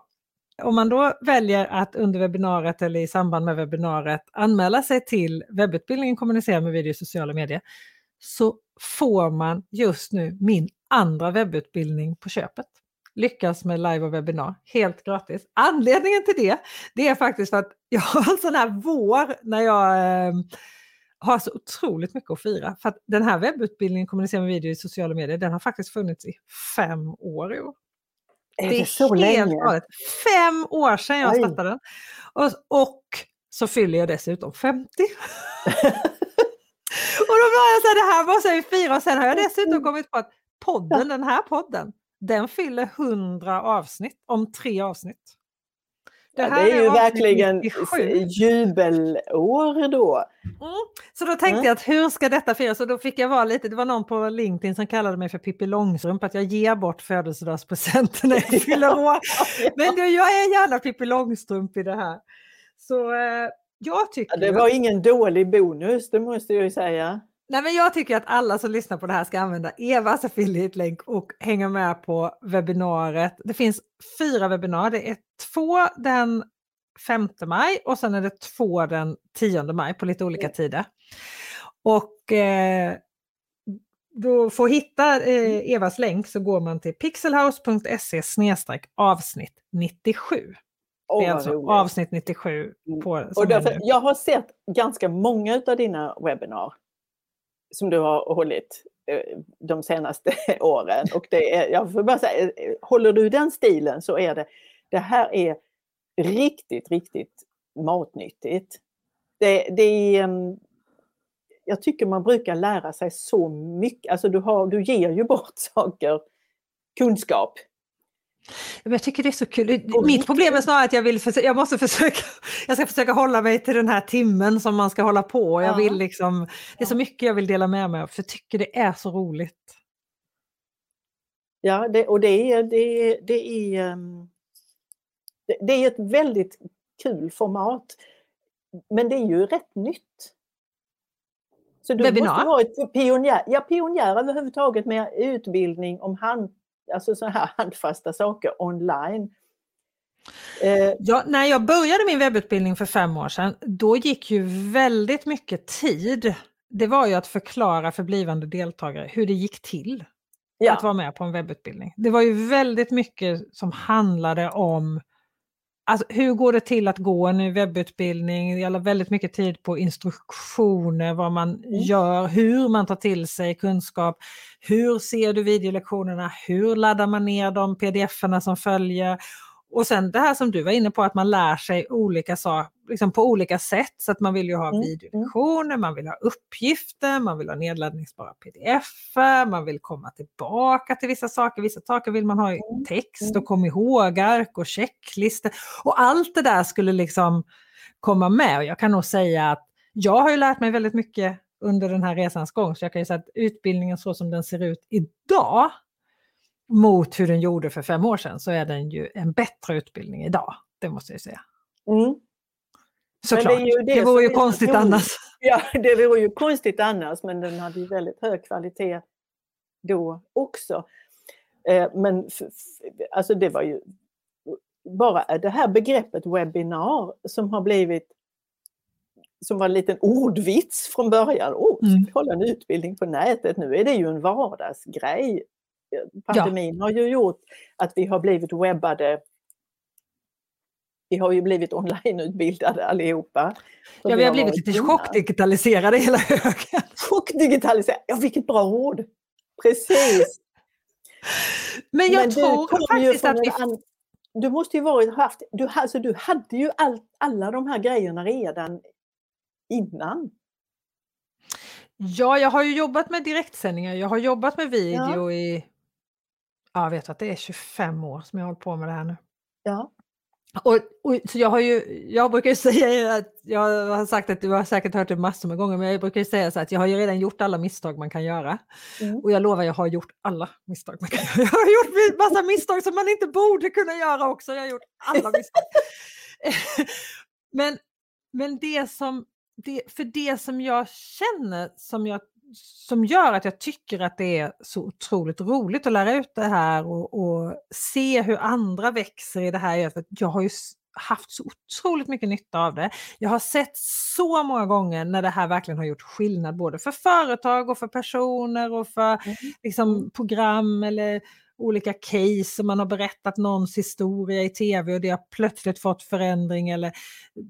Om 0.62 0.74
man 0.74 0.88
då 0.88 1.12
väljer 1.20 1.66
att 1.66 1.94
under 1.94 2.20
webbinariet 2.20 2.82
eller 2.82 3.00
i 3.00 3.06
samband 3.06 3.44
med 3.44 3.56
webbinariet 3.56 4.22
anmäla 4.32 4.82
sig 4.82 5.04
till 5.04 5.44
webbutbildningen 5.48 6.16
Kommunicera 6.16 6.60
med 6.60 6.72
video 6.72 6.90
i 6.90 6.94
sociala 6.94 7.34
medier 7.34 7.60
så 8.18 8.56
får 8.80 9.30
man 9.30 9.62
just 9.70 10.12
nu 10.12 10.36
min 10.40 10.68
andra 10.88 11.30
webbutbildning 11.30 12.16
på 12.16 12.28
köpet. 12.28 12.66
Lyckas 13.14 13.64
med 13.64 13.80
live 13.80 14.00
och 14.00 14.14
webbinar 14.14 14.54
helt 14.64 15.04
gratis. 15.04 15.42
Anledningen 15.54 16.24
till 16.24 16.34
det, 16.36 16.58
det 16.94 17.08
är 17.08 17.14
faktiskt 17.14 17.50
för 17.50 17.56
att 17.56 17.72
jag 17.88 18.00
har 18.00 18.32
en 18.32 18.38
sån 18.38 18.54
här 18.54 18.68
vår 18.68 19.34
när 19.42 19.60
jag 19.60 20.26
eh, 20.28 20.34
har 21.18 21.38
så 21.38 21.50
otroligt 21.54 22.14
mycket 22.14 22.30
att 22.30 22.42
fira. 22.42 22.76
För 22.82 22.88
att 22.88 22.98
den 23.06 23.22
här 23.22 23.38
webbutbildningen 23.38 24.06
Kommunicera 24.06 24.40
med 24.40 24.48
video 24.48 24.70
i 24.70 24.76
sociala 24.76 25.14
medier, 25.14 25.38
den 25.38 25.52
har 25.52 25.58
faktiskt 25.58 25.90
funnits 25.90 26.24
i 26.24 26.32
fem 26.76 27.08
år 27.08 27.54
i 27.54 27.60
år. 27.60 27.74
Är 28.62 28.68
det, 28.68 28.80
är 28.80 28.84
så 28.84 29.14
länge? 29.14 29.54
Galet. 29.56 29.84
Fem 30.34 30.66
år 30.70 30.96
sedan 30.96 31.18
jag 31.18 31.36
startade 31.36 31.68
den. 31.68 31.78
Och, 32.32 32.52
och 32.84 33.02
så 33.50 33.66
fyller 33.66 33.98
jag 33.98 34.08
dessutom 34.08 34.52
50. 34.52 34.88
Och 37.20 37.34
då 37.34 37.46
var 37.56 37.72
jag 37.74 37.82
så 37.82 37.88
här, 37.88 37.94
det 37.94 38.12
här 38.14 38.34
måste 38.34 38.50
vi 38.54 38.62
fira 38.62 38.96
och 38.96 39.02
sen 39.02 39.18
har 39.18 39.26
jag 39.26 39.36
dessutom 39.36 39.82
kommit 39.84 40.10
på 40.10 40.18
att 40.18 40.30
podden, 40.64 41.08
den 41.08 41.22
här 41.22 41.42
podden, 41.42 41.92
den 42.20 42.48
fyller 42.48 42.90
100 42.98 43.62
avsnitt 43.62 44.16
om 44.26 44.52
tre 44.52 44.80
avsnitt. 44.80 45.37
Det, 46.38 46.44
ja, 46.44 46.54
det 46.54 46.72
är, 46.72 46.82
ju 46.82 46.90
verkligen 46.90 47.58
97. 47.58 48.02
jubelår 48.28 49.88
då. 49.88 50.24
Mm. 50.44 50.72
Så 51.12 51.24
då 51.24 51.30
tänkte 51.30 51.48
mm. 51.48 51.64
jag 51.64 51.72
att 51.72 51.88
hur 51.88 52.10
ska 52.10 52.28
detta 52.28 52.54
firas? 52.54 52.80
Och 52.80 52.86
då 52.86 52.98
fick 52.98 53.18
jag 53.18 53.28
vara 53.28 53.44
lite, 53.44 53.68
det 53.68 53.76
var 53.76 53.84
någon 53.84 54.04
på 54.04 54.28
LinkedIn 54.28 54.74
som 54.74 54.86
kallade 54.86 55.16
mig 55.16 55.28
för 55.28 55.38
Pippi 55.38 55.66
Långstrump, 55.66 56.24
att 56.24 56.34
jag 56.34 56.44
ger 56.44 56.74
bort 56.74 57.02
födelsedagspresenter 57.02 58.28
när 58.28 58.36
jag 58.36 58.62
fyller 58.62 58.98
år. 58.98 59.18
Men 59.76 59.96
jag 60.14 60.28
är 60.28 60.52
gärna 60.52 60.78
Pippi 60.78 61.06
Långstrump 61.06 61.76
i 61.76 61.82
det 61.82 61.96
här. 61.96 62.18
Så 62.78 63.14
eh, 63.14 63.48
jag 63.78 64.12
tycker... 64.12 64.34
Ja, 64.34 64.46
det 64.46 64.52
var 64.52 64.74
ingen 64.74 65.02
dålig 65.02 65.50
bonus, 65.50 66.10
det 66.10 66.20
måste 66.20 66.54
jag 66.54 66.64
ju 66.64 66.70
säga. 66.70 67.20
Nej, 67.48 67.62
men 67.62 67.74
jag 67.74 67.94
tycker 67.94 68.16
att 68.16 68.22
alla 68.26 68.58
som 68.58 68.70
lyssnar 68.70 68.98
på 68.98 69.06
det 69.06 69.12
här 69.12 69.24
ska 69.24 69.40
använda 69.40 69.70
Evas 69.70 70.24
affiliate-länk 70.24 71.02
och 71.02 71.32
hänga 71.40 71.68
med 71.68 72.02
på 72.02 72.38
webbinariet. 72.42 73.34
Det 73.44 73.54
finns 73.54 73.80
fyra 74.18 74.48
webbinarier. 74.48 74.90
Det 74.90 75.10
är 75.10 75.16
två 75.54 75.78
den 75.96 76.44
5 77.06 77.28
maj 77.46 77.82
och 77.84 77.98
sen 77.98 78.14
är 78.14 78.20
det 78.20 78.40
två 78.40 78.86
den 78.86 79.16
10 79.34 79.62
maj 79.62 79.94
på 79.94 80.06
lite 80.06 80.24
olika 80.24 80.48
tider. 80.48 80.84
Och 81.82 82.32
eh, 82.32 82.96
då 84.14 84.50
för 84.50 84.64
att 84.64 84.70
hitta 84.70 85.20
eh, 85.20 85.72
Evas 85.72 85.98
länk 85.98 86.26
så 86.26 86.40
går 86.40 86.60
man 86.60 86.80
till 86.80 86.94
pixelhouse.se 86.94 88.22
avsnitt 88.94 89.54
97. 89.72 90.54
Oh, 91.08 91.20
det 91.20 91.26
är 91.26 91.32
alltså 91.32 91.52
roligt. 91.52 91.70
avsnitt 91.70 92.10
97. 92.10 92.74
Mm. 92.86 93.00
På, 93.00 93.10
och 93.36 93.48
därför, 93.48 93.78
jag 93.82 94.00
har 94.00 94.14
sett 94.14 94.46
ganska 94.76 95.08
många 95.08 95.62
av 95.66 95.76
dina 95.76 96.16
webbinar 96.20 96.72
som 97.70 97.90
du 97.90 97.98
har 97.98 98.34
hållit. 98.34 98.84
Eh, 99.08 99.38
de 99.58 99.82
senaste 99.82 100.34
åren. 100.60 101.06
Och 101.14 101.26
det 101.30 101.54
är, 101.54 101.68
jag 101.68 101.92
får 101.92 102.02
bara 102.02 102.18
säga, 102.18 102.38
eh, 102.42 102.48
eh, 102.48 102.74
håller 102.82 103.12
du 103.12 103.28
den 103.28 103.50
stilen 103.50 104.02
så 104.02 104.18
är 104.18 104.34
det, 104.34 104.46
det 104.88 104.98
här 104.98 105.34
är 105.34 105.56
riktigt, 106.22 106.90
riktigt 106.90 107.42
matnyttigt. 107.84 108.76
Det, 109.40 109.68
det 109.76 109.82
är, 109.82 110.24
ehm, 110.24 110.56
jag 111.64 111.82
tycker 111.82 112.06
man 112.06 112.22
brukar 112.22 112.54
lära 112.54 112.92
sig 112.92 113.10
så 113.10 113.48
mycket, 113.80 114.12
alltså 114.12 114.28
du, 114.28 114.38
har, 114.38 114.66
du 114.66 114.82
ger 114.82 115.10
ju 115.10 115.24
bort 115.24 115.52
saker, 115.74 116.20
kunskap 116.98 117.52
jag 118.82 119.02
tycker 119.02 119.22
det 119.22 119.28
är 119.28 119.32
så 119.32 119.46
kul. 119.46 119.90
Mitt 120.04 120.26
problem 120.26 120.54
är 120.54 120.60
snarare 120.60 120.84
att 120.84 120.92
jag 120.92 121.02
vill 121.02 121.20
jag 121.36 121.56
måste 121.56 121.78
försöka, 121.78 122.20
jag 122.66 122.76
ska 122.76 122.86
försöka 122.86 123.12
hålla 123.12 123.42
mig 123.42 123.64
till 123.64 123.74
den 123.74 123.88
här 123.88 124.00
timmen 124.00 124.60
som 124.60 124.76
man 124.76 124.90
ska 124.90 125.02
hålla 125.02 125.22
på. 125.22 125.62
Jag 125.62 125.76
vill 125.76 125.94
liksom, 125.94 126.46
det 126.78 126.84
är 126.84 126.86
så 126.86 126.96
mycket 126.96 127.26
jag 127.26 127.34
vill 127.34 127.46
dela 127.46 127.66
med 127.66 127.90
mig 127.90 128.02
av, 128.02 128.06
för 128.06 128.20
jag 128.22 128.28
tycker 128.28 128.58
det 128.58 128.78
är 128.78 128.92
så 128.92 129.10
roligt. 129.10 129.54
Ja, 131.60 131.88
det, 131.88 132.06
och 132.06 132.20
det 132.20 132.52
är, 132.52 132.62
det, 132.62 132.76
är, 132.76 133.20
det, 133.22 133.48
är, 133.48 133.92
ehm, 133.92 134.28
det 135.60 135.72
är 135.72 135.86
ett 135.86 136.12
väldigt 136.12 136.58
kul 137.02 137.30
format. 137.30 137.96
Men 138.90 139.08
det 139.08 139.16
är 139.16 139.26
ju 139.26 139.46
rätt 139.46 139.74
nytt. 139.74 140.34
Så 141.82 141.94
du 141.94 142.04
Webinar? 142.04 142.32
måste 142.32 142.46
vara 142.46 142.60
ett 142.60 142.92
pionjär, 142.92 143.42
ja, 143.46 143.60
pionjär 143.60 144.16
överhuvudtaget 144.16 144.86
med 144.86 145.12
utbildning 145.16 146.00
om 146.00 146.16
hand, 146.16 146.54
alltså 146.94 147.14
så 147.14 147.26
här 147.26 147.50
handfasta 147.56 148.12
saker 148.12 148.62
online. 148.62 149.30
Eh, 150.62 150.94
ja, 150.98 151.22
när 151.26 151.44
jag 151.44 151.64
började 151.64 152.04
min 152.06 152.18
webbutbildning 152.18 152.76
för 152.76 152.84
fem 152.84 153.16
år 153.16 153.28
sedan, 153.28 153.54
då 153.60 153.96
gick 153.96 154.30
ju 154.30 154.42
väldigt 154.72 155.26
mycket 155.26 155.66
tid. 155.66 156.34
Det 156.70 156.86
var 156.86 157.06
ju 157.06 157.14
att 157.14 157.26
förklara 157.26 157.92
för 157.92 158.02
blivande 158.02 158.46
deltagare 158.46 159.10
hur 159.12 159.26
det 159.26 159.32
gick 159.32 159.62
till 159.62 160.04
ja. 160.58 160.72
att 160.72 160.82
vara 160.82 160.92
med 160.92 161.14
på 161.14 161.24
en 161.24 161.32
webbutbildning. 161.32 161.94
Det 161.96 162.10
var 162.10 162.22
ju 162.22 162.48
väldigt 162.48 162.90
mycket 162.90 163.54
som 163.54 163.72
handlade 163.72 164.50
om 164.50 165.00
Alltså, 165.90 166.06
hur 166.08 166.34
går 166.34 166.52
det 166.52 166.60
till 166.60 166.88
att 166.88 166.98
gå 166.98 167.26
en 167.26 167.54
webbutbildning? 167.54 168.60
Jag 168.60 168.72
la 168.72 168.78
väldigt 168.78 169.10
mycket 169.10 169.32
tid 169.32 169.62
på 169.62 169.78
instruktioner, 169.78 171.14
vad 171.14 171.32
man 171.32 171.48
mm. 171.48 171.80
gör, 171.80 172.26
hur 172.26 172.68
man 172.68 172.86
tar 172.86 172.96
till 172.96 173.28
sig 173.28 173.54
kunskap. 173.54 174.18
Hur 174.60 174.98
ser 174.98 175.32
du 175.32 175.42
videolektionerna? 175.42 176.32
Hur 176.46 176.76
laddar 176.76 177.06
man 177.06 177.24
ner 177.24 177.50
de 177.50 177.76
pdf-erna 177.76 178.40
som 178.40 178.56
följer? 178.56 179.18
Och 179.70 179.86
sen 179.86 180.10
det 180.10 180.18
här 180.18 180.34
som 180.34 180.50
du 180.50 180.62
var 180.62 180.72
inne 180.72 180.90
på, 180.90 181.02
att 181.02 181.14
man 181.14 181.30
lär 181.30 181.56
sig 181.56 181.86
olika 181.90 182.36
saker 182.36 182.78
liksom 182.88 183.12
på 183.12 183.22
olika 183.22 183.58
sätt. 183.58 183.94
Så 183.98 184.12
att 184.12 184.20
man 184.20 184.34
vill 184.34 184.46
ju 184.46 184.56
ha 184.56 184.68
mm. 184.68 184.80
videolektioner, 184.80 185.76
man 185.76 185.94
vill 185.94 186.06
ha 186.06 186.14
uppgifter, 186.14 187.20
man 187.20 187.38
vill 187.38 187.48
ha 187.48 187.56
nedladdningsbara 187.56 188.34
pdf 188.34 189.16
man 189.50 189.64
vill 189.64 189.78
komma 189.80 190.10
tillbaka 190.10 190.96
till 190.96 191.08
vissa 191.08 191.28
saker. 191.28 191.62
Vissa 191.62 191.80
saker 191.80 192.10
vill 192.10 192.26
man 192.26 192.38
ha 192.38 192.52
i 192.52 192.60
mm, 192.70 192.84
text 192.84 193.30
och 193.30 193.36
mm. 193.36 193.44
kom 193.44 193.64
ihåg-ark 193.64 194.58
och 194.58 194.66
checklistor. 194.66 195.52
Och 195.84 196.00
allt 196.00 196.34
det 196.34 196.42
där 196.42 196.64
skulle 196.64 196.92
liksom 196.92 197.44
komma 198.00 198.28
med. 198.28 198.58
Och 198.58 198.64
jag 198.64 198.78
kan 198.78 198.90
nog 198.90 199.04
säga 199.04 199.50
att 199.50 199.64
jag 199.92 200.20
har 200.20 200.30
ju 200.30 200.36
lärt 200.36 200.60
mig 200.60 200.70
väldigt 200.70 200.94
mycket 200.94 201.38
under 201.60 201.88
den 201.88 202.02
här 202.02 202.14
resans 202.14 202.50
gång. 202.50 202.76
Så 202.76 202.84
jag 202.84 202.92
kan 202.92 203.00
ju 203.00 203.06
säga 203.06 203.18
att 203.18 203.28
utbildningen 203.34 203.98
så 203.98 204.14
som 204.14 204.30
den 204.30 204.44
ser 204.44 204.62
ut 204.62 204.86
idag 204.90 205.70
mot 206.68 207.20
hur 207.20 207.26
den 207.26 207.40
gjorde 207.40 207.70
för 207.70 207.82
fem 207.82 208.04
år 208.04 208.16
sedan 208.16 208.40
så 208.40 208.50
är 208.50 208.64
den 208.64 208.90
ju 208.90 209.08
en 209.14 209.32
bättre 209.32 209.76
utbildning 209.76 210.24
idag. 210.24 210.54
Det 210.78 210.88
måste 210.88 211.12
jag 211.12 211.20
säga. 211.20 211.40
Mm. 211.86 212.14
Såklart, 213.26 213.56
det, 213.56 213.62
är 213.62 213.66
ju 213.66 213.82
det, 213.82 213.94
det 213.94 214.04
vore 214.04 214.22
ju 214.22 214.28
konstigt 214.28 214.70
annars. 214.70 215.06
Ja, 215.40 215.62
det 215.72 216.06
vore 216.06 216.20
ju 216.20 216.30
konstigt 216.30 216.80
annars, 216.80 217.22
men 217.22 217.40
den 217.40 217.58
hade 217.58 217.80
ju 217.80 217.86
väldigt 217.86 218.22
hög 218.22 218.44
kvalitet 218.44 219.00
då 219.82 220.22
också. 220.32 220.84
Eh, 221.68 221.90
men 221.94 222.28
alltså 223.10 223.34
det 223.34 223.48
var 223.48 223.62
ju 223.62 223.80
bara 224.84 225.38
det 225.38 225.48
här 225.48 225.68
begreppet 225.68 226.26
webbinar 226.26 227.14
som 227.28 227.50
har 227.50 227.60
blivit 227.60 228.12
som 229.46 229.58
var 229.58 229.66
en 229.66 229.72
liten 229.72 229.98
ordvits 230.00 230.88
från 230.94 231.10
början. 231.10 231.54
Oh, 231.54 231.76
ska 231.76 231.86
mm. 231.86 232.06
hålla 232.14 232.32
en 232.32 232.42
utbildning 232.42 232.96
på 232.96 233.06
nätet? 233.06 233.56
Nu 233.56 233.76
är 233.76 233.84
det 233.84 233.92
ju 233.92 234.08
en 234.08 234.20
vardagsgrej. 234.20 235.42
Pandemin 236.26 236.76
ja. 236.76 236.84
har 236.84 236.90
ju 236.90 237.08
gjort 237.08 237.40
att 237.76 237.92
vi 237.96 238.06
har 238.06 238.20
blivit 238.20 238.52
webbade 238.52 239.20
vi 241.10 241.16
har 241.16 241.32
ju 241.32 241.42
blivit 241.42 241.72
onlineutbildade 241.72 242.86
allihopa. 242.86 243.54
Ja, 244.02 244.16
vi 244.16 244.24
har 244.24 244.32
blivit 244.32 244.56
lite 244.56 244.82
chockdigitaliserade 244.82 245.98
hela 245.98 246.18
högen. 246.18 246.82
Chockdigitaliserade, 247.10 248.02
ja 248.06 248.16
vilket 248.16 248.46
bra 248.46 248.64
ord! 248.64 249.04
Precis! 249.62 250.40
Men 251.90 252.12
jag 252.12 252.22
Men 252.22 252.30
tror 252.30 252.88
faktiskt 252.88 253.24
att 253.24 253.40
vi... 253.40 253.50
An... 253.62 253.78
Du 254.34 254.50
måste 254.50 254.76
ju 254.76 254.82
varit 254.82 255.14
haft, 255.14 255.42
du, 255.52 255.68
alltså, 255.74 255.98
du 255.98 256.14
hade 256.16 256.56
ju 256.56 256.70
all, 256.76 257.00
alla 257.18 257.50
de 257.50 257.66
här 257.66 257.78
grejerna 257.78 258.24
redan 258.24 258.80
innan. 259.68 260.30
Ja, 261.96 262.38
jag 262.38 262.50
har 262.50 262.62
ju 262.62 262.76
jobbat 262.76 263.10
med 263.10 263.24
direktsändningar, 263.24 263.94
jag 263.94 264.08
har 264.08 264.18
jobbat 264.18 264.56
med 264.56 264.70
video 264.70 265.30
ja. 265.30 265.32
i, 265.32 265.64
ja, 266.84 266.88
vet 266.88 267.08
att 267.08 267.18
det 267.18 267.30
är 267.30 267.36
25 267.36 268.04
år 268.04 268.20
som 268.20 268.38
jag 268.38 268.46
har 268.46 268.52
hållit 268.52 268.64
på 268.64 268.76
med 268.76 268.88
det 268.88 268.92
här 268.92 269.04
nu. 269.04 269.16
Ja. 269.62 269.92
Och, 270.62 270.78
och, 271.02 271.20
så 271.30 271.38
jag, 271.38 271.50
har 271.50 271.60
ju, 271.60 272.06
jag 272.10 272.30
brukar 272.30 272.54
säga 272.70 273.14
att, 273.14 273.40
jag 273.42 273.86
har 273.96 274.06
sagt 274.06 274.30
att 274.30 274.40
du 274.40 274.48
har 274.48 274.64
säkert 274.64 274.94
hört 274.94 275.08
det 275.08 275.16
massor 275.16 275.48
med 275.48 275.58
gånger, 275.58 275.76
men 275.76 275.92
jag 275.92 276.00
brukar 276.00 276.24
säga 276.24 276.50
så 276.50 276.60
att 276.60 276.72
jag 276.72 276.80
har 276.80 276.86
ju 276.86 276.96
redan 276.96 277.18
gjort 277.18 277.40
alla 277.40 277.58
misstag 277.58 277.98
man 277.98 278.10
kan 278.10 278.24
göra. 278.24 278.58
Mm. 279.00 279.16
Och 279.16 279.32
jag 279.32 279.42
lovar, 279.42 279.62
jag 279.62 279.74
har 279.74 279.86
gjort 279.86 280.10
alla 280.22 280.48
misstag 280.64 280.96
man 281.00 281.10
kan 281.10 281.18
göra. 281.18 281.48
Jag 281.52 281.58
har 281.58 282.08
gjort 282.08 282.18
massa 282.18 282.42
misstag 282.42 282.82
som 282.82 282.94
man 282.94 283.08
inte 283.08 283.26
borde 283.26 283.70
kunna 283.70 283.92
göra 283.92 284.28
också. 284.28 284.52
Jag 284.52 284.60
har 284.60 284.68
gjort 284.68 284.82
alla 284.98 285.30
misstag. 285.30 285.62
men, 287.52 287.78
men 288.32 288.58
det 288.58 288.90
som, 288.90 289.24
det, 289.64 289.82
för 289.96 290.04
det 290.04 290.40
som 290.40 290.60
jag 290.60 290.88
känner 290.88 291.70
som 291.76 292.06
jag 292.06 292.20
som 292.54 293.04
gör 293.04 293.32
att 293.32 293.44
jag 293.44 293.60
tycker 293.60 294.00
att 294.00 294.18
det 294.18 294.38
är 294.38 294.52
så 294.60 294.82
otroligt 294.82 295.40
roligt 295.40 295.86
att 295.86 295.92
lära 295.92 296.14
ut 296.14 296.32
det 296.34 296.44
här 296.44 296.86
och, 296.86 297.14
och 297.14 297.54
se 297.74 298.22
hur 298.22 298.38
andra 298.38 298.90
växer 298.90 299.40
i 299.40 299.50
det 299.50 299.58
här. 299.58 299.90
För 299.90 300.04
jag 300.08 300.28
har 300.28 300.42
ju 300.42 300.50
haft 300.92 301.30
så 301.30 301.44
otroligt 301.44 302.08
mycket 302.08 302.28
nytta 302.28 302.58
av 302.58 302.74
det. 302.74 302.90
Jag 303.18 303.30
har 303.30 303.38
sett 303.38 303.76
så 304.16 304.42
många 304.42 304.66
gånger 304.66 305.04
när 305.04 305.22
det 305.22 305.28
här 305.28 305.48
verkligen 305.48 305.78
har 305.78 305.84
gjort 305.84 306.02
skillnad 306.02 306.56
både 306.56 306.78
för 306.78 306.90
företag 306.90 307.70
och 307.70 307.78
för 307.78 307.88
personer 307.88 308.72
och 308.72 308.88
för 308.88 309.26
mm. 309.26 309.36
liksom, 309.62 310.10
program 310.10 310.82
eller 310.82 311.20
olika 311.58 311.92
case, 311.92 312.62
man 312.62 312.78
har 312.78 312.86
berättat 312.86 313.36
någons 313.36 313.78
historia 313.78 314.42
i 314.42 314.50
tv 314.50 314.94
och 314.94 315.00
det 315.00 315.08
har 315.08 315.20
plötsligt 315.36 315.78
fått 315.78 316.02
förändring 316.02 316.68
eller 316.68 316.92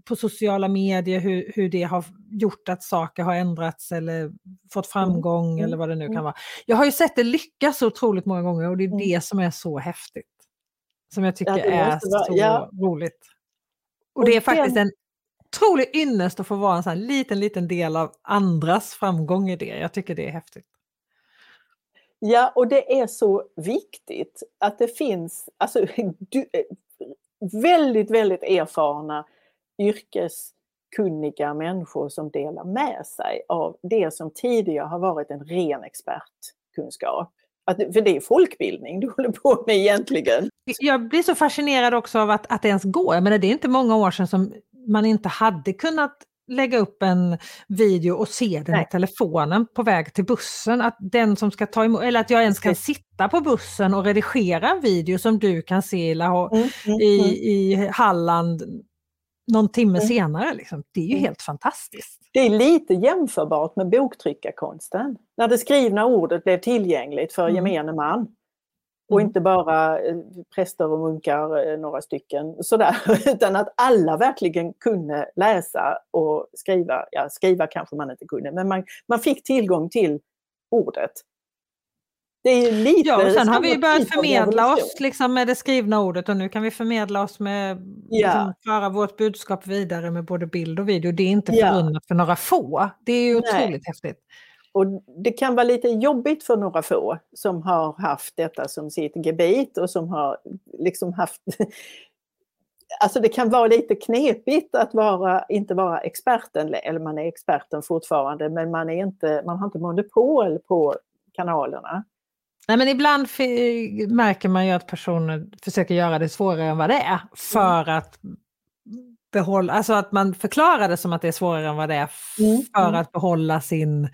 på 0.04 0.16
sociala 0.16 0.68
medier 0.68 1.20
hur, 1.20 1.52
hur 1.54 1.68
det 1.68 1.82
har 1.82 2.04
gjort 2.30 2.68
att 2.68 2.82
saker 2.82 3.22
har 3.22 3.34
ändrats 3.34 3.92
eller 3.92 4.32
fått 4.72 4.86
framgång 4.86 5.52
mm. 5.52 5.64
eller 5.64 5.76
vad 5.76 5.88
det 5.88 5.94
nu 5.94 6.04
kan 6.04 6.12
mm. 6.12 6.24
vara. 6.24 6.34
Jag 6.66 6.76
har 6.76 6.84
ju 6.84 6.92
sett 6.92 7.16
det 7.16 7.24
lyckas 7.24 7.78
så 7.78 7.86
otroligt 7.86 8.26
många 8.26 8.42
gånger 8.42 8.68
och 8.68 8.76
det 8.76 8.84
är 8.84 8.88
mm. 8.88 8.98
det 8.98 9.24
som 9.24 9.38
är 9.38 9.50
så 9.50 9.78
häftigt. 9.78 10.24
Som 11.14 11.24
jag 11.24 11.36
tycker 11.36 11.58
ja, 11.58 11.64
är 11.64 11.98
så 12.02 12.26
ja. 12.30 12.70
roligt. 12.82 13.18
Och, 14.14 14.22
och 14.22 14.28
det 14.28 14.36
är 14.36 14.40
faktiskt 14.40 14.76
en 14.76 14.90
otrolig 15.46 15.96
ynnest 15.96 16.40
att 16.40 16.46
få 16.46 16.56
vara 16.56 16.76
en 16.76 16.82
sån 16.82 16.98
liten, 17.00 17.40
liten 17.40 17.68
del 17.68 17.96
av 17.96 18.12
andras 18.22 18.94
framgång 18.94 19.50
i 19.50 19.56
det. 19.56 19.78
Jag 19.78 19.92
tycker 19.92 20.14
det 20.14 20.28
är 20.28 20.32
häftigt. 20.32 20.66
Ja, 22.18 22.52
och 22.54 22.68
det 22.68 23.00
är 23.00 23.06
så 23.06 23.44
viktigt 23.56 24.42
att 24.58 24.78
det 24.78 24.98
finns 24.98 25.48
alltså, 25.56 25.86
du, 26.18 26.46
väldigt, 27.62 28.10
väldigt 28.10 28.42
erfarna 28.42 29.24
yrkeskunniga 29.78 31.54
människor 31.54 32.08
som 32.08 32.30
delar 32.30 32.64
med 32.64 33.06
sig 33.06 33.42
av 33.48 33.76
det 33.82 34.14
som 34.14 34.30
tidigare 34.34 34.86
har 34.86 34.98
varit 34.98 35.30
en 35.30 35.44
ren 35.44 35.84
expertkunskap. 35.84 37.32
Att, 37.64 37.76
för 37.76 38.00
det 38.00 38.16
är 38.16 38.20
folkbildning 38.20 39.00
du 39.00 39.10
håller 39.16 39.30
på 39.30 39.64
med 39.66 39.76
egentligen. 39.76 40.50
Jag 40.78 41.08
blir 41.08 41.22
så 41.22 41.34
fascinerad 41.34 41.94
också 41.94 42.18
av 42.18 42.30
att, 42.30 42.52
att 42.52 42.62
det 42.62 42.68
ens 42.68 42.84
går. 42.84 43.14
Jag 43.14 43.24
menar, 43.24 43.38
det 43.38 43.46
är 43.46 43.52
inte 43.52 43.68
många 43.68 43.96
år 43.96 44.10
sedan 44.10 44.26
som 44.26 44.52
man 44.86 45.06
inte 45.06 45.28
hade 45.28 45.72
kunnat 45.72 46.16
lägga 46.48 46.78
upp 46.78 47.02
en 47.02 47.38
video 47.68 48.14
och 48.14 48.28
se 48.28 48.62
den 48.66 48.80
i 48.80 48.84
telefonen 48.90 49.66
på 49.74 49.82
väg 49.82 50.14
till 50.14 50.24
bussen. 50.24 50.80
Att 50.80 50.96
den 50.98 51.36
som 51.36 51.50
ska 51.50 51.66
ta 51.66 51.84
emot, 51.84 52.02
eller 52.02 52.20
att 52.20 52.30
jag 52.30 52.42
ens 52.42 52.58
kan 52.58 52.74
sitta 52.74 53.28
på 53.28 53.40
bussen 53.40 53.94
och 53.94 54.04
redigera 54.04 54.70
en 54.70 54.80
video 54.80 55.18
som 55.18 55.38
du 55.38 55.62
kan 55.62 55.82
se 55.82 56.10
i, 56.10 56.12
mm, 56.12 56.68
mm, 56.86 57.00
i, 57.00 57.74
mm. 57.74 57.86
i 57.86 57.90
Halland 57.92 58.62
någon 59.52 59.68
timme 59.68 59.98
mm. 59.98 60.08
senare. 60.08 60.54
Liksom. 60.54 60.82
Det 60.94 61.00
är 61.00 61.04
ju 61.04 61.12
mm. 61.12 61.24
helt 61.24 61.42
fantastiskt. 61.42 62.20
Det 62.32 62.40
är 62.40 62.50
lite 62.50 62.94
jämförbart 62.94 63.76
med 63.76 63.88
boktryckarkonsten. 63.88 65.16
När 65.36 65.48
det 65.48 65.58
skrivna 65.58 66.06
ordet 66.06 66.44
blev 66.44 66.60
tillgängligt 66.60 67.32
för 67.32 67.48
mm. 67.48 67.54
gemene 67.54 67.92
man. 67.92 68.26
Och 69.08 69.20
inte 69.20 69.40
bara 69.40 69.98
eh, 70.00 70.16
präster 70.54 70.90
och 70.92 70.98
munkar, 70.98 71.72
eh, 71.72 71.78
några 71.78 72.02
stycken, 72.02 72.54
sådär, 72.64 72.96
utan 73.28 73.56
att 73.56 73.74
alla 73.76 74.16
verkligen 74.16 74.72
kunde 74.72 75.30
läsa 75.36 75.98
och 76.10 76.46
skriva. 76.52 77.04
Ja, 77.10 77.28
skriva 77.30 77.66
kanske 77.66 77.96
man 77.96 78.10
inte 78.10 78.24
kunde, 78.26 78.52
men 78.52 78.68
man, 78.68 78.84
man 79.08 79.18
fick 79.20 79.44
tillgång 79.44 79.88
till 79.90 80.20
ordet. 80.70 81.10
Det 82.42 82.50
är 82.50 82.72
lite 82.72 83.08
ja, 83.08 83.26
och 83.26 83.32
sen 83.32 83.48
har 83.48 83.60
vi 83.60 83.78
börjat 83.78 83.98
typ 83.98 84.14
förmedla 84.14 84.72
oss 84.74 84.96
liksom 85.00 85.34
med 85.34 85.46
det 85.46 85.54
skrivna 85.54 86.00
ordet 86.00 86.28
och 86.28 86.36
nu 86.36 86.48
kan 86.48 86.62
vi 86.62 86.70
förmedla 86.70 87.22
oss 87.22 87.40
med, 87.40 87.76
Ja. 88.08 88.26
liksom, 88.26 88.54
föra 88.64 88.88
vårt 88.88 89.16
budskap 89.16 89.66
vidare 89.66 90.10
med 90.10 90.24
både 90.24 90.46
bild 90.46 90.80
och 90.80 90.88
video. 90.88 91.12
Det 91.12 91.22
är 91.22 91.28
inte 91.28 91.52
Ja. 91.52 91.70
förunnat 91.72 92.06
för 92.06 92.14
några 92.14 92.36
få. 92.36 92.90
Det 93.06 93.12
är 93.12 93.24
ju 93.24 93.36
otroligt 93.36 93.86
häftigt. 93.86 94.18
Och 94.78 95.02
det 95.24 95.30
kan 95.30 95.54
vara 95.54 95.64
lite 95.64 95.88
jobbigt 95.88 96.44
för 96.44 96.56
några 96.56 96.82
få 96.82 97.18
som 97.32 97.62
har 97.62 97.92
haft 97.92 98.36
detta 98.36 98.68
som 98.68 98.90
sitt 98.90 99.12
gebit 99.26 99.78
och 99.78 99.90
som 99.90 100.08
har 100.08 100.38
liksom 100.78 101.12
haft... 101.12 101.42
Alltså 103.00 103.20
det 103.20 103.28
kan 103.28 103.50
vara 103.50 103.66
lite 103.66 103.94
knepigt 103.94 104.74
att 104.74 104.94
vara, 104.94 105.44
inte 105.48 105.74
vara 105.74 106.00
experten, 106.00 106.74
eller 106.74 107.00
man 107.00 107.18
är 107.18 107.28
experten 107.28 107.82
fortfarande, 107.82 108.48
men 108.48 108.70
man, 108.70 108.90
är 108.90 109.02
inte, 109.02 109.42
man 109.46 109.58
har 109.58 109.66
inte 109.66 109.78
monopol 109.78 110.58
på 110.58 110.94
kanalerna. 111.32 112.04
Nej, 112.68 112.76
men 112.76 112.88
ibland 112.88 113.28
märker 114.08 114.48
man 114.48 114.66
ju 114.66 114.72
att 114.72 114.86
personer 114.86 115.46
försöker 115.62 115.94
göra 115.94 116.18
det 116.18 116.28
svårare 116.28 116.64
än 116.64 116.78
vad 116.78 116.90
det 116.90 117.00
är 117.02 117.20
för 117.34 117.88
att 117.88 118.18
behålla, 119.32 119.72
alltså 119.72 119.92
att 119.92 120.12
man 120.12 120.34
förklarar 120.34 120.88
det 120.88 120.96
som 120.96 121.12
att 121.12 121.22
det 121.22 121.28
är 121.28 121.32
svårare 121.32 121.68
än 121.68 121.76
vad 121.76 121.88
det 121.88 121.94
är 121.94 122.10
Mm, 122.38 122.62
för 122.74 122.88
mm. 122.88 123.00
att 123.00 123.12
behålla 123.12 123.60
sin 123.60 124.08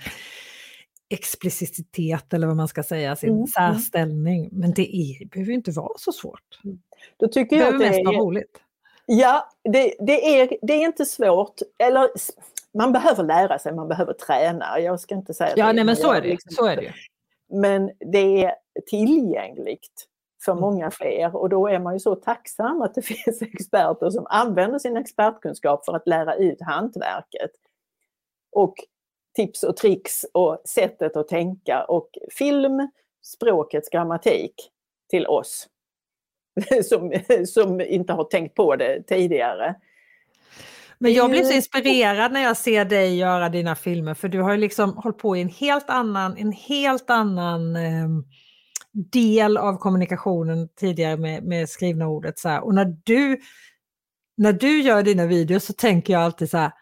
explicititet 1.14 2.32
eller 2.34 2.46
vad 2.46 2.56
man 2.56 2.68
ska 2.68 2.82
säga, 2.82 3.16
sin 3.16 3.28
Mm, 3.28 3.36
mm. 3.38 3.46
särställning. 3.46 4.48
Men 4.52 4.70
det 4.72 4.96
är, 4.96 5.26
behöver 5.26 5.52
inte 5.52 5.70
vara 5.70 5.92
så 5.98 6.12
svårt. 6.12 6.60
Då 7.16 7.28
tycker 7.28 7.56
Det 7.56 7.62
jag 7.62 7.72
behöver 7.78 7.84
det 7.84 7.90
mest 8.04 8.06
vara 8.06 8.16
roligt. 8.26 8.60
ja, 9.06 9.48
det, 9.64 9.94
det, 9.98 10.40
är, 10.40 10.56
det 10.62 10.72
är 10.72 10.84
inte 10.86 11.04
svårt. 11.06 11.54
Eller 11.78 12.08
man 12.78 12.92
behöver 12.92 13.22
lära 13.24 13.58
sig, 13.58 13.74
man 13.74 13.88
behöver 13.88 14.12
träna. 14.12 14.80
Jag 14.80 15.00
ska 15.00 15.14
inte 15.14 15.34
säga 15.34 15.52
Ja, 15.56 15.66
det- 15.66 15.72
nej, 15.72 15.84
men 15.84 15.96
så 15.96 16.12
är 16.12 16.20
det 16.22 16.28
liksom 16.28 16.50
Så 16.50 16.66
är 16.66 16.76
det. 16.76 16.92
Men 17.52 17.90
det 18.12 18.44
är 18.44 18.54
tillgängligt 18.86 20.06
för 20.44 20.52
Mm. 20.52 20.60
många 20.62 20.90
fler 20.90 21.36
och 21.36 21.48
då 21.48 21.68
är 21.68 21.78
man 21.78 21.92
ju 21.94 22.00
så 22.00 22.14
tacksam 22.14 22.82
att 22.82 22.94
det 22.94 23.02
finns 23.24 23.42
experter 23.42 24.10
som 24.10 24.26
använder 24.28 24.78
sin 24.78 24.96
expertkunskap 24.96 25.84
för 25.84 25.92
att 25.96 26.06
lära 26.08 26.34
ut 26.34 26.60
hantverket. 26.62 27.50
Och 28.52 28.74
tips 29.36 29.62
och 29.62 29.76
tricks 29.76 30.24
och 30.32 30.62
sättet 30.64 31.16
att 31.16 31.28
tänka 31.28 31.84
och 31.84 32.10
film, 32.38 32.88
språkets 33.22 33.88
grammatik 33.90 34.54
till 35.10 35.26
oss 35.26 35.68
som, 36.84 37.12
som 37.46 37.80
inte 37.80 38.12
har 38.12 38.24
tänkt 38.24 38.54
på 38.54 38.76
det 38.76 39.02
tidigare. 39.02 39.74
Men 40.98 41.12
jag 41.12 41.30
blir 41.30 41.42
så 41.42 41.50
ju- 41.50 41.56
inspirerad 41.56 42.32
när 42.32 42.42
jag 42.42 42.56
ser 42.56 42.84
dig 42.84 43.16
göra 43.16 43.48
dina 43.48 43.74
filmer 43.76 44.14
för 44.14 44.28
du 44.28 44.40
har 44.40 44.52
ju 44.52 44.58
liksom 44.58 44.96
hållit 44.96 45.18
på 45.18 45.36
i 45.36 45.40
en 45.40 45.48
helt 45.48 45.90
annan, 45.90 46.36
en 46.36 46.52
helt 46.52 47.10
annan 47.10 47.76
ehm, 47.76 48.24
del 49.12 49.56
av 49.56 49.76
kommunikationen 49.76 50.68
tidigare 50.68 51.16
med, 51.16 51.44
med 51.44 51.68
skrivna 51.68 52.08
ordet. 52.08 52.38
Så 52.38 52.48
här. 52.48 52.64
Och 52.64 52.74
när 52.74 52.96
du, 53.04 53.40
när 54.36 54.52
du 54.52 54.80
gör 54.80 55.02
dina 55.02 55.26
videos 55.26 55.64
så 55.64 55.72
tänker 55.72 56.12
jag 56.12 56.22
alltid 56.22 56.50
så 56.50 56.58
här, 56.58 56.72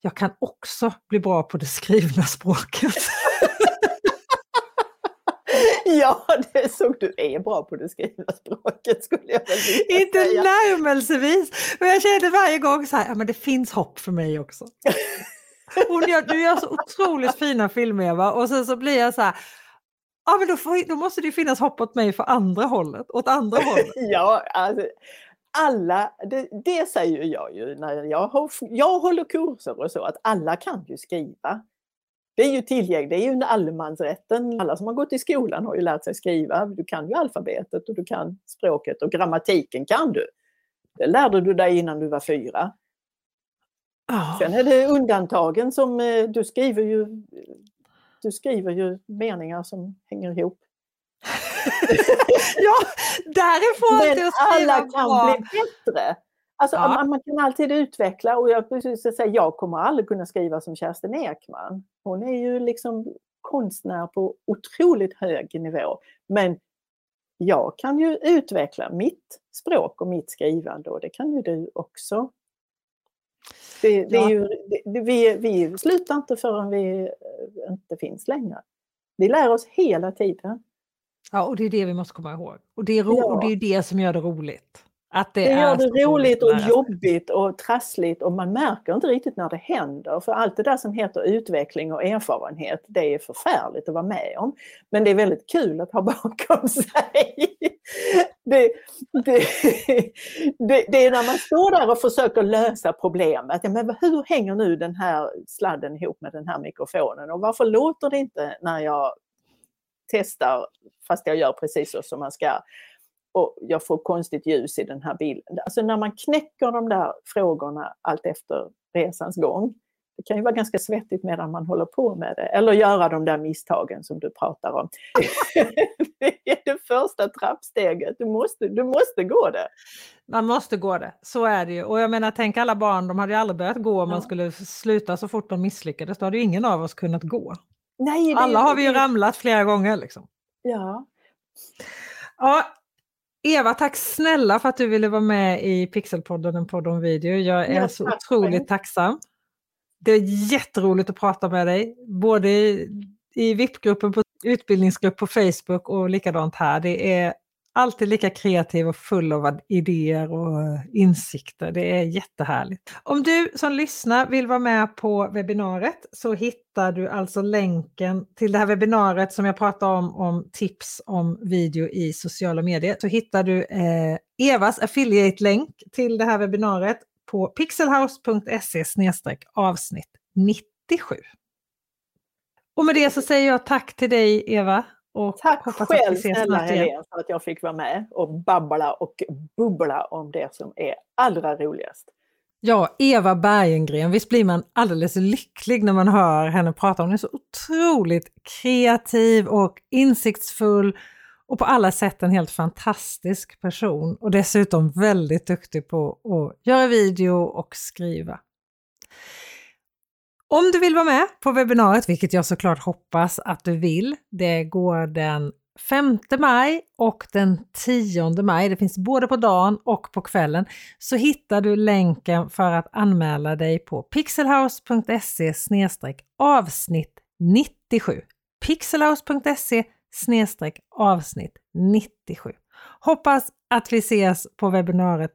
jag 0.00 0.16
kan 0.16 0.30
också 0.38 0.92
bli 1.08 1.20
bra 1.20 1.42
på 1.42 1.56
det 1.56 1.66
skrivna 1.66 2.22
språket. 2.22 2.94
Ja, 5.84 6.24
det 6.52 6.58
är 6.64 6.68
så 6.68 6.94
du 7.00 7.14
är 7.16 7.38
bra 7.40 7.62
på 7.62 7.76
det 7.76 7.88
skrivna 7.88 8.24
språket 8.32 9.04
skulle 9.04 9.22
jag 9.32 9.48
väl 9.48 9.58
vilja 9.88 10.00
Inte 10.06 10.24
säga. 10.24 10.42
närmelsevis, 10.42 11.76
men 11.80 11.88
jag 11.88 12.02
känner 12.02 12.30
varje 12.30 12.58
gång 12.58 12.86
så 12.86 12.96
här, 12.96 13.08
ja 13.08 13.14
men 13.14 13.26
det 13.26 13.34
finns 13.34 13.72
hopp 13.72 13.98
för 13.98 14.12
mig 14.12 14.38
också. 14.38 14.64
Hon 15.88 16.08
gör, 16.08 16.22
du 16.22 16.42
gör 16.42 16.56
så 16.56 16.68
otroligt 16.68 17.34
fina 17.38 17.68
filmer 17.68 18.04
Eva 18.04 18.32
och 18.32 18.48
sen 18.48 18.66
så 18.66 18.76
blir 18.76 18.98
jag 18.98 19.14
så 19.14 19.22
här, 19.22 19.34
ja 20.26 20.36
men 20.38 20.48
då, 20.48 20.56
får, 20.56 20.88
då 20.88 20.96
måste 20.96 21.20
det 21.20 21.32
finnas 21.32 21.60
hopp 21.60 21.80
åt 21.80 21.94
mig 21.94 22.12
för 22.12 22.24
andra 22.24 22.64
hållet, 22.64 23.06
åt 23.10 23.28
andra 23.28 23.62
hållet. 23.62 23.86
Ja, 23.94 24.42
alltså, 24.54 24.86
alla, 25.58 26.12
det, 26.30 26.48
det 26.64 26.88
säger 26.88 27.24
jag 27.24 27.54
ju 27.54 27.74
när 27.74 28.04
jag, 28.04 28.28
har, 28.28 28.50
jag 28.60 28.98
håller 28.98 29.24
kurser 29.24 29.80
och 29.80 29.90
så, 29.90 30.04
att 30.04 30.16
alla 30.22 30.56
kan 30.56 30.84
ju 30.88 30.96
skriva. 30.96 31.62
Det 32.34 32.42
är 32.42 32.52
ju 32.52 32.62
tillgängligt, 32.62 33.10
det 33.10 33.16
är 33.16 33.24
ju 33.24 33.32
en 33.32 33.42
allemansrätten. 33.42 34.60
Alla 34.60 34.76
som 34.76 34.86
har 34.86 34.94
gått 34.94 35.12
i 35.12 35.18
skolan 35.18 35.66
har 35.66 35.74
ju 35.74 35.80
lärt 35.80 36.04
sig 36.04 36.14
skriva. 36.14 36.66
Du 36.66 36.84
kan 36.84 37.08
ju 37.08 37.14
alfabetet 37.14 37.88
och 37.88 37.94
du 37.94 38.04
kan 38.04 38.38
språket 38.46 39.02
och 39.02 39.10
grammatiken 39.10 39.86
kan 39.86 40.12
du. 40.12 40.26
Det 40.98 41.06
lärde 41.06 41.40
du 41.40 41.54
dig 41.54 41.78
innan 41.78 42.00
du 42.00 42.08
var 42.08 42.20
fyra. 42.20 42.72
Ja. 44.06 44.36
Sen 44.40 44.54
är 44.54 44.64
det 44.64 44.86
undantagen 44.86 45.72
som 45.72 46.00
eh, 46.00 46.24
du 46.28 46.44
skriver 46.44 46.82
ju 46.82 47.22
du 48.22 48.32
skriver 48.32 48.72
ju 48.72 48.98
meningar 49.06 49.62
som 49.62 49.94
hänger 50.06 50.38
ihop. 50.38 50.58
ja, 52.58 52.74
därifrån 53.24 54.00
till 54.14 54.18
Men 54.18 54.28
att 54.28 54.34
skriva 54.34 54.72
alla 54.72 54.90
kan 54.90 55.08
bra. 55.08 55.36
bli 55.36 55.60
bättre. 55.60 56.16
Alltså, 56.56 56.76
Ja. 56.76 56.88
man, 56.88 57.08
man 57.08 57.20
kan 57.20 57.38
alltid 57.38 57.72
utveckla 57.72 58.36
och 58.38 58.50
jag, 58.50 58.68
precis 58.68 59.06
att 59.06 59.16
säga, 59.16 59.28
jag 59.32 59.56
kommer 59.56 59.78
aldrig 59.78 60.08
kunna 60.08 60.26
skriva 60.26 60.60
som 60.60 60.76
Kerstin 60.76 61.14
Ekman. 61.14 61.84
Hon 62.04 62.22
är 62.22 62.38
ju 62.38 62.60
liksom 62.60 63.14
konstnär 63.40 64.06
på 64.06 64.34
otroligt 64.46 65.14
hög 65.16 65.60
nivå. 65.60 65.98
Men 66.28 66.58
jag 67.36 67.74
kan 67.78 67.98
ju 67.98 68.16
utveckla 68.22 68.90
mitt 68.90 69.40
språk 69.52 70.00
och 70.00 70.06
mitt 70.06 70.30
skrivande 70.30 70.90
och 70.90 71.00
det 71.00 71.08
kan 71.10 71.32
ju 71.32 71.42
du 71.42 71.70
också. 71.74 72.30
Det, 73.82 74.04
det 74.04 74.16
Ja. 74.16 74.30
ju, 74.30 74.40
det, 74.40 74.82
det, 74.84 75.00
vi, 75.00 75.36
vi 75.36 75.78
slutar 75.78 76.14
inte 76.14 76.36
förrän 76.36 76.70
vi 76.70 77.00
eh, 77.00 77.72
inte 77.72 77.96
finns 77.96 78.28
längre. 78.28 78.62
Vi 79.16 79.28
lär 79.28 79.50
oss 79.50 79.66
hela 79.66 80.12
tiden. 80.12 80.62
Ja, 81.32 81.42
och 81.46 81.56
det 81.56 81.64
är 81.64 81.70
det 81.70 81.84
vi 81.84 81.94
måste 81.94 82.14
komma 82.14 82.32
ihåg. 82.32 82.56
Och 82.76 82.84
det 82.84 82.98
är, 82.98 83.04
ro- 83.04 83.18
Ja. 83.18 83.24
och 83.24 83.40
det, 83.40 83.52
är 83.52 83.56
det 83.56 83.82
som 83.82 84.00
gör 84.00 84.12
det 84.12 84.20
roligt. 84.20 84.84
Att 85.10 85.34
det, 85.34 85.44
Det 85.44 85.50
gör 85.50 85.76
det 85.76 86.04
roligt 86.04 86.42
och 86.42 86.52
jobbigt 86.68 87.30
och 87.30 87.58
trassligt 87.58 88.22
och 88.22 88.32
man 88.32 88.52
märker 88.52 88.94
inte 88.94 89.06
riktigt 89.06 89.36
när 89.36 89.48
det 89.48 89.56
händer. 89.56 90.20
För 90.20 90.32
allt 90.32 90.56
det 90.56 90.62
där 90.62 90.76
som 90.76 90.92
heter 90.92 91.22
utveckling 91.22 91.92
och 91.92 92.04
erfarenhet, 92.04 92.84
det 92.88 93.14
är 93.14 93.18
förfärligt 93.18 93.88
att 93.88 93.94
vara 93.94 94.04
med 94.04 94.34
om. 94.38 94.52
Men 94.90 95.04
det 95.04 95.10
är 95.10 95.14
väldigt 95.14 95.50
kul 95.52 95.80
att 95.80 95.92
ha 95.92 96.02
bakom 96.22 96.68
sig. 96.68 97.56
Det, 98.44 98.70
det, 99.24 99.42
det, 100.58 100.84
det 100.88 101.06
är 101.06 101.10
när 101.10 101.26
man 101.26 101.38
står 101.38 101.70
där 101.70 101.90
och 101.90 101.98
försöker 102.00 102.42
lösa 102.42 102.92
problemet. 102.92 103.60
Ja, 103.62 103.70
men 103.70 103.96
hur 104.00 104.22
hänger 104.26 104.54
nu 104.54 104.76
den 104.76 104.94
här 104.94 105.30
sladden 105.46 105.96
ihop 105.96 106.20
med 106.20 106.32
den 106.32 106.48
här 106.48 106.58
mikrofonen 106.58 107.30
och 107.30 107.40
varför 107.40 107.64
låter 107.64 108.10
det 108.10 108.18
inte 108.18 108.56
när 108.62 108.80
jag 108.80 109.12
testar 110.08 110.66
fast 111.08 111.26
jag 111.26 111.36
gör 111.36 111.52
precis 111.52 111.90
så 111.92 112.02
som 112.02 112.20
man 112.20 112.32
ska? 112.32 112.60
och 113.32 113.56
jag 113.60 113.86
får 113.86 113.98
konstigt 113.98 114.46
ljus 114.46 114.78
i 114.78 114.84
den 114.84 115.02
här 115.02 115.14
bilden. 115.18 115.58
Alltså 115.64 115.82
när 115.82 115.96
man 115.96 116.12
knäcker 116.12 116.72
de 116.72 116.88
där 116.88 117.12
frågorna 117.24 117.94
allt 118.02 118.26
efter 118.26 118.68
resans 118.94 119.36
gång. 119.36 119.74
Det 120.16 120.22
kan 120.22 120.36
ju 120.36 120.42
vara 120.42 120.54
ganska 120.54 120.78
svettigt 120.78 121.24
medan 121.24 121.50
man 121.50 121.66
håller 121.66 121.84
på 121.84 122.14
med 122.14 122.34
det. 122.36 122.42
Eller 122.46 122.72
göra 122.72 123.08
de 123.08 123.24
där 123.24 123.38
misstagen 123.38 124.04
som 124.04 124.18
du 124.18 124.30
pratar 124.30 124.72
om. 124.72 124.88
det 126.18 126.50
är 126.50 126.58
det 126.64 126.78
första 126.88 127.28
trappsteget. 127.28 128.16
Du 128.18 128.26
måste, 128.26 128.68
du 128.68 128.84
måste 128.84 129.24
gå 129.24 129.50
det. 129.50 129.68
Man 130.32 130.46
måste 130.46 130.76
gå 130.76 130.98
det, 130.98 131.14
så 131.22 131.44
är 131.44 131.66
det 131.66 131.72
ju. 131.72 131.84
Och 131.84 132.00
jag 132.00 132.10
menar, 132.10 132.30
tänk 132.30 132.56
alla 132.56 132.76
barn, 132.76 133.08
de 133.08 133.18
hade 133.18 133.32
ju 133.32 133.38
aldrig 133.38 133.56
börjat 133.56 133.82
gå 133.82 134.02
om 134.02 134.08
man 134.08 134.18
Ja. 134.18 134.22
skulle 134.22 134.52
sluta 134.52 135.16
så 135.16 135.28
fort 135.28 135.50
de 135.50 135.60
misslyckades. 135.62 136.18
Då 136.18 136.26
hade 136.26 136.36
ju 136.36 136.42
ingen 136.42 136.64
av 136.64 136.82
oss 136.82 136.94
kunnat 136.94 137.22
gå. 137.22 137.54
Nej, 137.98 138.34
Alla 138.34 138.58
har 138.58 138.74
vi 138.74 138.82
ju 138.82 138.92
ramlat 138.92 139.36
flera 139.36 139.64
gånger. 139.64 139.96
Liksom. 139.96 140.26
Ja. 140.62 141.06
Ja, 142.38 142.66
Eva, 143.42 143.74
tack 143.74 143.96
snälla 143.96 144.58
för 144.58 144.68
att 144.68 144.76
du 144.76 144.86
ville 144.86 145.08
vara 145.08 145.20
med 145.20 145.64
i 145.64 145.86
Pixelpodden, 145.86 146.56
en 146.56 146.66
podd 146.66 146.86
om 146.86 147.00
video. 147.00 147.32
Jag 147.32 147.66
är 147.66 147.80
Ja, 147.80 147.88
så 147.88 148.08
otroligt 148.08 148.68
tacksam. 148.68 149.20
Det 150.00 150.12
är 150.12 150.52
jätteroligt 150.52 151.10
att 151.10 151.16
prata 151.16 151.48
med 151.48 151.66
dig, 151.66 151.96
både 152.06 152.48
i, 152.48 152.88
i 153.34 153.54
VIP-gruppen, 153.54 154.12
på 154.12 154.22
utbildningsgrupp 154.44 155.16
på 155.16 155.26
Facebook 155.26 155.88
och 155.88 156.10
likadant 156.10 156.54
här. 156.54 156.80
Det 156.80 157.12
är 157.12 157.34
alltid 157.72 158.08
lika 158.08 158.30
kreativ 158.30 158.88
och 158.88 158.96
full 158.96 159.32
av 159.32 159.60
idéer 159.68 160.32
och 160.32 160.62
eh, 160.62 160.80
insikter. 160.92 161.72
Det 161.72 161.98
är 161.98 162.02
jättehärligt. 162.02 162.90
Om 163.02 163.22
du 163.22 163.50
som 163.54 163.72
lyssnar 163.72 164.26
vill 164.26 164.46
vara 164.46 164.58
med 164.58 164.96
på 164.96 165.30
webbinariet 165.34 166.06
så 166.12 166.34
hittar 166.34 166.92
du 166.92 167.08
alltså 167.08 167.42
länken 167.42 168.26
till 168.34 168.52
det 168.52 168.58
här 168.58 168.66
webbinariet 168.66 169.32
som 169.32 169.44
jag 169.44 169.56
pratade 169.56 169.98
om, 169.98 170.16
om 170.16 170.50
tips 170.52 171.02
om 171.06 171.38
video 171.42 171.88
i 171.88 172.12
sociala 172.12 172.62
medier. 172.62 172.96
Så 173.00 173.06
hittar 173.06 173.42
du 173.42 173.64
eh, 173.64 174.18
Evas 174.54 174.78
affiliate-länk 174.78 175.70
till 175.92 176.18
det 176.18 176.24
här 176.24 176.38
webbinariet 176.38 176.98
på 177.30 177.46
pixelhouse.se 177.46 178.84
avsnitt 179.54 180.10
97. 180.34 181.16
Och 182.76 182.84
med 182.84 182.94
det 182.94 183.10
så 183.10 183.22
säger 183.22 183.46
jag 183.50 183.66
tack 183.66 183.96
till 183.96 184.10
dig 184.10 184.44
Eva. 184.46 184.84
Och 185.18 185.36
Tack 185.36 185.62
själv 185.62 186.16
snälla. 186.16 186.58
Helene 186.58 187.02
för 187.10 187.20
att 187.20 187.28
jag 187.28 187.42
fick 187.42 187.62
vara 187.62 187.72
med 187.72 188.06
och 188.10 188.34
babbla 188.34 188.92
och 188.92 189.14
bubbla 189.56 190.04
om 190.04 190.30
det 190.30 190.54
som 190.54 190.72
är 190.76 190.94
allra 191.14 191.56
roligast. 191.56 192.08
Ja, 192.60 192.96
Eva 192.98 193.34
Bergengren, 193.34 194.10
visst 194.10 194.28
blir 194.28 194.44
man 194.44 194.62
alldeles 194.72 195.16
lycklig 195.16 195.84
när 195.84 195.92
man 195.92 196.08
hör 196.08 196.48
henne 196.48 196.72
prata. 196.72 197.02
Hon 197.02 197.12
är 197.12 197.16
så 197.16 197.28
otroligt 197.32 198.32
kreativ 198.62 199.46
och 199.46 199.78
insiktsfull 199.90 200.96
och 201.46 201.58
på 201.58 201.64
alla 201.64 201.92
sätt 201.92 202.22
en 202.22 202.30
helt 202.30 202.50
fantastisk 202.50 203.60
person 203.60 204.16
och 204.20 204.30
dessutom 204.30 204.90
väldigt 204.90 205.46
duktig 205.46 205.88
på 205.88 206.10
att 206.10 206.66
göra 206.66 206.86
video 206.86 207.42
och 207.42 207.76
skriva. 207.76 208.40
Om 210.50 210.70
du 210.72 210.78
vill 210.78 210.94
vara 210.94 211.04
med 211.04 211.26
på 211.40 211.52
webbinariet, 211.52 212.08
vilket 212.08 212.32
jag 212.32 212.46
såklart 212.46 212.78
hoppas 212.78 213.38
att 213.38 213.64
du 213.64 213.76
vill, 213.76 214.16
det 214.30 214.64
går 214.64 215.06
den 215.06 215.52
5 215.88 216.18
maj 216.38 216.80
och 216.98 217.26
den 217.32 217.60
10 217.72 218.42
maj, 218.42 218.68
det 218.68 218.76
finns 218.76 218.98
både 218.98 219.26
på 219.26 219.36
dagen 219.36 219.78
och 219.84 220.12
på 220.12 220.20
kvällen, 220.20 220.66
så 220.98 221.16
hittar 221.16 221.60
du 221.60 221.76
länken 221.76 222.50
för 222.50 222.72
att 222.72 222.88
anmäla 222.92 223.56
dig 223.56 223.78
på 223.78 224.02
pixelhouse.se 224.02 225.54
avsnitt 226.38 227.20
97. 227.40 228.20
pixelhouse.se 228.66 229.84
avsnitt 230.96 231.56
97. 231.74 232.52
Hoppas 233.00 233.48
att 233.70 233.92
vi 233.92 233.98
ses 233.98 234.46
på 234.56 234.70
webbinariet 234.70 235.32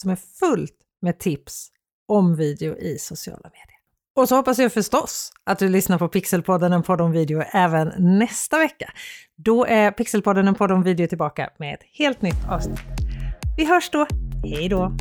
som 0.00 0.10
är 0.10 0.16
fullt 0.16 0.76
med 1.02 1.18
tips 1.18 1.68
om 2.08 2.36
video 2.36 2.76
i 2.76 2.98
sociala 2.98 3.50
medier. 3.50 3.69
Och 4.16 4.28
så 4.28 4.36
hoppas 4.36 4.58
jag 4.58 4.72
förstås 4.72 5.32
att 5.44 5.58
du 5.58 5.68
lyssnar 5.68 5.98
på 5.98 6.08
Pixelpodden, 6.08 6.72
en 6.72 6.82
podd 6.82 7.00
om 7.00 7.12
video, 7.12 7.42
även 7.52 7.92
nästa 7.98 8.58
vecka. 8.58 8.92
Då 9.36 9.66
är 9.66 9.90
Pixelpodden, 9.90 10.48
en 10.48 10.54
podd 10.54 10.72
om 10.72 10.82
video 10.82 11.06
tillbaka 11.06 11.50
med 11.58 11.74
ett 11.74 11.82
helt 11.98 12.22
nytt 12.22 12.48
avsnitt. 12.48 12.80
Vi 13.56 13.64
hörs 13.64 13.90
då. 13.90 14.06
Hej 14.44 14.68
då! 14.68 14.92